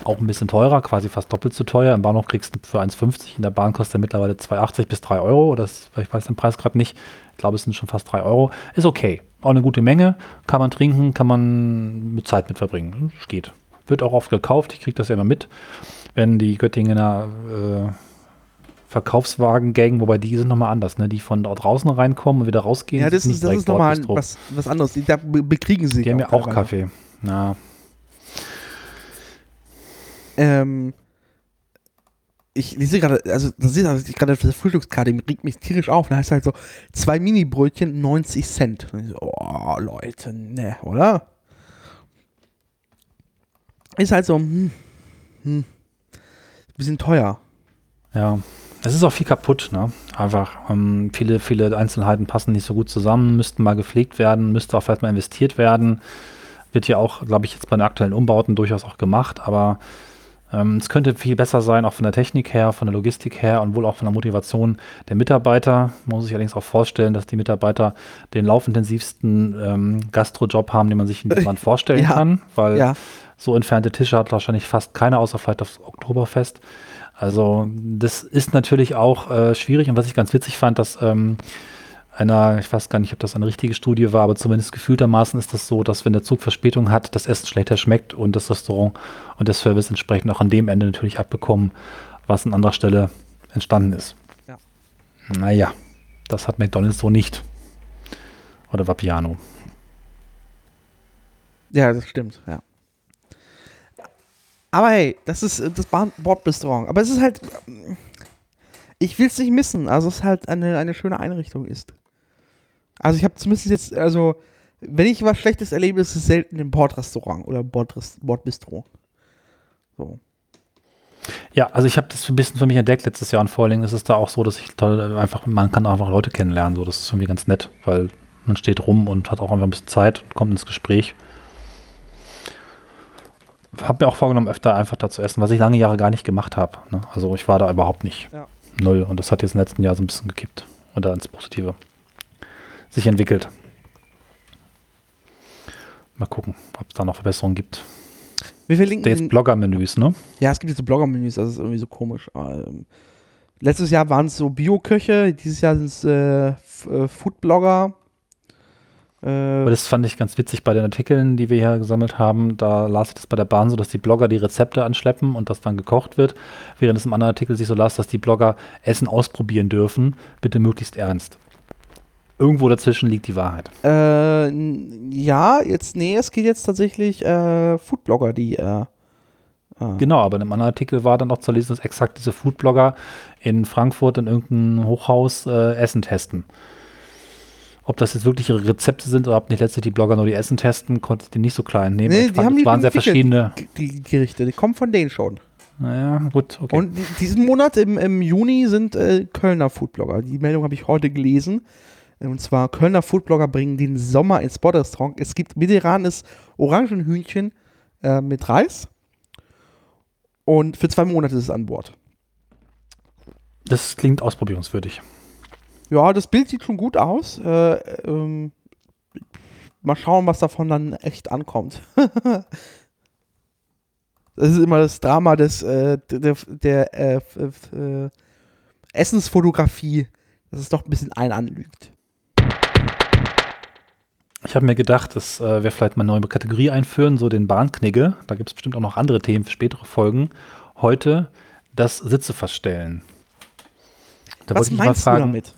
[0.03, 1.95] auch ein bisschen teurer, quasi fast doppelt so teuer.
[1.95, 5.19] Im Bahnhof kriegst du für 1,50, in der Bahn kostet er mittlerweile 2,80 bis 3
[5.19, 5.55] Euro.
[5.55, 6.97] Das, ich weiß den Preis gerade nicht.
[7.31, 8.51] Ich glaube, es sind schon fast 3 Euro.
[8.75, 9.21] Ist okay.
[9.41, 10.15] Auch eine gute Menge.
[10.47, 13.11] Kann man trinken, kann man mit Zeit mit verbringen.
[13.27, 13.51] Geht.
[13.85, 14.73] Wird auch oft gekauft.
[14.73, 15.47] Ich kriege das ja immer mit
[16.17, 17.91] wenn die Göttingener äh,
[18.87, 21.07] Verkaufswagen-Gang, wobei die sind nochmal anders, ne?
[21.07, 23.03] Die von da draußen reinkommen und wieder rausgehen.
[23.03, 24.93] Ja, das ist, das ist nochmal was, was anderes.
[24.93, 26.01] Die, da bekriegen sie.
[26.01, 26.89] Die haben ja auch Kaffee.
[27.21, 27.55] Ja.
[30.37, 30.95] Ähm,
[32.55, 35.89] ich lese gerade, also das ist also gerade für die Frühstückskarte, die regt mich tierisch
[35.89, 36.07] auf.
[36.07, 36.53] Da heißt halt so,
[36.93, 38.87] zwei Mini-Brötchen, 90 Cent.
[38.91, 41.27] So, oh, Leute, ne, oder?
[43.97, 44.71] Ist halt so, hm,
[45.43, 45.63] hm
[46.77, 47.39] bisschen teuer.
[48.13, 48.39] Ja,
[48.83, 49.91] es ist auch viel kaputt, ne?
[50.15, 54.77] Einfach ähm, viele, viele Einzelheiten passen nicht so gut zusammen, müssten mal gepflegt werden, müsste
[54.77, 56.01] auch vielleicht mal investiert werden.
[56.71, 59.79] Wird ja auch, glaube ich, jetzt bei den aktuellen Umbauten durchaus auch gemacht, aber
[60.53, 63.61] ähm, es könnte viel besser sein, auch von der Technik her, von der Logistik her
[63.61, 64.77] und wohl auch von der Motivation
[65.09, 65.91] der Mitarbeiter.
[66.05, 67.95] Man muss sich allerdings auch vorstellen, dass die Mitarbeiter
[68.33, 72.13] den laufintensivsten ähm, Gastrojob haben, den man sich in diesem Land vorstellen ja.
[72.13, 72.93] kann, weil ja.
[73.37, 76.59] So entfernte Tische hat wahrscheinlich fast keiner, außer vielleicht aufs Oktoberfest.
[77.13, 79.89] Also das ist natürlich auch äh, schwierig.
[79.89, 81.37] Und was ich ganz witzig fand, dass ähm,
[82.11, 85.53] einer, ich weiß gar nicht, ob das eine richtige Studie war, aber zumindest gefühltermaßen ist
[85.53, 88.97] das so, dass wenn der Zug Verspätung hat, das Essen schlechter schmeckt und das Restaurant
[89.37, 91.71] und der Service entsprechend auch an dem Ende natürlich abbekommen,
[92.25, 93.09] was an anderer Stelle
[93.53, 94.15] entstanden ist.
[94.47, 94.57] Ja.
[95.29, 95.73] Naja,
[96.27, 97.43] das hat McDonalds so nicht.
[98.71, 99.37] Oder Vapiano.
[101.69, 102.61] Ja, das stimmt, ja.
[104.71, 105.87] Aber hey, das ist äh, das
[106.17, 106.89] Bordrestaurant.
[106.89, 107.41] Aber es ist halt.
[108.99, 109.87] Ich will es nicht missen.
[109.89, 111.93] Also, es ist halt eine, eine schöne Einrichtung ist.
[112.99, 113.93] Also, ich habe zumindest jetzt.
[113.93, 114.35] Also,
[114.79, 118.85] wenn ich was Schlechtes erlebe, ist es selten im Bordrestaurant oder Bordbistro.
[119.97, 120.19] So.
[121.53, 123.83] Ja, also ich habe das ein bisschen für mich entdeckt letztes Jahr und vor allem
[123.83, 126.75] ist es da auch so, dass ich toll einfach, man kann einfach Leute kennenlernen.
[126.75, 128.09] So, das ist irgendwie ganz nett, weil
[128.45, 131.15] man steht rum und hat auch einfach ein bisschen Zeit und kommt ins Gespräch
[133.83, 136.23] habe mir auch vorgenommen, öfter einfach da zu essen, was ich lange Jahre gar nicht
[136.23, 136.77] gemacht habe.
[136.91, 137.01] Ne?
[137.13, 138.29] Also ich war da überhaupt nicht.
[138.31, 138.47] Ja.
[138.79, 139.03] Null.
[139.03, 140.65] Und das hat jetzt im letzten Jahr so ein bisschen gekippt
[140.95, 141.75] oder ins Positive
[142.89, 143.49] sich entwickelt.
[146.17, 147.83] Mal gucken, ob es da noch Verbesserungen gibt.
[148.67, 150.13] Wir verlinken jetzt Blogger-Menüs, ne?
[150.39, 152.29] Ja, es gibt jetzt so Blogger-Menüs, das ist irgendwie so komisch.
[152.35, 152.85] Ähm,
[153.61, 157.93] letztes Jahr waren es so Bio-Köche, dieses Jahr sind es äh, äh Food-Blogger.
[159.23, 162.57] Äh, Aber das fand ich ganz witzig bei den Artikeln, die wir hier gesammelt haben.
[162.57, 165.49] Da las ich das bei der Bahn so, dass die Blogger die Rezepte anschleppen und
[165.49, 166.35] das dann gekocht wird,
[166.79, 170.59] während es im anderen Artikel sich so las, dass die Blogger Essen ausprobieren dürfen, bitte
[170.59, 171.37] möglichst ernst.
[172.39, 173.71] Irgendwo dazwischen liegt die Wahrheit.
[173.83, 174.49] Äh,
[175.09, 178.85] ja, jetzt, nee, es geht jetzt tatsächlich äh, Foodblogger, die äh,
[179.79, 179.93] Ah.
[179.97, 182.95] Genau, aber in einem anderen Artikel war dann noch zu lesen, dass exakt diese Foodblogger
[183.39, 186.45] in Frankfurt in irgendeinem Hochhaus äh, Essen testen.
[187.87, 190.33] Ob das jetzt wirklich ihre Rezepte sind oder ob nicht letztlich die Blogger nur die
[190.33, 192.13] Essen testen, konnte ich den nicht so klein nehmen.
[192.13, 193.53] Nee, die fand, haben die waren sehr verschiedene.
[193.77, 195.39] Die Gerichte, die kommen von denen schon.
[195.79, 196.75] Naja, gut, okay.
[196.75, 200.21] Und diesen Monat im, im Juni sind äh, Kölner Foodblogger.
[200.21, 201.65] Die Meldung habe ich heute gelesen.
[202.19, 205.17] Und zwar Kölner Foodblogger bringen den Sommer ins Bordrestaurant.
[205.21, 206.25] Es gibt mediterranes
[206.57, 207.53] Orangenhühnchen
[208.03, 208.89] äh, mit Reis.
[210.43, 211.93] Und für zwei Monate ist es an Bord.
[213.65, 215.01] Das klingt ausprobierungswürdig.
[215.89, 217.39] Ja, das Bild sieht schon gut aus.
[217.39, 217.75] Äh,
[218.05, 218.51] ähm,
[219.81, 221.81] mal schauen, was davon dann echt ankommt.
[224.35, 227.21] das ist immer das Drama des, äh, der, der äh,
[227.73, 228.09] äh,
[228.93, 230.07] Essensfotografie,
[230.51, 231.91] dass es doch ein bisschen ein anlügt.
[234.45, 237.47] Ich habe mir gedacht, dass äh, wir vielleicht mal eine neue Kategorie einführen, so den
[237.47, 238.15] Bahnknigge.
[238.27, 240.29] Da gibt es bestimmt auch noch andere Themen für spätere Folgen.
[240.77, 241.29] Heute
[241.73, 243.03] das Sitze verstellen.
[244.45, 245.53] Da Was meinst fragen, du damit?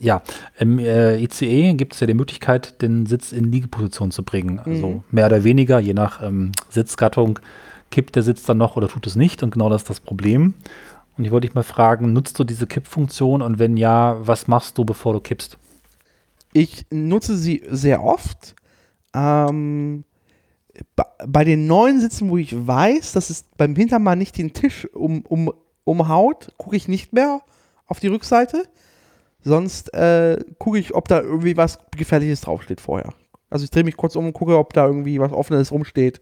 [0.00, 0.22] Ja,
[0.58, 4.58] im äh, ICE gibt es ja die Möglichkeit, den Sitz in Liegeposition zu bringen.
[4.58, 5.04] Also mhm.
[5.10, 7.38] mehr oder weniger, je nach ähm, Sitzgattung,
[7.90, 9.42] kippt der Sitz dann noch oder tut es nicht.
[9.42, 10.54] Und genau das ist das Problem.
[11.18, 14.78] Und ich wollte dich mal fragen, nutzt du diese Kippfunktion und wenn ja, was machst
[14.78, 15.58] du, bevor du kippst?
[16.54, 18.54] Ich nutze sie sehr oft.
[19.14, 20.04] Ähm,
[21.26, 25.20] bei den neuen Sitzen, wo ich weiß, dass es beim Hintermann nicht den Tisch um,
[25.26, 25.52] um,
[25.84, 27.42] umhaut, gucke ich nicht mehr
[27.86, 28.64] auf die Rückseite.
[29.42, 33.12] Sonst äh, gucke ich, ob da irgendwie was Gefährliches draufsteht vorher.
[33.48, 36.20] Also ich drehe mich kurz um und gucke, ob da irgendwie was Offenes rumsteht.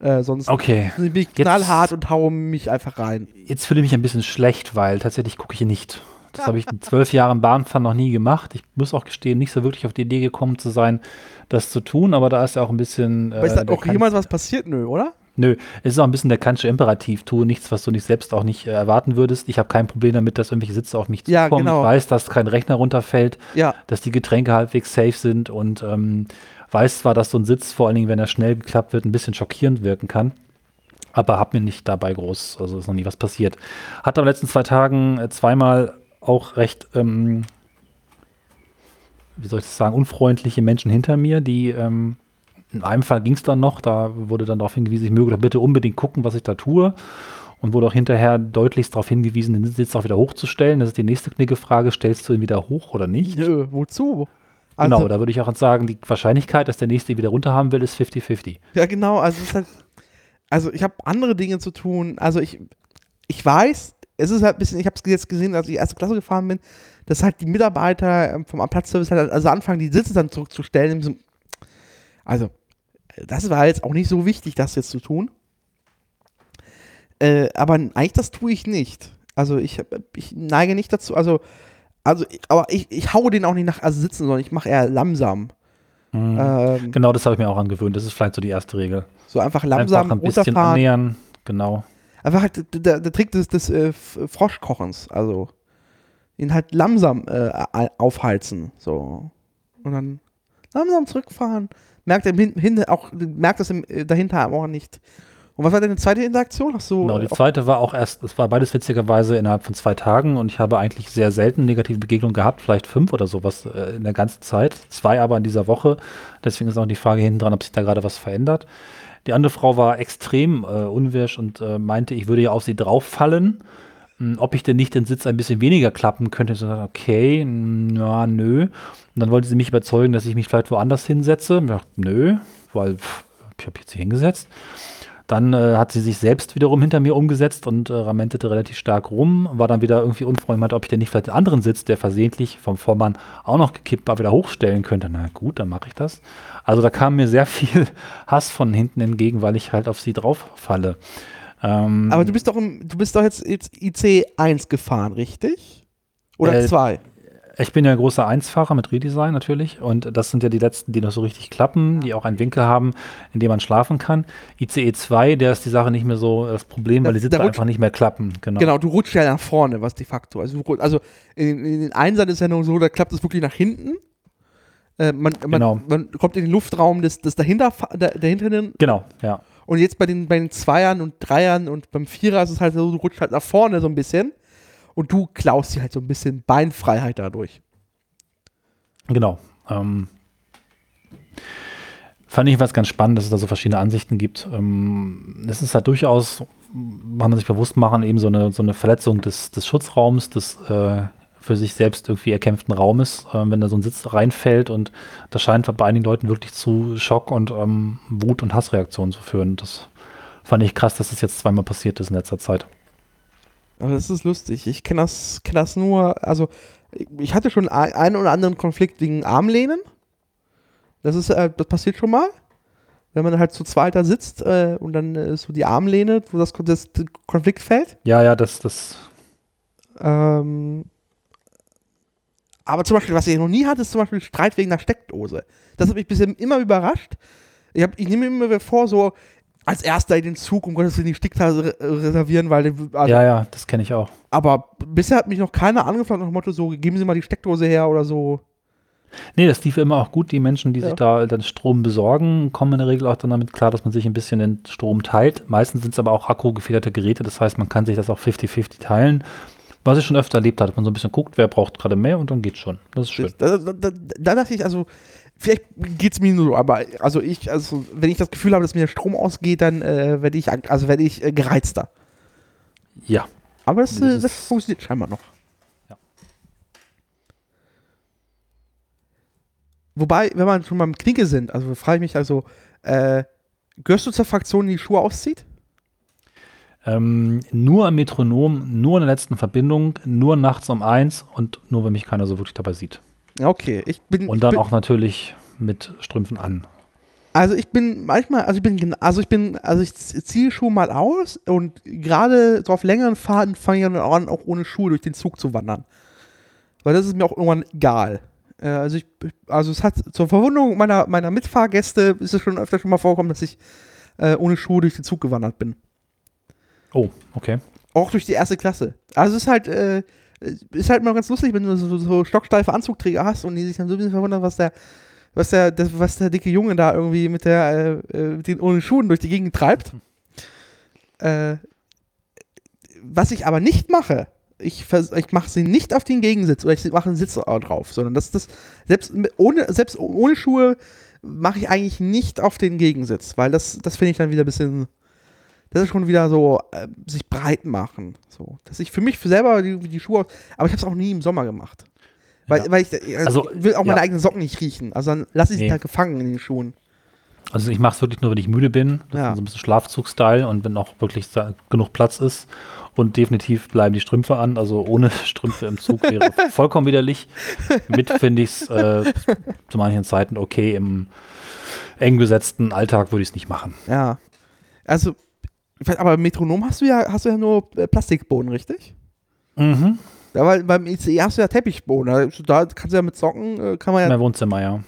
[0.00, 0.90] Äh, sonst okay.
[0.96, 3.28] bin ich knallhart und haue mich einfach rein.
[3.46, 6.02] Jetzt fühle ich mich ein bisschen schlecht, weil tatsächlich gucke ich hier nicht.
[6.32, 8.54] Das habe ich in zwölf Jahren Bahnfahren noch nie gemacht.
[8.54, 11.00] Ich muss auch gestehen, nicht so wirklich auf die Idee gekommen zu sein,
[11.48, 13.32] das zu tun, aber da ist ja auch ein bisschen.
[13.32, 14.66] Aber ist da auch jemals was passiert?
[14.66, 15.12] Nö, oder?
[15.34, 17.22] Nö, es ist auch ein bisschen der kantische Imperativ.
[17.24, 19.48] Tue nichts, was du nicht selbst auch nicht äh, erwarten würdest.
[19.48, 21.64] Ich habe kein Problem damit, dass irgendwelche Sitze auf mich ja, zukommen.
[21.64, 21.80] Genau.
[21.80, 23.74] Ich weiß, dass kein Rechner runterfällt, ja.
[23.86, 26.26] dass die Getränke halbwegs safe sind und ähm,
[26.70, 29.12] weiß zwar, dass so ein Sitz, vor allen Dingen, wenn er schnell geklappt wird, ein
[29.12, 30.32] bisschen schockierend wirken kann.
[31.14, 33.56] Aber habe mir nicht dabei groß, also ist noch nie was passiert.
[34.02, 37.44] Hat aber letzten zwei Tagen äh, zweimal auch recht, ähm,
[39.36, 42.16] wie soll ich das sagen, unfreundliche Menschen hinter mir, die ähm,
[42.72, 45.38] in einem Fall ging es dann noch, da wurde dann darauf hingewiesen, ich möge doch
[45.38, 46.94] bitte unbedingt gucken, was ich da tue.
[47.60, 50.80] Und wurde auch hinterher deutlichst darauf hingewiesen, den Sitz auch wieder hochzustellen.
[50.80, 53.38] Das ist die nächste Knicke-Frage, stellst du ihn wieder hoch oder nicht?
[53.38, 54.26] Nö, wozu?
[54.74, 57.70] Also, genau, da würde ich auch sagen, die Wahrscheinlichkeit, dass der nächste wieder runter haben
[57.70, 58.58] will, ist 50-50.
[58.74, 59.66] Ja, genau, also halt,
[60.50, 62.18] also ich habe andere Dinge zu tun.
[62.18, 62.60] Also ich,
[63.28, 65.94] ich weiß, es ist halt ein bisschen, ich habe es jetzt gesehen, als ich erste
[65.94, 66.60] Klasse gefahren bin,
[67.06, 71.18] dass halt die Mitarbeiter ähm, vom Platzservice halt also anfangen, die Sitze dann zurückzustellen.
[72.24, 72.50] Also,
[73.16, 75.30] das war jetzt auch nicht so wichtig, das jetzt zu tun.
[77.18, 79.12] Äh, aber eigentlich das tue ich nicht.
[79.34, 79.82] Also ich,
[80.16, 81.40] ich neige nicht dazu, also,
[82.04, 84.88] also aber ich, ich haue den auch nicht nach also sitzen, sondern ich mache eher
[84.88, 85.48] langsam.
[86.12, 86.38] Mhm.
[86.38, 87.96] Ähm, genau, das habe ich mir auch angewöhnt.
[87.96, 89.04] Das ist vielleicht so die erste Regel.
[89.26, 91.84] So einfach langsam einfach ein bisschen annähern, genau.
[92.22, 95.48] Einfach halt der, der Trick des, des äh, Froschkochens, also
[96.36, 97.50] ihn halt langsam äh,
[97.98, 99.30] aufheizen, so.
[99.82, 100.20] Und dann
[100.74, 101.68] langsam zurückfahren.
[102.04, 105.00] Merkt er hin, auch, merkt das im, äh, dahinter auch nicht.
[105.54, 106.74] Und was war deine zweite Interaktion?
[106.76, 109.94] Ach so, genau, die zweite war auch erst, es war beides witzigerweise innerhalb von zwei
[109.94, 113.96] Tagen und ich habe eigentlich sehr selten negative Begegnungen gehabt, vielleicht fünf oder sowas äh,
[113.96, 114.74] in der ganzen Zeit.
[114.88, 115.98] Zwei aber in dieser Woche.
[116.42, 118.66] Deswegen ist auch die Frage hinten dran, ob sich da gerade was verändert.
[119.26, 122.74] Die andere Frau war extrem äh, unwirsch und äh, meinte, ich würde ja auf sie
[122.74, 123.62] drauf fallen.
[124.22, 126.52] Hm, ob ich denn nicht den Sitz ein bisschen weniger klappen könnte.
[126.52, 128.62] Ich so, okay, na, nö.
[128.62, 128.70] Und
[129.16, 131.58] dann wollte sie mich überzeugen, dass ich mich vielleicht woanders hinsetze.
[131.60, 132.36] Ich dachte, nö,
[132.72, 133.24] weil pff,
[133.58, 134.46] ich habe jetzt hier hingesetzt.
[135.26, 139.10] Dann äh, hat sie sich selbst wiederum hinter mir umgesetzt und äh, ramentete relativ stark
[139.10, 141.96] rum, war dann wieder irgendwie unfreundlich, ob ich denn nicht vielleicht den anderen Sitz, der
[141.96, 145.08] versehentlich vom Vormann auch noch gekippt war, wieder hochstellen könnte.
[145.10, 146.20] Na gut, dann mache ich das.
[146.64, 147.86] Also da kam mir sehr viel
[148.26, 150.96] Hass von hinten entgegen, weil ich halt auf sie drauf falle.
[151.62, 155.86] Ähm, Aber du bist doch im, du bist doch jetzt, jetzt IC 1 gefahren, richtig?
[156.38, 156.94] Oder 2?
[156.94, 156.98] Äh,
[157.58, 160.92] ich bin ja ein großer Einsfahrer mit Redesign natürlich und das sind ja die letzten,
[160.92, 162.94] die noch so richtig klappen, die auch einen Winkel haben,
[163.34, 164.24] in dem man schlafen kann.
[164.58, 167.66] ICE 2, der ist die Sache nicht mehr so das Problem, weil die Sitze einfach
[167.66, 168.32] nicht mehr klappen.
[168.40, 168.58] Genau.
[168.58, 170.40] genau, du rutschst ja nach vorne, was de facto.
[170.40, 171.00] Also, also
[171.36, 173.96] in, in den Einsern ist ja nur so, da klappt es wirklich nach hinten.
[174.98, 175.80] Äh, man, man, genau.
[175.88, 178.48] man, kommt in den Luftraum des, des dahinter, der, dahinter.
[178.78, 179.42] Genau, ja.
[179.66, 182.74] Und jetzt bei den, bei den Zweiern und Dreiern und beim Vierer ist es halt
[182.74, 184.32] so, du rutschst halt nach vorne so ein bisschen
[184.94, 187.62] und du klaust dir halt so ein bisschen Beinfreiheit dadurch.
[189.08, 189.38] Genau.
[189.68, 190.08] Ähm,
[192.26, 194.48] fand ich was ganz spannend, dass es da so verschiedene Ansichten gibt.
[194.52, 199.50] Ähm, ist halt durchaus, man sich bewusst machen, eben so eine, so eine Verletzung des,
[199.50, 201.02] des Schutzraums, des äh,
[201.42, 204.92] für sich selbst irgendwie erkämpften Raumes, äh, wenn da so ein Sitz reinfällt und
[205.30, 209.56] das scheint bei einigen Leuten wirklich zu Schock und ähm, Wut- und Hassreaktionen zu führen.
[209.56, 209.88] Das
[210.44, 212.66] fand ich krass, dass das jetzt zweimal passiert ist in letzter Zeit.
[213.78, 214.66] Aber das ist lustig.
[214.66, 216.48] Ich kenne das, kenn das nur, also
[217.18, 219.80] ich hatte schon einen oder anderen Konflikt wegen Armlehnen.
[221.02, 222.28] Das ist, äh, das passiert schon mal.
[223.14, 226.52] Wenn man halt zu zweiter sitzt äh, und dann äh, so die Armlehne, wo das,
[226.52, 226.88] das
[227.26, 227.98] Konflikt fällt.
[228.04, 228.96] Ja, ja, das, das.
[230.00, 230.84] Ähm,
[232.64, 235.44] aber zum Beispiel, was ich noch nie hatte, ist zum Beispiel Streit wegen der Steckdose.
[235.76, 237.14] Das hat mich bisher immer überrascht.
[237.72, 239.12] Ich, hab, ich nehme mir immer vor, so,
[239.64, 242.74] als erster in den Zug, um Gottes Willen die Steckdose reservieren, weil.
[242.92, 244.10] Also, ja, ja, das kenne ich auch.
[244.30, 247.22] Aber bisher hat mich noch keiner angefragt nach dem Motto, so, geben Sie mal die
[247.22, 248.40] Steckdose her oder so.
[249.36, 250.32] Nee, das lief immer auch gut.
[250.32, 250.86] Die Menschen, die ja.
[250.86, 253.92] sich da dann Strom besorgen, kommen in der Regel auch dann damit klar, dass man
[253.92, 255.48] sich ein bisschen den Strom teilt.
[255.48, 258.80] Meistens sind es aber auch akkugefederte Geräte, das heißt, man kann sich das auch 50-50
[258.80, 259.24] teilen.
[259.84, 262.18] Was ich schon öfter erlebt habe, man so ein bisschen guckt, wer braucht gerade mehr
[262.18, 262.78] und dann geht's schon.
[262.92, 263.32] Das ist schön.
[263.38, 264.86] Da, da, da, da dachte ich, also,
[265.36, 268.62] vielleicht geht es mir nur so, aber also ich, also wenn ich das Gefühl habe,
[268.62, 271.90] dass mir der Strom ausgeht, dann äh, werde ich, also werde ich äh, gereizter.
[273.06, 273.26] Ja,
[273.64, 275.18] Aber das, Das äh, das ist- funktioniert scheinbar noch.
[275.90, 275.96] Ja.
[279.94, 282.44] Wobei, wenn man schon beim Knicke sind, also frage ich mich also,
[282.82, 283.24] äh,
[283.82, 285.44] gehörst du zur Fraktion, die die Schuhe auszieht?
[286.84, 291.84] Ähm, nur am Metronom, nur in der letzten Verbindung, nur nachts um eins und nur,
[291.84, 293.00] wenn mich keiner so wirklich dabei sieht.
[293.40, 294.28] Okay, ich bin.
[294.28, 296.66] Und dann bin, auch natürlich mit Strümpfen an.
[297.32, 300.90] Also ich bin manchmal, also ich bin, also ich bin, also ich ziehe Schuhe mal
[300.90, 305.00] aus und gerade so auf längeren Fahrten fange ich dann an, auch ohne Schuhe durch
[305.00, 305.84] den Zug zu wandern.
[306.82, 308.20] Weil das ist mir auch irgendwann egal.
[308.60, 309.06] Äh, also ich,
[309.46, 313.30] also es hat zur Verwunderung meiner, meiner Mitfahrgäste ist es schon öfter schon mal vorgekommen,
[313.30, 313.56] dass ich
[314.18, 315.76] äh, ohne Schuhe durch den Zug gewandert bin.
[316.94, 317.58] Oh, okay.
[317.94, 318.94] Auch durch die erste Klasse.
[319.14, 320.02] Also es ist halt, äh,
[320.72, 323.76] ist halt mal ganz lustig, wenn du so, so stocksteife Anzugträger hast und die sich
[323.76, 324.72] dann so ein bisschen verwundern, was der,
[325.34, 328.60] was der, das, was der dicke Junge da irgendwie mit der, äh, äh, mit den
[328.60, 329.92] ohne Schuhen durch die Gegend treibt.
[331.18, 331.56] Äh,
[333.02, 334.28] was ich aber nicht mache,
[334.58, 338.14] ich, ich mache sie nicht auf den Gegensitz oder ich mache einen Sitz drauf, sondern
[338.14, 338.46] das das
[338.86, 340.76] selbst ohne selbst ohne Schuhe
[341.20, 344.46] mache ich eigentlich nicht auf den Gegensitz, weil das das finde ich dann wieder ein
[344.46, 344.86] bisschen
[345.72, 349.62] das ist schon wieder so äh, sich breit machen, so, dass ich für mich selber
[349.62, 351.84] die, die Schuhe, aber ich habe es auch nie im Sommer gemacht.
[352.48, 352.70] Weil, Ja.
[352.70, 354.02] weil ich, äh, Also, ich will auch meine ja.
[354.02, 354.92] eigenen Socken nicht riechen.
[354.92, 355.70] Also dann lasse ich sie Nee.
[355.70, 356.74] halt gefangen in den Schuhen.
[357.52, 359.00] Also ich mache es wirklich nur, wenn ich müde bin.
[359.10, 359.30] Das Ja.
[359.30, 361.28] ist so ein bisschen Schlafzug-Style und wenn auch wirklich
[361.70, 362.48] genug Platz ist.
[362.94, 364.58] Und definitiv bleiben die Strümpfe an.
[364.58, 367.28] Also ohne Strümpfe im Zug wäre vollkommen widerlich.
[367.88, 369.12] Mit finde ich es äh,
[369.68, 370.74] zu manchen Zeiten okay.
[370.74, 371.06] Im
[371.98, 373.74] eng besetzten Alltag würde ich es nicht machen.
[373.86, 374.18] Ja.
[374.84, 375.14] Also,
[375.98, 378.94] aber Metronom hast du ja, hast du ja nur äh, Plastikboden, richtig?
[379.56, 379.98] Mhm.
[380.34, 382.12] Ja, weil beim ICE hast du ja Teppichboden.
[382.12, 384.80] Da, da kannst du ja mit Socken, äh, kann man ja, Mein Wohnzimmer, ja.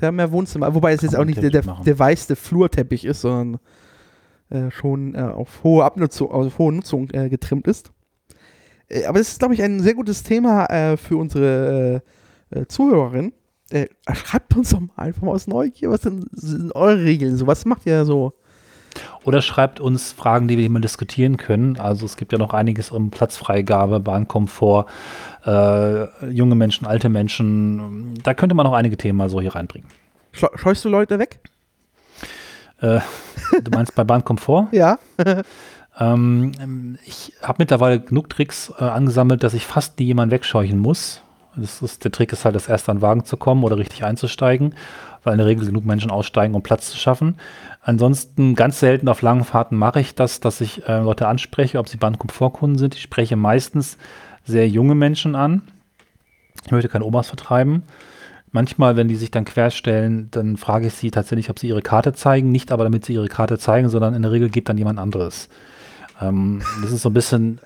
[0.00, 0.74] ja mehr Wohnzimmer.
[0.74, 3.60] Wobei es jetzt auch nicht der, der, der weiße Flurteppich ist, sondern
[4.50, 7.92] äh, schon äh, auf hohe Abnutzung, also auf hohe Nutzung äh, getrimmt ist.
[8.88, 12.02] Äh, aber es ist, glaube ich, ein sehr gutes Thema für unsere
[12.68, 13.34] Zuhörerin.
[14.14, 17.36] Schreibt uns doch mal einfach mal aus Neugier, was denn sind eure Regeln?
[17.36, 18.32] So, was macht ihr so?
[19.24, 21.78] Oder schreibt uns Fragen, die wir mal diskutieren können.
[21.78, 24.86] Also es gibt ja noch einiges um Platzfreigabe, Bahnkomfort,
[25.44, 28.14] äh, junge Menschen, alte Menschen.
[28.22, 29.88] Da könnte man noch einige Themen mal so hier reinbringen.
[30.32, 31.40] Scheu- Scheust du Leute weg?
[32.80, 33.00] Äh,
[33.62, 34.68] du meinst bei Bahnkomfort?
[34.72, 34.98] Ja.
[36.00, 41.22] Ähm, ich habe mittlerweile genug Tricks äh, angesammelt, dass ich fast nie jemanden wegscheuchen muss.
[41.56, 44.04] Das ist, der Trick ist halt, das erst an den Wagen zu kommen oder richtig
[44.04, 44.76] einzusteigen,
[45.24, 47.36] weil in der Regel genug Menschen aussteigen, um Platz zu schaffen.
[47.88, 51.88] Ansonsten ganz selten auf langen Fahrten mache ich das, dass ich äh, Leute anspreche, ob
[51.88, 52.94] sie Bahnkomfortkunden sind.
[52.94, 53.96] Ich spreche meistens
[54.44, 55.62] sehr junge Menschen an.
[56.66, 57.84] Ich möchte keine Omas vertreiben.
[58.52, 62.12] Manchmal, wenn die sich dann querstellen, dann frage ich sie tatsächlich, ob sie ihre Karte
[62.12, 62.52] zeigen.
[62.52, 65.48] Nicht aber, damit sie ihre Karte zeigen, sondern in der Regel geht dann jemand anderes.
[66.20, 67.58] Ähm, das ist so ein bisschen,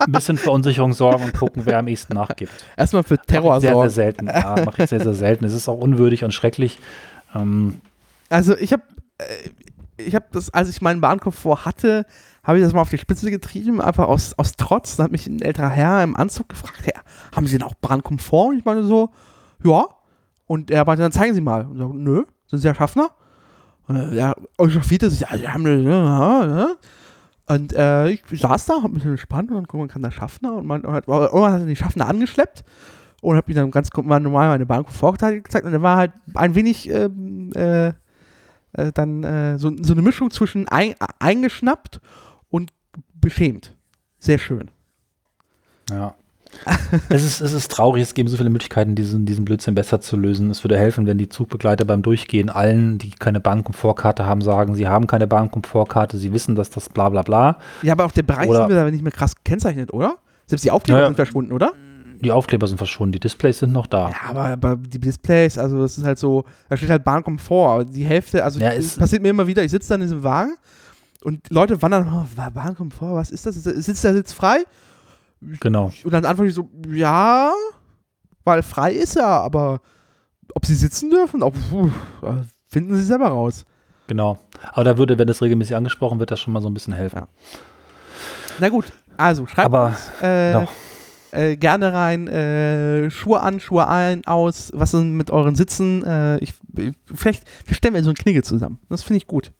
[0.00, 2.50] ein bisschen Verunsicherung sorgen und gucken, wer am ehesten nachgibt.
[2.76, 3.90] Erstmal für Terror ich sehr, sehr sorgen.
[3.90, 4.26] selten.
[4.26, 5.44] Ja, mache ich sehr, sehr selten.
[5.44, 6.80] Es ist auch unwürdig und schrecklich.
[7.32, 7.80] Ähm,
[8.28, 8.82] Also ich habe,
[9.96, 12.06] ich habe das, als ich meinen Bahnkomfort hatte,
[12.44, 14.96] habe ich das mal auf die Spitze getrieben, einfach aus, aus Trotz.
[14.96, 17.00] Da hat mich ein älterer Herr im Anzug gefragt, ja,
[17.34, 18.50] haben Sie denn auch Bahnkomfort?
[18.50, 19.10] Und ich meine so,
[19.64, 19.86] ja.
[20.46, 21.66] Und er meinte, dann zeigen Sie mal.
[21.66, 23.10] Und ich so, nö, sind Sie ja Schaffner?
[23.86, 26.68] Und er, ja, echauffierte sich, ja, Sie haben eine, ja, ja.
[27.48, 30.54] Und äh, ich saß da, hab mich entspannt und dann guck mal, kann der Schaffner
[30.54, 32.62] und man hat, irgendwann hat er die Schaffner angeschleppt
[33.22, 36.90] und hab ihm dann ganz normal meine Bahnkomfortkarte gezeigt und er war halt ein wenig
[36.90, 37.92] ähm, äh,
[38.72, 42.00] äh, dann äh, so, so eine Mischung zwischen ein, eingeschnappt
[42.50, 42.72] und
[43.14, 43.74] beschämt.
[44.18, 44.70] Sehr schön.
[45.90, 46.14] Ja.
[47.10, 50.16] es, ist, es ist traurig, es geben so viele Möglichkeiten, diesen, diesen Blödsinn besser zu
[50.16, 50.50] lösen.
[50.50, 54.88] Es würde helfen, wenn die Zugbegleiter beim Durchgehen allen, die keine Bahnkomfortkarte haben, sagen, sie
[54.88, 57.58] haben keine Bahnkomfortkarte, sie wissen, dass das bla bla bla.
[57.82, 60.16] Ja, aber auch der Bereich Oder- sind wir da nicht mehr krass gekennzeichnet, oder?
[60.46, 61.08] Selbst die Aufkleber Ja, ja.
[61.08, 61.72] sind verschwunden, oder?
[62.20, 64.10] Die Aufkleber sind verschwunden, die Displays sind noch da.
[64.10, 68.04] Ja, aber, aber die Displays, also das ist halt so, da steht halt Bahnkomfort, die
[68.04, 70.56] Hälfte, also Ja, es passiert mir immer wieder, ich sitze dann in diesem Wagen
[71.22, 73.54] und Leute wandern, oh, Bahnkomfort, was ist das?
[73.54, 74.64] Sitzt der Sitz frei?
[75.40, 75.92] Genau.
[76.04, 77.52] Und dann antworte ich so, ja,
[78.44, 79.80] weil frei ist er, aber
[80.54, 81.54] ob sie sitzen dürfen, ob,
[82.68, 83.64] finden sie selber raus.
[84.08, 84.38] Genau.
[84.72, 87.18] Aber da würde, wenn das regelmäßig angesprochen wird, das schon mal so ein bisschen helfen.
[87.18, 87.28] Ja.
[88.58, 88.86] Na gut,
[89.16, 90.66] also schreibt Aber uns äh.
[91.32, 96.04] Äh, gerne rein, äh, Schuhe an, Schuhe ein, aus, was ist mit euren Sitzen?
[96.04, 98.78] Äh, ich, ich, vielleicht stellen wir so einen Knigge zusammen.
[98.88, 99.52] Das finde ich gut.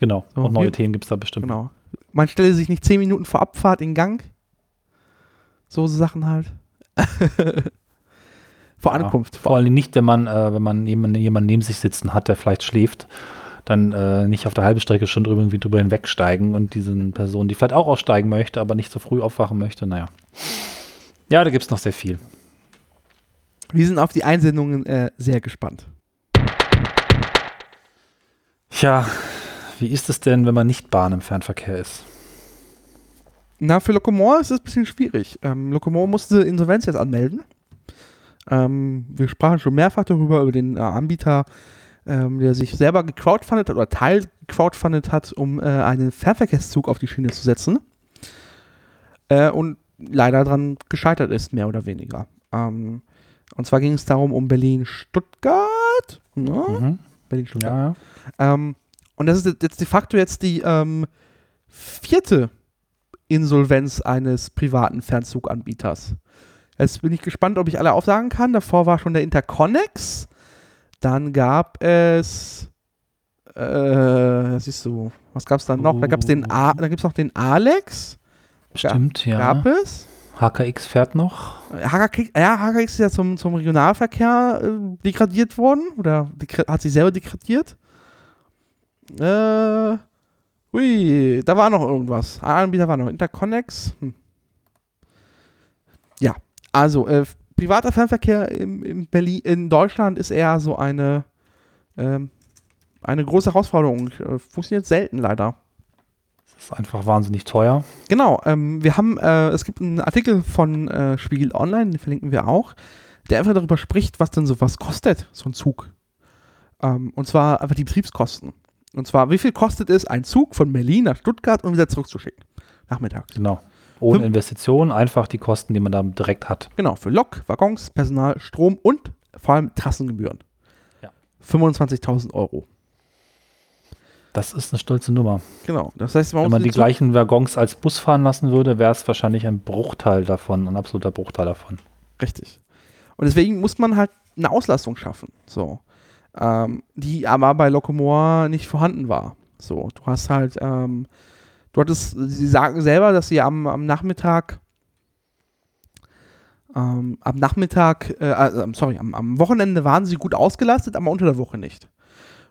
[0.00, 0.24] Genau.
[0.34, 1.46] So, Und neue Themen gibt es da bestimmt.
[1.46, 1.70] Genau.
[2.12, 4.22] Man stelle sich nicht zehn Minuten vor Abfahrt in Gang.
[5.68, 6.52] So Sachen halt.
[8.78, 9.36] vor Ja, Ankunft.
[9.36, 12.36] Vor allem nicht, wenn man, äh, wenn man jemanden, jemanden neben sich sitzen hat, der
[12.36, 13.06] vielleicht schläft.
[13.64, 17.48] dann äh, nicht auf der halben Strecke schon drüber, irgendwie drüber hinwegsteigen und diesen Personen,
[17.48, 20.06] die vielleicht auch aussteigen möchte, aber nicht so früh aufwachen möchte, naja.
[21.30, 22.18] Ja, da gibt es noch sehr viel.
[23.72, 25.86] Wir sind auf die Einsendungen äh, sehr gespannt.
[28.70, 29.06] Tja,
[29.78, 32.04] wie ist es denn, wenn man nicht Bahn im Fernverkehr ist?
[33.58, 35.38] Na, für Locomore ist es ein bisschen schwierig.
[35.42, 37.42] Ähm, Locomore musste Insolvenz jetzt anmelden.
[38.50, 41.44] Ähm, wir sprachen schon mehrfach darüber, über den äh, Anbieter,
[42.06, 46.98] ähm, der sich selber gecrowdfundet hat oder Teil gecrowdfundet hat, um äh, einen Fernverkehrszug auf
[46.98, 47.80] die Schiene zu setzen.
[49.28, 52.26] Äh, und leider daran gescheitert ist, mehr oder weniger.
[52.52, 53.02] Ähm,
[53.54, 56.20] und zwar ging es darum, um Berlin-Stuttgart.
[56.34, 56.64] Ne?
[56.80, 56.98] Mhm.
[57.28, 57.96] Berlin-Stuttgart.
[58.38, 58.54] Ja.
[58.54, 58.76] Ähm,
[59.16, 61.06] und das ist jetzt de facto jetzt die ähm,
[61.66, 62.50] vierte
[63.26, 66.14] Insolvenz eines privaten Fernzuganbieters.
[66.78, 68.52] Jetzt bin ich gespannt, ob ich alle aufsagen kann.
[68.52, 70.28] Davor war schon der Interconnex.
[71.00, 72.70] Dann gab es,
[73.54, 76.00] äh, siehst du, was gab es dann noch?
[76.00, 78.17] Da gab es den, A, da gibt es noch den Alex.
[78.78, 79.38] Stimmt, ja.
[79.38, 80.06] Gab es?
[80.40, 81.56] HKX fährt noch.
[81.72, 86.30] HKX, ja, HKX ist ja zum, zum Regionalverkehr äh, degradiert worden oder
[86.68, 87.76] hat sich selber degradiert.
[89.18, 89.98] Äh,
[90.72, 92.40] hui, da war noch irgendwas.
[92.42, 93.94] Ein Anbieter war noch Interconnex.
[94.00, 94.14] Hm.
[96.20, 96.36] Ja,
[96.72, 97.24] also äh,
[97.56, 101.24] privater Fernverkehr im, im Berlin, in Deutschland ist eher so eine,
[101.96, 102.30] ähm,
[103.02, 104.10] eine große Herausforderung.
[104.20, 105.56] Äh, funktioniert selten leider.
[106.58, 107.84] Das ist einfach wahnsinnig teuer.
[108.08, 112.32] Genau, ähm, wir haben, äh, es gibt einen Artikel von äh, Spiegel Online, den verlinken
[112.32, 112.74] wir auch,
[113.30, 115.88] der einfach darüber spricht, was denn sowas kostet, so ein Zug.
[116.82, 118.54] Ähm, und zwar einfach die Betriebskosten.
[118.92, 122.44] Und zwar, wie viel kostet es, einen Zug von Berlin nach Stuttgart und wieder zurückzuschicken?
[122.90, 123.34] Nachmittags.
[123.34, 123.60] Genau.
[124.00, 126.70] Ohne Investitionen, einfach die Kosten, die man da direkt hat.
[126.74, 130.40] Genau, für Lok, Waggons, Personal, Strom und vor allem Trassengebühren.
[131.02, 131.10] Ja.
[131.44, 132.66] 25.000 Euro.
[134.32, 135.40] Das ist eine stolze Nummer.
[135.66, 135.92] Genau.
[135.96, 139.06] Das heißt, man Wenn man die gleichen Waggons als Bus fahren lassen würde, wäre es
[139.08, 141.78] wahrscheinlich ein Bruchteil davon, ein absoluter Bruchteil davon.
[142.20, 142.60] Richtig.
[143.16, 145.32] Und deswegen muss man halt eine Auslastung schaffen.
[145.46, 145.80] So
[146.36, 149.36] ähm, die aber bei Locomore nicht vorhanden war.
[149.58, 151.06] So, du hast halt, ähm,
[151.72, 154.60] du hattest, sie sagen selber, dass sie am, am Nachmittag,
[156.76, 161.24] ähm, am Nachmittag, äh, äh, sorry, am, am, Wochenende waren sie gut ausgelastet, aber unter
[161.24, 161.88] der Woche nicht.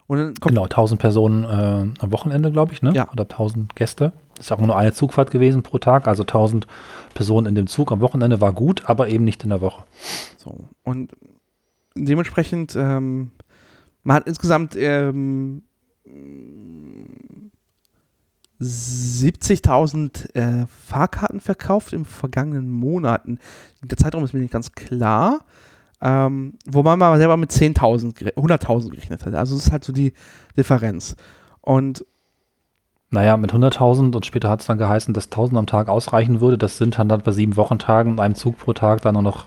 [0.07, 2.93] Genau, 1000 Personen äh, am Wochenende, glaube ich, ne?
[2.93, 3.11] Ja.
[3.11, 4.13] Oder 1000 Gäste.
[4.35, 6.67] Das ist auch nur eine Zugfahrt gewesen pro Tag, also 1000
[7.13, 9.83] Personen in dem Zug am Wochenende war gut, aber eben nicht in der Woche.
[10.37, 11.11] So, und
[11.95, 13.31] dementsprechend ähm,
[14.07, 15.63] man hat insgesamt ähm,
[18.61, 23.39] 70.000 äh, Fahrkarten verkauft in vergangenen Monaten.
[23.83, 25.41] Der Zeitraum ist mir nicht ganz klar.
[25.99, 29.33] Ähm, wo man mal selber mit 10.000, 100.000 gerechnet hat.
[29.33, 30.13] Also das ist halt so die
[30.55, 31.15] Differenz.
[31.61, 32.05] Und
[33.09, 36.57] naja, mit 100.000 und später hat es dann geheißen, dass 1.000 am Tag ausreichen würde.
[36.57, 39.45] Das sind dann, dann bei sieben Wochentagen und einem Zug pro Tag dann nur noch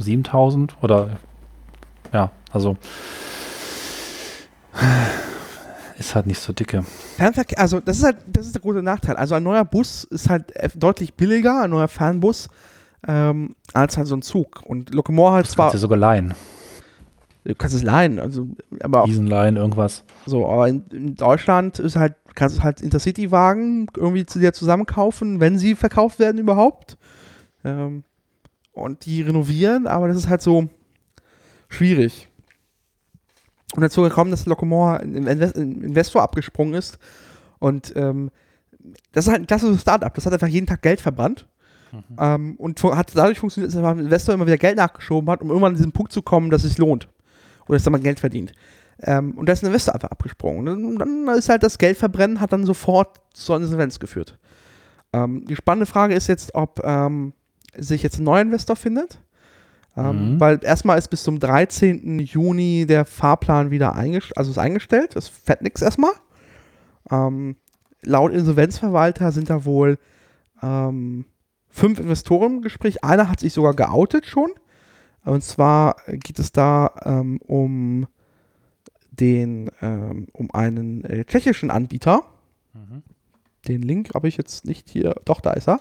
[0.00, 1.18] 7.000 oder
[2.12, 2.76] ja, also
[5.98, 6.84] ist halt nicht so dicke.
[7.16, 9.16] Fernverkehr, also das ist halt, das ist der große Nachteil.
[9.16, 12.48] Also ein neuer Bus ist halt deutlich billiger, ein neuer Fernbus,
[13.06, 14.62] ähm, als halt so ein Zug.
[14.64, 15.66] Und Locomore halt zwar.
[15.66, 16.34] Du kannst ja sogar leihen.
[17.44, 18.48] Du kannst es leihen, also,
[18.80, 19.08] aber auch.
[19.08, 20.02] Leihen, irgendwas.
[20.26, 25.38] So, aber in, in, Deutschland ist halt, kannst du halt Intercity-Wagen irgendwie zu dir zusammenkaufen,
[25.38, 26.98] wenn sie verkauft werden überhaupt.
[27.64, 28.02] Ähm,
[28.72, 30.68] und die renovieren, aber das ist halt so
[31.68, 32.28] schwierig.
[33.74, 36.98] Und dazu gekommen, dass Locomore ein Investor abgesprungen ist.
[37.58, 38.30] Und ähm,
[39.12, 40.12] das ist halt ein klassisches Startup.
[40.12, 41.46] Das hat einfach jeden Tag Geld verbrannt.
[42.08, 42.16] Mhm.
[42.18, 45.72] Ähm, und hat dadurch funktioniert, dass der Investor immer wieder Geld nachgeschoben hat, um irgendwann
[45.72, 47.08] an diesen Punkt zu kommen, dass es sich lohnt.
[47.66, 48.52] Oder dass man Geld verdient.
[49.02, 50.84] Ähm, und da ist ein Investor einfach abgesprungen.
[50.84, 54.38] Und dann ist halt das Geldverbrennen hat dann sofort zur Insolvenz geführt.
[55.12, 57.32] Ähm, die spannende Frage ist jetzt, ob ähm,
[57.76, 59.18] sich jetzt ein neuer Investor findet
[59.96, 60.40] ähm, mhm.
[60.40, 62.18] Weil erstmal ist bis zum 13.
[62.18, 66.12] Juni der Fahrplan wieder eingestellt, also ist eingestellt, das fährt nichts erstmal.
[67.10, 67.56] Ähm,
[68.02, 69.98] laut Insolvenzverwalter sind da wohl
[70.62, 71.24] ähm,
[71.76, 73.04] fünf Investoren im Gespräch.
[73.04, 74.50] Einer hat sich sogar geoutet schon.
[75.24, 78.06] Und zwar geht es da ähm, um
[79.10, 82.22] den, ähm, um einen äh, tschechischen Anbieter.
[82.72, 83.02] Mhm.
[83.68, 85.16] Den Link habe ich jetzt nicht hier.
[85.24, 85.80] Doch, da ist er.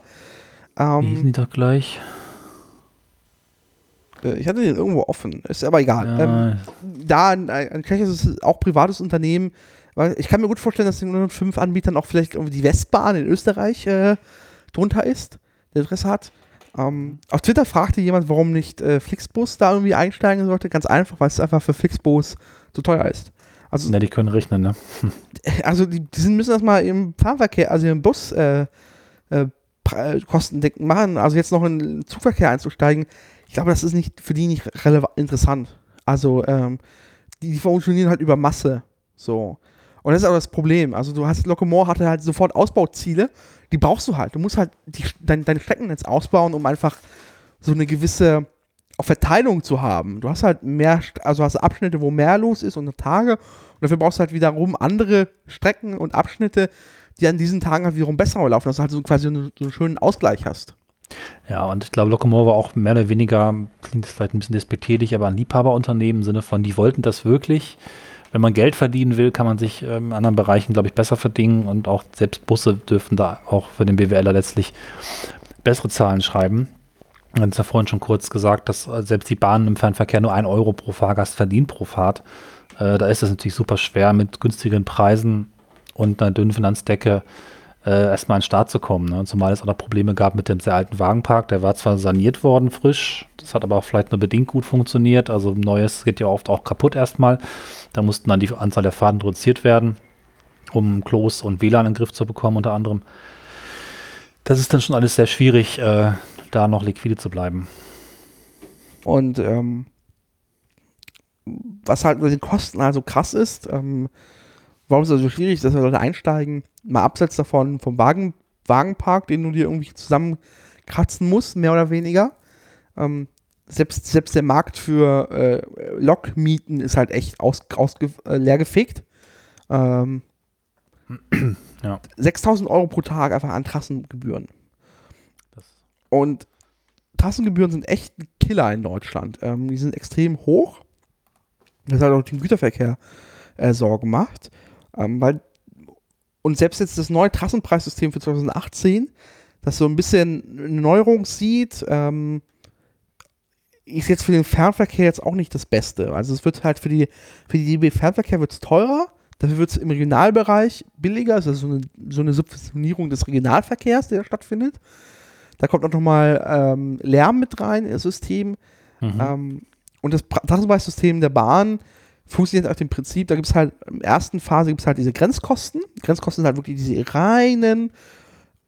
[0.78, 2.00] Ähm, Lesen die doch gleich.
[4.24, 5.44] Äh, ich hatte den irgendwo offen.
[5.48, 6.08] Ist aber egal.
[6.08, 6.24] Ja.
[6.24, 6.58] Ähm,
[7.08, 9.52] da ein, ein tschechisches, auch privates Unternehmen.
[10.18, 13.28] Ich kann mir gut vorstellen, dass in fünf Anbietern auch vielleicht irgendwie die Westbahn in
[13.28, 14.18] Österreich äh,
[14.74, 15.40] drunter ist,
[15.80, 16.32] Interesse hat.
[16.78, 20.70] Ähm, auf Twitter fragte jemand, warum nicht äh, Flixbus da irgendwie einsteigen sollte.
[20.70, 22.36] Ganz einfach, weil es einfach für Flixbus
[22.74, 23.32] zu teuer ist.
[23.72, 24.76] Also, Ja, die können rechnen, ne?
[25.64, 28.66] also die, die müssen das mal im Fahrverkehr, also im Bus äh,
[29.30, 29.48] äh,
[29.84, 31.18] Pre- kostendeckend machen.
[31.18, 33.06] Also jetzt noch in den Zugverkehr einzusteigen,
[33.48, 35.70] ich glaube, das ist nicht für die nicht relevant interessant.
[36.06, 36.80] Also ähm,
[37.42, 38.84] die, die funktionieren halt über Masse.
[39.16, 39.58] So.
[40.02, 40.94] Und das ist aber das Problem.
[40.94, 43.30] Also du hast, Locomore hatte halt sofort Ausbauziele,
[43.72, 44.36] die brauchst du halt.
[44.36, 46.98] Du musst halt die, dein, dein Streckennetz ausbauen, um einfach
[47.60, 48.46] so eine gewisse
[49.00, 50.22] Verteilung zu haben.
[50.22, 53.34] Du hast halt mehr, also hast Abschnitte, wo mehr los ist und Tage.
[53.34, 56.70] Und dafür brauchst du halt wiederum andere Strecken und Abschnitte,
[57.20, 59.72] die an diesen Tagen halt wiederum besser laufen, dass du halt so quasi so einen,
[59.72, 60.76] schönen Ausgleich hast.
[61.50, 65.14] Ja, und ich glaube, Locomore war auch mehr oder weniger, klingt vielleicht ein bisschen despektierlich,
[65.14, 67.78] aber ein Liebhaberunternehmen im Sinne von, die wollten das wirklich.
[68.36, 71.16] Wenn man Geld verdienen will, kann man sich ähm, in anderen Bereichen, glaube ich, besser
[71.16, 74.74] verdienen und auch selbst Busse dürfen da auch für den BWLer letztlich
[75.64, 76.68] bessere Zahlen schreiben.
[77.34, 80.20] Wir haben es ja vorhin schon kurz gesagt, dass äh, selbst die Bahnen im Fernverkehr
[80.20, 82.24] nur ein Euro pro Fahrgast verdienen pro Fahrt.
[82.78, 85.54] Äh, da ist es natürlich super schwer, mit günstigeren Preisen
[85.94, 87.24] und einer dünnen Finanzdecke
[87.86, 89.06] äh, erstmal an den Start zu kommen.
[89.06, 89.26] Ne?
[89.26, 91.48] Zumal es auch noch Probleme gab mit dem sehr alten Wagenpark.
[91.50, 95.30] Der war zwar saniert worden, frisch, das hat aber auch vielleicht nur bedingt gut funktioniert.
[95.30, 97.38] Also Neues geht ja oft auch kaputt erstmal.
[97.94, 99.98] Da mussten dann die Anzahl der Fahrten reduziert werden,
[100.74, 103.04] um Klos und WLAN in den Griff zu bekommen unter anderem.
[104.44, 106.14] Das ist dann schon alles sehr schwierig, äh,
[106.52, 107.68] da noch liquide zu bleiben.
[109.04, 109.86] Und ähm,
[111.46, 114.10] was halt mit den Kosten also krass ist, ähm,
[114.88, 118.34] warum ist es so schwierig, dass wir Leute einsteigen, mal abseits davon vom Wagen,
[118.66, 122.38] Wagenpark, den du dir irgendwie zusammenkratzen musst, mehr oder weniger.
[122.98, 123.28] Ähm,
[123.68, 125.62] selbst, selbst der Markt für äh,
[125.98, 127.96] Lokmieten ist halt echt aus, aus,
[128.26, 129.04] äh, leer gefegt.
[129.70, 130.22] Ähm,
[131.86, 132.02] Ja.
[132.18, 134.48] 6000 Euro pro Tag einfach an Trassengebühren.
[135.54, 135.66] Das,
[136.10, 136.48] Und
[137.18, 139.40] Trassengebühren sind echt ein Killer in Deutschland.
[139.44, 140.82] Ähm, die sind extrem hoch.
[141.88, 142.98] Das hat auch dem Güterverkehr
[143.58, 144.50] äh, Sorgen macht.
[144.98, 145.42] Ähm, weil,
[146.46, 149.10] und selbst jetzt das neue Trassenpreissystem für 2018,
[149.64, 152.44] das so ein bisschen eine Neuerung sieht, ähm,
[153.84, 156.14] ist jetzt für den Fernverkehr jetzt auch nicht das Beste.
[156.14, 157.10] Also es wird halt für die,
[157.50, 159.08] für die DB Fernverkehr wird es teurer,
[159.40, 164.20] dafür wird es im Regionalbereich billiger, also so eine, so eine Subventionierung des Regionalverkehrs, der
[164.20, 164.76] da stattfindet.
[165.58, 168.56] Da kommt auch nochmal ähm, Lärm mit rein ins System.
[169.02, 169.20] mhm.
[169.20, 169.62] Ähm,
[170.04, 171.80] und das Trassenpreissystem der Bahn
[172.28, 174.98] funktioniert auf dem Prinzip, da gibt es halt, in der ersten Phase gibt es halt
[174.98, 175.82] diese Grenzkosten.
[176.02, 177.92] Grenzkosten sind halt wirklich diese reinen,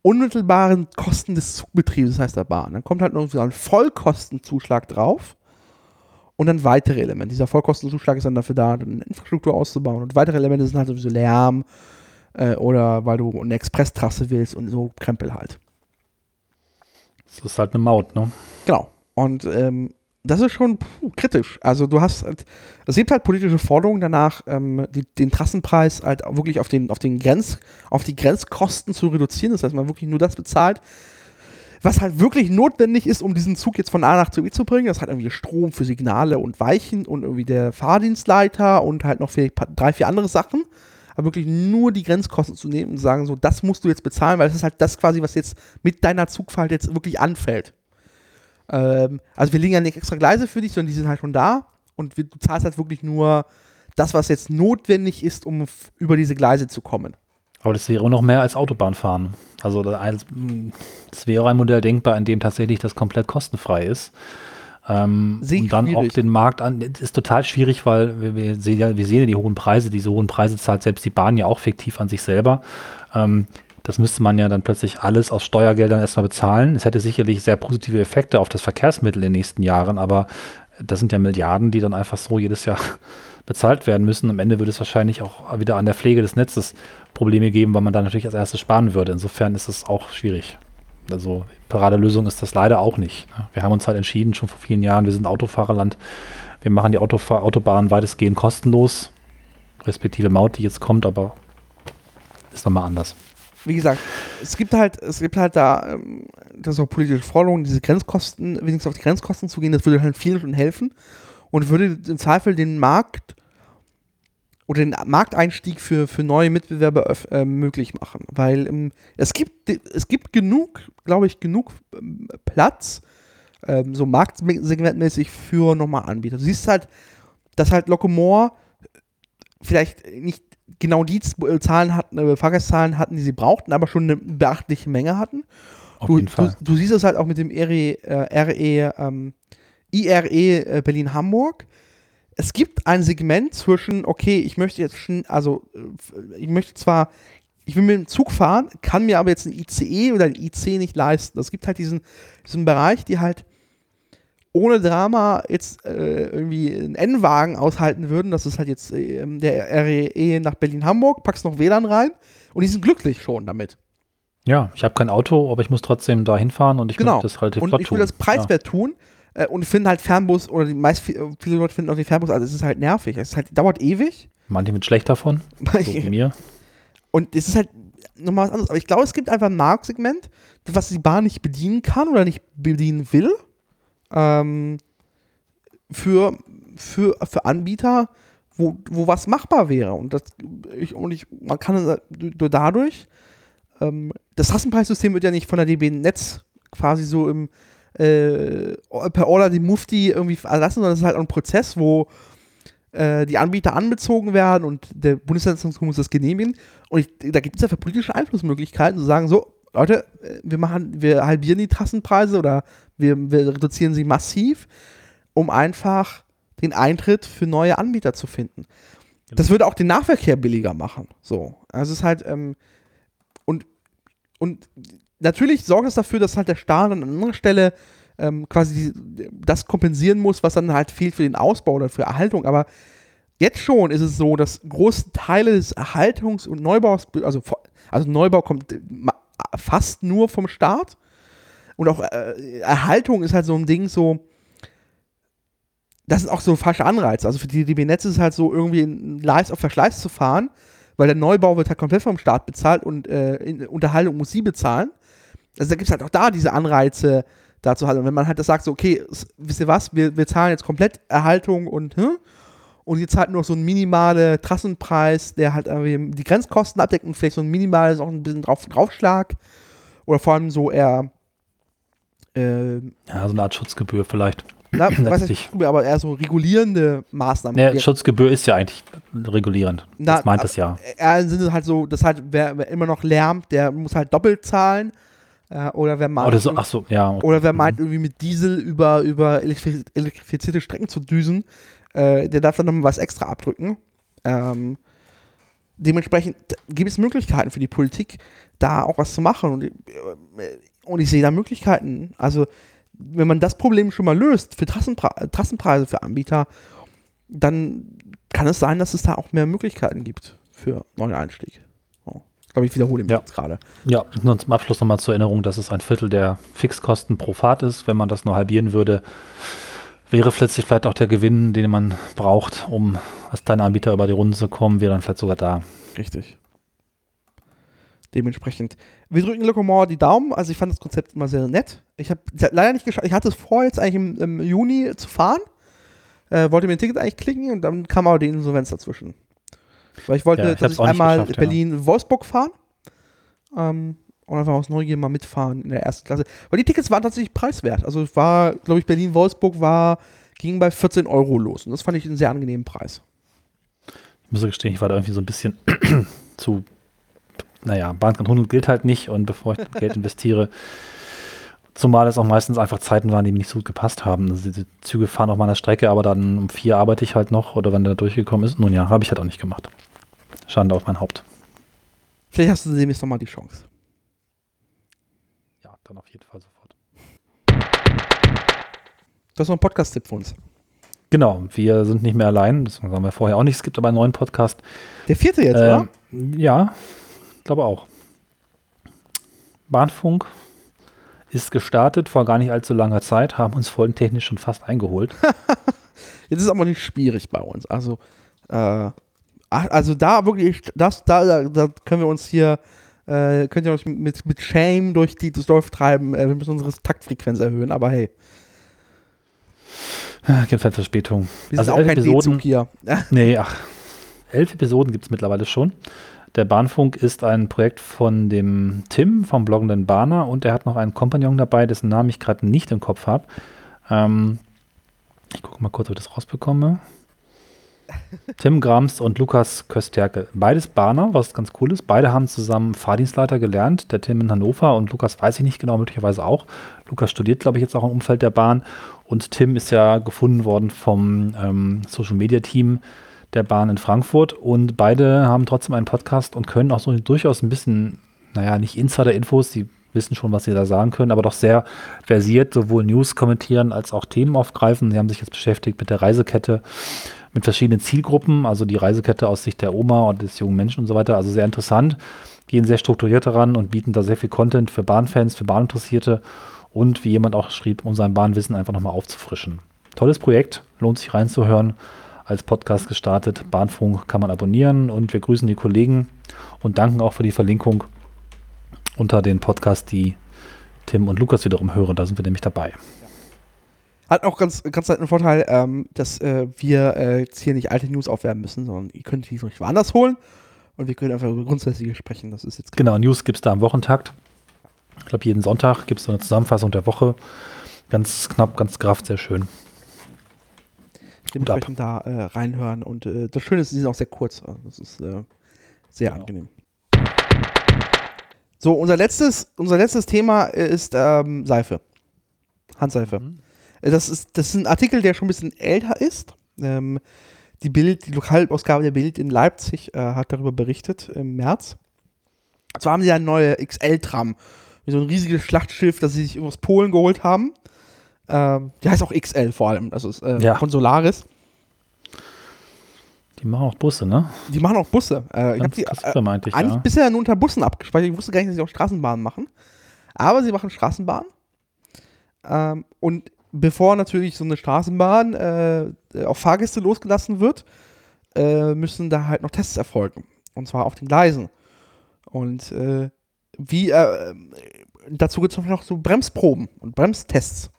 [0.01, 2.73] unmittelbaren Kosten des Zugbetriebs, das heißt der Bahn.
[2.73, 5.35] Dann kommt halt noch so ein Vollkostenzuschlag drauf
[6.35, 7.29] und dann weitere Elemente.
[7.29, 11.09] Dieser Vollkostenzuschlag ist dann dafür da, eine Infrastruktur auszubauen und weitere Elemente sind halt sowieso
[11.09, 11.65] Lärm
[12.33, 15.59] äh, oder weil du eine Expresstrasse willst und so Krempel halt.
[17.25, 18.31] das ist halt eine Maut, ne?
[18.65, 18.89] Genau.
[19.15, 19.93] Und ähm,
[20.27, 21.59] das ist schon puh, kritisch.
[21.61, 22.45] Also du hast halt,
[22.85, 26.99] es gibt halt politische Forderungen danach, ähm, die, den Trassenpreis halt wirklich auf den, auf
[26.99, 27.59] den Grenz,
[27.89, 29.53] auf die Grenzkosten zu reduzieren.
[29.53, 30.81] Das heißt, man wirklich nur das bezahlt,
[31.81, 34.87] was halt wirklich notwendig ist, um diesen Zug jetzt von A nach B zu bringen.
[34.87, 39.29] Das hat irgendwie Strom für Signale und Weichen und irgendwie der Fahrdienstleiter und halt noch
[39.29, 40.63] vielleicht drei, vier andere Sachen.
[41.15, 44.37] Aber wirklich nur die Grenzkosten zu nehmen und sagen, so, das musst du jetzt bezahlen,
[44.37, 47.73] weil das ist halt das quasi, was jetzt mit deiner Zugfahrt jetzt wirklich anfällt.
[48.71, 51.33] Ähm, also wir legen ja nicht extra Gleise für dich, sondern die sind halt schon
[51.33, 53.45] da und wir, du zahlst halt wirklich nur
[53.95, 55.65] das, was jetzt notwendig ist, um
[55.97, 57.15] über diese Gleise zu kommen.
[57.61, 59.33] Aber das wäre noch mehr als Autobahnfahren.
[59.61, 60.25] Also das
[61.25, 64.13] wäre ein Modell denkbar, in dem tatsächlich das komplett kostenfrei ist.
[64.87, 66.11] Ähm, und dann schwierig.
[66.11, 66.79] auch den Markt an.
[66.79, 69.89] Das ist total schwierig, weil wir, wir, sehen ja, wir sehen ja die hohen Preise.
[69.89, 72.61] Diese hohen Preise zahlt selbst die Bahn ja auch fiktiv an sich selber.
[73.13, 73.47] Ähm,
[73.87, 76.75] das müsste man ja dann plötzlich alles aus Steuergeldern erstmal bezahlen.
[76.75, 80.27] Es hätte sicherlich sehr positive Effekte auf das Verkehrsmittel in den nächsten Jahren, aber
[80.77, 82.79] das sind ja Milliarden, die dann einfach so jedes Jahr
[83.45, 84.29] bezahlt werden müssen.
[84.29, 86.73] Am Ende würde es wahrscheinlich auch wieder an der Pflege des Netzes
[87.13, 89.13] Probleme geben, weil man da natürlich als erstes sparen würde.
[89.13, 90.57] Insofern ist es auch schwierig.
[91.09, 93.25] Also Paradelösung ist das leider auch nicht.
[93.53, 95.97] Wir haben uns halt entschieden, schon vor vielen Jahren, wir sind Autofahrerland,
[96.61, 99.11] wir machen die Autofahr Autobahnen weitestgehend kostenlos,
[99.85, 101.35] respektive Maut, die jetzt kommt, aber
[102.51, 103.15] ist nochmal anders.
[103.67, 103.99] Wie gesagt,
[104.41, 108.55] es gibt halt, es gibt halt da, ähm, das ist auch politische Forderungen, diese Grenzkosten,
[108.55, 110.93] wenigstens auf die Grenzkosten zu gehen, das würde halt vielen schon helfen
[111.51, 113.35] und würde im Zweifel den Markt
[114.67, 118.25] oder den Markteinstieg für, für neue Mitbewerber äh, möglich machen.
[118.31, 123.01] Weil ähm, es gibt es gibt genug, glaube ich, genug ähm, Platz,
[123.65, 126.37] ähm, so marktsegmentmäßig für nochmal Anbieter.
[126.37, 126.87] Du siehst halt,
[127.55, 128.51] dass halt Locomore
[129.61, 130.43] vielleicht nicht
[130.79, 134.89] genau die äh, Zahlen hatten, äh, Fahrgastzahlen hatten, die sie brauchten, aber schon eine beachtliche
[134.89, 135.43] Menge hatten.
[135.99, 136.55] Auf Du, jeden Fall.
[136.59, 139.33] du, du siehst es halt auch mit dem RE, äh, RE ähm,
[139.91, 141.65] IRE äh, Berlin-Hamburg.
[142.35, 144.95] es gibt ein Segment zwischen, okay, ich möchte jetzt,
[145.27, 147.09] also äh, ich möchte zwar,
[147.65, 150.77] ich will mit dem Zug fahren, kann mir aber jetzt ein ICE oder ein IC
[150.77, 151.39] nicht leisten.
[151.39, 152.01] Es gibt halt diesen,
[152.45, 153.43] diesen Bereich, die halt
[154.57, 158.31] ohne Drama jetzt äh, irgendwie einen N-Wagen aushalten würden.
[158.31, 162.11] Das ist halt jetzt äh, der RE nach Berlin-Hamburg, packst noch WLAN rein
[162.53, 163.77] und die sind glücklich schon damit.
[164.45, 167.21] Ja, ich habe kein Auto, aber ich muss trotzdem da hinfahren und ich genau.
[167.21, 168.71] das relativ und ich will das preiswert ja.
[168.71, 168.95] tun
[169.33, 172.29] äh, und ich finde halt Fernbus oder die meist viele Leute finden auch den Fernbus,
[172.29, 173.17] also es ist halt nervig.
[173.17, 174.29] Es ist halt, dauert ewig.
[174.47, 176.33] Manche mit schlecht davon, so wie mir.
[177.11, 177.69] Und es ist halt
[178.15, 178.69] nochmal was anderes.
[178.69, 180.29] Aber ich glaube, es gibt einfach ein Marktsegment,
[180.65, 183.31] was die Bahn nicht bedienen kann oder nicht bedienen will.
[184.11, 184.77] Ähm,
[185.91, 186.37] für,
[186.75, 188.09] für, für Anbieter,
[188.55, 189.93] wo, wo was machbar wäre.
[189.93, 190.23] Und, das,
[190.77, 193.07] ich, und ich, man kann dadurch,
[193.79, 197.49] ähm, das Rassenpreissystem wird ja nicht von der DB Netz quasi so im
[197.93, 198.75] äh,
[199.13, 202.07] per Order die Mufti irgendwie erlassen, sondern es ist halt ein Prozess, wo
[202.91, 206.55] äh, die Anbieter anbezogen werden und der Bundesverfassungsgericht muss das genehmigen.
[206.89, 210.57] Und ich, da gibt es ja für politische Einflussmöglichkeiten zu sagen, so, Leute, äh, wir
[210.57, 212.63] machen, wir halbieren die Trassenpreise oder
[212.97, 214.67] wir, wir reduzieren sie massiv,
[215.33, 216.23] um einfach
[216.61, 218.65] den Eintritt für neue Anbieter zu finden.
[219.27, 219.37] Genau.
[219.37, 221.07] Das würde auch den Nahverkehr billiger machen.
[221.21, 221.55] So.
[221.71, 222.55] Also es ist halt, ähm,
[223.45, 223.65] und,
[224.39, 224.67] und
[225.19, 227.73] natürlich sorgt es dafür, dass halt der Staat an anderer Stelle
[228.17, 228.93] ähm, quasi
[229.31, 232.45] das kompensieren muss, was dann halt fehlt für den Ausbau oder für Erhaltung.
[232.45, 232.65] Aber
[233.37, 237.41] jetzt schon ist es so, dass große Teile des Erhaltungs- und Neubaus, also,
[237.91, 238.75] also Neubau kommt
[239.55, 240.97] fast nur vom Staat.
[241.77, 244.19] Und auch äh, Erhaltung ist halt so ein Ding, so,
[246.07, 247.23] das ist auch so ein falscher Anreiz.
[247.23, 248.83] Also für die DB Netz ist es halt so, irgendwie
[249.23, 250.49] Leis auf Verschleiß zu fahren,
[250.97, 254.91] weil der Neubau wird halt komplett vom Staat bezahlt und äh, Unterhaltung muss sie bezahlen.
[255.59, 257.23] Also da gibt es halt auch da diese Anreize
[257.61, 257.97] dazu halt.
[257.97, 259.03] Und wenn man halt das sagt, so, okay,
[259.37, 262.17] wisst ihr was, wir, wir zahlen jetzt komplett Erhaltung und, hm?
[262.85, 267.15] und ihr zahlt nur so einen minimalen Trassenpreis, der halt irgendwie die Grenzkosten abdeckt und
[267.15, 269.33] vielleicht so ein minimales auch ein bisschen drauf, Draufschlag.
[270.05, 271.11] Oder vor allem so eher.
[272.37, 274.43] Äh, ja, so eine Art Schutzgebühr vielleicht.
[274.71, 277.57] Na, weiß ich, aber eher so regulierende Maßnahmen.
[277.59, 278.83] Ja, Schutzgebühr ist ja eigentlich
[279.13, 279.87] regulierend.
[279.97, 280.77] Na, das meint es ja.
[280.97, 284.13] Eher im Sinne halt so, dass halt, wer, wer immer noch lärmt, der muss halt
[284.13, 284.91] doppelt zahlen
[285.49, 287.11] äh, oder wer meint, oder, so, ach so, ja.
[287.23, 291.45] oder wer meint, irgendwie mit Diesel über, über elektrifizierte Strecken zu düsen,
[291.93, 293.77] äh, der darf dann nochmal was extra abdrücken.
[294.23, 294.77] Ähm,
[295.77, 296.35] dementsprechend
[296.69, 298.17] gibt es Möglichkeiten für die Politik,
[298.59, 299.53] da auch was zu machen.
[299.53, 299.71] Und, äh,
[300.87, 302.13] und ich sehe da Möglichkeiten.
[302.17, 302.47] Also,
[302.93, 306.47] wenn man das Problem schon mal löst für Trassenpre Trassenpreise für Anbieter,
[307.27, 307.99] dann
[308.29, 311.61] kann es sein, dass es da auch mehr Möglichkeiten gibt für neuen Einstieg
[312.57, 313.19] glaube, ich wiederhole mich ja.
[313.19, 313.59] jetzt gerade.
[313.85, 317.61] Ja, nur zum Abschluss nochmal zur Erinnerung, dass es ein Viertel der Fixkosten pro Fahrt
[317.61, 317.85] ist.
[317.85, 319.03] Wenn man das nur halbieren würde,
[320.09, 322.97] wäre plötzlich vielleicht auch der Gewinn, den man braucht, um
[323.29, 325.61] als Anbieter über die Runde zu kommen, wäre dann vielleicht sogar da.
[325.99, 326.37] Richtig.
[328.15, 328.75] Dementsprechend.
[329.09, 330.33] Wir drücken Locomore die Daumen.
[330.33, 331.81] Also ich fand das Konzept immer sehr nett.
[331.95, 332.21] Ich habe
[332.51, 333.07] leider nicht geschafft.
[333.07, 335.41] Ich hatte es vor, jetzt eigentlich im, im Juni zu fahren.
[336.29, 339.13] Äh, wollte mir ein Ticket eigentlich klicken und dann kam aber die Insolvenz dazwischen.
[340.05, 342.29] Weil ich wollte, ja, ich dass ich einmal Berlin-Wolfsburg ja.
[342.29, 342.51] fahren
[343.55, 346.25] ähm, und einfach aus Neugier mal mitfahren in der ersten Klasse.
[346.49, 347.85] Weil die Tickets waren tatsächlich preiswert.
[347.85, 349.99] Also es war, glaube ich, Berlin-Wolfsburg war,
[350.37, 351.65] ging bei 14 Euro los.
[351.65, 353.01] Und das fand ich einen sehr angenehmen Preis.
[354.25, 355.57] Ich muss gestehen, ich war da irgendwie so ein bisschen
[356.37, 356.65] zu,
[357.63, 360.49] naja, Bahncard 100 gilt halt nicht und bevor ich Geld investiere,
[361.77, 364.31] Zumal es auch meistens einfach Zeiten waren, die mir nicht so gut gepasst haben.
[364.31, 367.55] Also die Züge fahren auf meiner Strecke, aber dann um vier arbeite ich halt noch
[367.55, 368.57] oder wenn der durchgekommen ist.
[368.57, 369.69] Nun ja, habe ich halt auch nicht gemacht.
[370.47, 371.23] Schande auf mein Haupt.
[372.31, 373.65] Vielleicht hast du demnächst nochmal die Chance.
[375.63, 376.75] Ja, dann auf jeden Fall sofort.
[379.35, 380.33] Du hast noch einen Podcast-Tipp für uns.
[381.11, 382.65] Genau, wir sind nicht mehr allein.
[382.65, 383.55] Das haben wir vorher auch nicht.
[383.55, 384.63] Es gibt aber einen neuen Podcast.
[385.07, 385.87] Der vierte jetzt, äh, oder?
[386.11, 386.73] Ja,
[387.47, 387.87] glaube auch.
[389.69, 390.25] Bahnfunk
[391.29, 395.13] ist gestartet vor gar nicht allzu langer Zeit, haben uns folgentechnisch schon fast eingeholt.
[396.29, 397.65] Jetzt ist es aber nicht schwierig bei uns.
[397.65, 397.99] Also,
[398.49, 398.91] äh,
[399.49, 402.59] also da wirklich, das, da, da können wir uns hier,
[403.07, 406.15] äh, könnt ihr uns mit, mit Shame durch die Dorf treiben.
[406.15, 408.09] Äh, wir müssen unsere Taktfrequenz erhöhen, aber hey.
[410.49, 411.29] Gibt halt Verspätung.
[411.49, 412.67] Wir also sind auch kein Episoden, hier.
[413.11, 413.55] nee, ach.
[414.31, 415.71] Elf Episoden gibt es mittlerweile schon.
[416.37, 420.75] Der Bahnfunk ist ein Projekt von dem Tim vom bloggenden Bahner und er hat noch
[420.75, 423.25] einen Kompagnon dabei, dessen Namen ich gerade nicht im Kopf habe.
[423.89, 424.37] Ähm,
[425.33, 426.77] ich gucke mal kurz, ob ich das rausbekomme.
[428.37, 430.27] Tim Grams und Lukas Kösterke.
[430.35, 431.87] Beides Bahner, was ganz cool ist.
[431.87, 433.91] Beide haben zusammen Fahrdienstleiter gelernt.
[433.91, 436.45] Der Tim in Hannover und Lukas weiß ich nicht genau, möglicherweise auch.
[436.87, 438.61] Lukas studiert, glaube ich, jetzt auch im Umfeld der Bahn.
[439.05, 442.79] Und Tim ist ja gefunden worden vom ähm, Social Media Team
[443.33, 444.33] der Bahn in Frankfurt.
[444.33, 447.99] Und beide haben trotzdem einen Podcast und können auch so durchaus ein bisschen,
[448.33, 451.65] naja, nicht Insider-Infos, die wissen schon, was sie da sagen können, aber doch sehr
[452.05, 454.91] versiert sowohl News kommentieren als auch Themen aufgreifen.
[454.91, 456.61] Sie haben sich jetzt beschäftigt mit der Reisekette,
[457.33, 460.87] mit verschiedenen Zielgruppen, also die Reisekette aus Sicht der Oma und des jungen Menschen und
[460.87, 461.17] so weiter.
[461.17, 461.97] Also sehr interessant,
[462.47, 466.21] gehen sehr strukturiert daran und bieten da sehr viel Content für Bahnfans, für Bahninteressierte
[466.71, 469.59] und wie jemand auch schrieb, um sein Bahnwissen einfach nochmal aufzufrischen.
[469.95, 471.73] Tolles Projekt, lohnt sich reinzuhören.
[472.27, 473.49] Als Podcast gestartet.
[473.49, 476.09] Bahnfunk kann man abonnieren und wir grüßen die Kollegen
[476.61, 477.85] und danken auch für die Verlinkung
[478.97, 480.17] unter den Podcast, die
[480.85, 481.95] Tim und Lukas wiederum hören.
[481.95, 482.73] Da sind wir nämlich dabei.
[484.09, 487.87] Hat auch ganz, ganz einen Vorteil, ähm, dass äh, wir äh, jetzt hier nicht alte
[487.87, 490.17] News aufwärmen müssen, sondern ihr könnt die euch woanders holen
[490.75, 492.31] und wir können einfach über grundsätzliche sprechen.
[492.31, 494.13] Das ist jetzt genau, News gibt es da am Wochentakt.
[494.99, 497.15] Ich glaube, jeden Sonntag gibt es so eine Zusammenfassung der Woche.
[497.89, 499.47] Ganz knapp, ganz kraft, sehr schön.
[501.45, 504.41] Dementsprechend da äh, reinhören und äh, das Schöne ist, sie sind auch sehr kurz.
[504.45, 505.23] Also das ist äh,
[505.89, 506.21] sehr genau.
[506.21, 506.49] angenehm.
[508.59, 511.81] So, unser letztes, unser letztes Thema ist ähm, Seife.
[512.77, 513.19] Handseife.
[513.19, 513.39] Mhm.
[513.81, 516.33] Äh, das, ist, das ist ein Artikel, der schon ein bisschen älter ist.
[516.59, 516.99] Ähm,
[517.63, 521.77] die Bild, die Lokalausgabe der Bild in Leipzig äh, hat darüber berichtet im März.
[522.79, 524.35] Zwar haben sie eine neue XL-Tram,
[524.85, 527.53] so ein riesiges Schlachtschiff, das sie sich aus Polen geholt haben.
[528.29, 530.55] Ähm, die heißt auch XL vor allem, das ist äh, ja.
[530.55, 531.25] von Solaris.
[533.39, 534.29] Die machen auch Busse, ne?
[534.49, 535.23] Die machen auch Busse.
[535.33, 536.77] Äh, ich habe die äh, ich, eigentlich ja.
[536.77, 538.09] bisher nur unter Bussen abgespeichert.
[538.09, 539.47] Ich wusste gar nicht, dass sie auch Straßenbahnen machen.
[540.15, 541.29] Aber sie machen Straßenbahnen.
[542.43, 547.63] Ähm, und bevor natürlich so eine Straßenbahn äh, auf Fahrgäste losgelassen wird,
[548.35, 550.23] äh, müssen da halt noch Tests erfolgen.
[550.55, 551.49] Und zwar auf den Gleisen.
[552.25, 553.09] Und äh,
[553.57, 554.33] wie äh,
[555.09, 557.69] dazu gibt es noch so Bremsproben und Bremstests.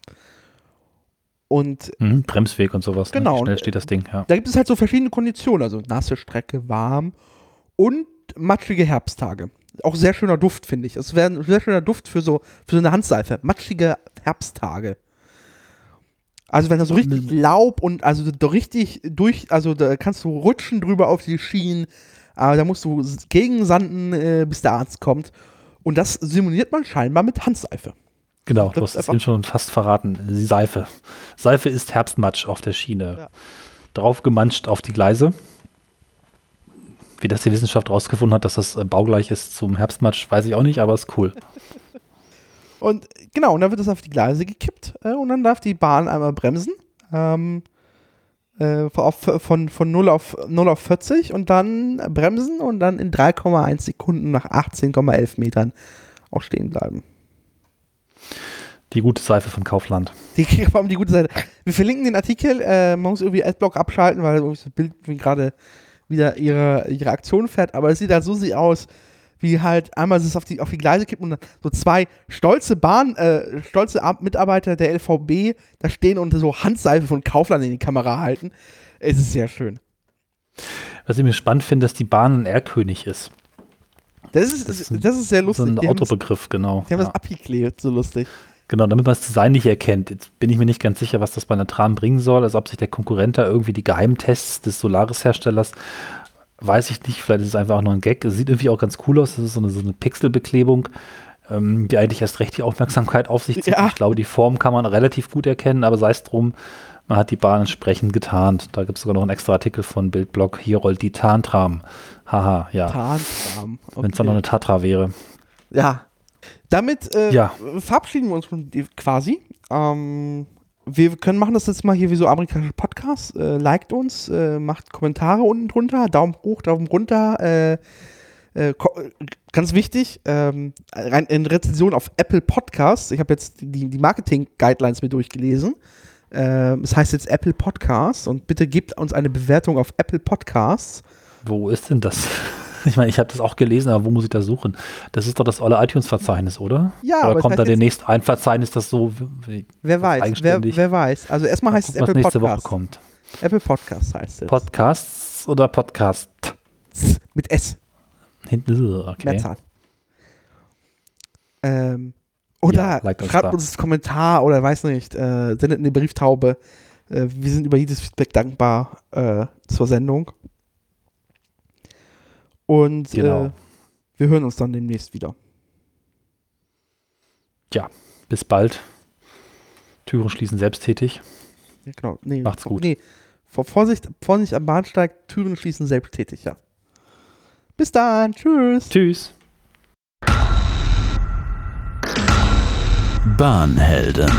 [1.49, 3.13] Und mhm, Bremsweg und sowas.
[3.13, 3.21] Ne?
[3.21, 3.39] Genau.
[3.39, 3.45] Ne?
[3.45, 4.25] Schnell steht das Ding, ja.
[4.29, 7.15] Da gibt es halt so verschiedene Konditionen, also nasse Strecke, warm
[7.77, 8.07] und
[8.37, 9.51] matschige Herbsttage.
[9.83, 10.97] Auch sehr schöner Duft, finde ich.
[10.97, 13.39] Es wäre ein sehr schöner Duft für so, für so eine Handseife.
[13.43, 14.99] Matschige Herbsttage.
[16.49, 20.81] Also wenn da so richtig Laub und also richtig durch, also da kannst du rutschen
[20.81, 21.87] drüber auf die Schienen,
[22.35, 25.31] aber da musst du gegensanden, äh, bis der Arzt kommt.
[25.83, 27.93] Und das simuliert man scheinbar mit Handseife.
[28.49, 30.19] Genau, du hast es eben schon fast verraten.
[30.27, 30.87] Die Seife.
[31.37, 33.17] Seife ist Herbstmatsch auf der Schiene.
[33.19, 33.29] Ja.
[33.93, 35.35] Drauf gemanscht auf die Gleise.
[37.21, 40.55] Wie das die Wissenschaft rausgefunden hat, dass das äh, baugleich ist zum Herbstmatsch, weiß ich
[40.55, 41.35] auch nicht, aber ist cool.
[42.81, 45.75] Und genau, und dann wird es auf die Gleise gekippt äh, und dann darf die
[45.75, 46.75] Bahn einmal bremsen.
[47.13, 47.65] Ähm,
[48.61, 53.11] äh, auf, von, von 0 auf, 0 auf 40 und dann bremsen und dann in
[53.11, 55.73] 3,1 Sekunden nach 18,11 Metern
[56.31, 57.03] auch stehen bleiben.
[58.95, 60.13] Die gute Seife von Kaufland.
[60.37, 61.29] Die, vor allem die gute Seite.
[61.65, 62.61] Wir verlinken den Artikel.
[62.61, 65.53] Äh, man muss irgendwie Adblock abschalten, weil das Bild gerade
[66.09, 67.75] wieder ihre, ihre Aktion fährt.
[67.75, 68.87] Aber es sieht halt so aus,
[69.41, 72.77] wie halt einmal es auf die, auf die Gleise kippt und dann so zwei stolze
[72.77, 77.79] Bahn, äh, stolze Mitarbeiter der LVB da stehen und so Handseife von Kaufland in die
[77.79, 78.51] Kamera halten.
[78.99, 79.79] Es ist sehr schön.
[81.07, 83.31] Was ich mir spannend finde, dass die Bahn ein R-König ist.
[84.33, 85.67] Das ist, das, das ist sehr lustig.
[85.67, 86.85] So ein Autobegriff, genau.
[86.89, 87.07] Die haben ja.
[87.07, 88.29] das abgeklebt, so lustig.
[88.69, 90.11] Genau, damit man das Design nicht erkennt.
[90.11, 92.55] Jetzt bin ich mir nicht ganz sicher, was das bei einer Tram bringen soll, als
[92.55, 95.73] ob sich der Konkurrent da irgendwie die Geheimtests des Solaris-Herstellers,
[96.61, 98.25] weiß ich nicht, vielleicht ist es einfach auch nur ein Gag.
[98.25, 99.37] Es sieht irgendwie auch ganz cool aus.
[99.37, 100.89] Das ist so eine, so eine Pixelbeklebung,
[101.51, 103.75] ähm, die eigentlich erst recht die Aufmerksamkeit auf sich zieht.
[103.75, 103.87] Ja.
[103.87, 106.53] Ich glaube, die Form kann man relativ gut erkennen, aber sei es drum,
[107.07, 108.69] man hat die Bahn entsprechend getarnt.
[108.73, 110.59] Da gibt es sogar noch einen extra Artikel von Bildblog.
[110.59, 111.83] Hier rollt die Tarntram.
[112.27, 112.91] Haha, ja.
[112.91, 113.79] Tarntram.
[113.87, 114.03] Okay.
[114.03, 115.11] Wenn es dann noch eine Tatra wäre.
[115.71, 116.03] Ja.
[116.71, 117.53] Damit äh, ja.
[117.79, 118.49] verabschieden wir uns
[118.97, 119.43] quasi.
[119.71, 120.47] Ähm,
[120.85, 123.35] wir können machen das jetzt mal hier wie so amerikanische Podcasts.
[123.37, 127.39] Äh, liked uns, äh, macht Kommentare unten drunter, Daumen hoch, Daumen runter.
[127.41, 127.79] Äh,
[128.55, 128.75] äh
[129.53, 130.73] ganz wichtig, ähm,
[131.29, 133.11] in Rezension auf Apple Podcasts.
[133.11, 135.75] Ich habe jetzt die, die Marketing-Guidelines mir durchgelesen.
[136.31, 141.03] Ähm, es heißt jetzt Apple Podcasts und bitte gebt uns eine Bewertung auf Apple Podcasts.
[141.45, 142.29] Wo ist denn das?
[142.89, 144.77] Ich meine, ich habe das auch gelesen, aber wo muss ich da suchen?
[145.13, 146.93] Das ist doch das olle iTunes-Verzeichnis, oder?
[147.03, 149.13] Ja, oder kommt da demnächst ein Verzeichnis, das so
[149.83, 151.31] Wer weiß, wer, wer, weiß.
[151.31, 152.65] Also erstmal heißt gucken, es Apple nächste Podcast.
[152.65, 153.01] Woche kommt.
[153.43, 154.49] Apple Podcasts heißt es.
[154.49, 156.31] Podcasts oder Podcast?
[157.35, 157.77] Mit S.
[158.49, 159.31] Hinten, okay.
[159.31, 159.57] Mehrzahl.
[161.63, 162.15] Ähm,
[162.61, 166.57] oder ja, schreibt uns einen Kommentar oder weiß nicht, äh, sendet eine Brieftaube.
[167.11, 170.33] Äh, wir sind über jedes Feedback dankbar äh, zur Sendung.
[172.71, 173.47] Und genau.
[173.47, 173.51] Äh,
[174.19, 175.35] wir hören uns dann demnächst wieder.
[177.73, 177.89] Ja,
[178.29, 178.81] bis bald.
[180.07, 181.21] Türen schließen selbsttätig.
[181.87, 182.19] Ja, genau.
[182.23, 182.83] Nee, Macht's gut.
[182.83, 182.99] Nee.
[183.47, 186.57] Vor- Vorsicht, Vorsicht am Bahnsteig, Türen schließen selbsttätig, ja.
[187.79, 188.89] Bis dann, tschüss.
[188.91, 189.33] Tschüss.
[193.37, 194.31] Bahnhelden.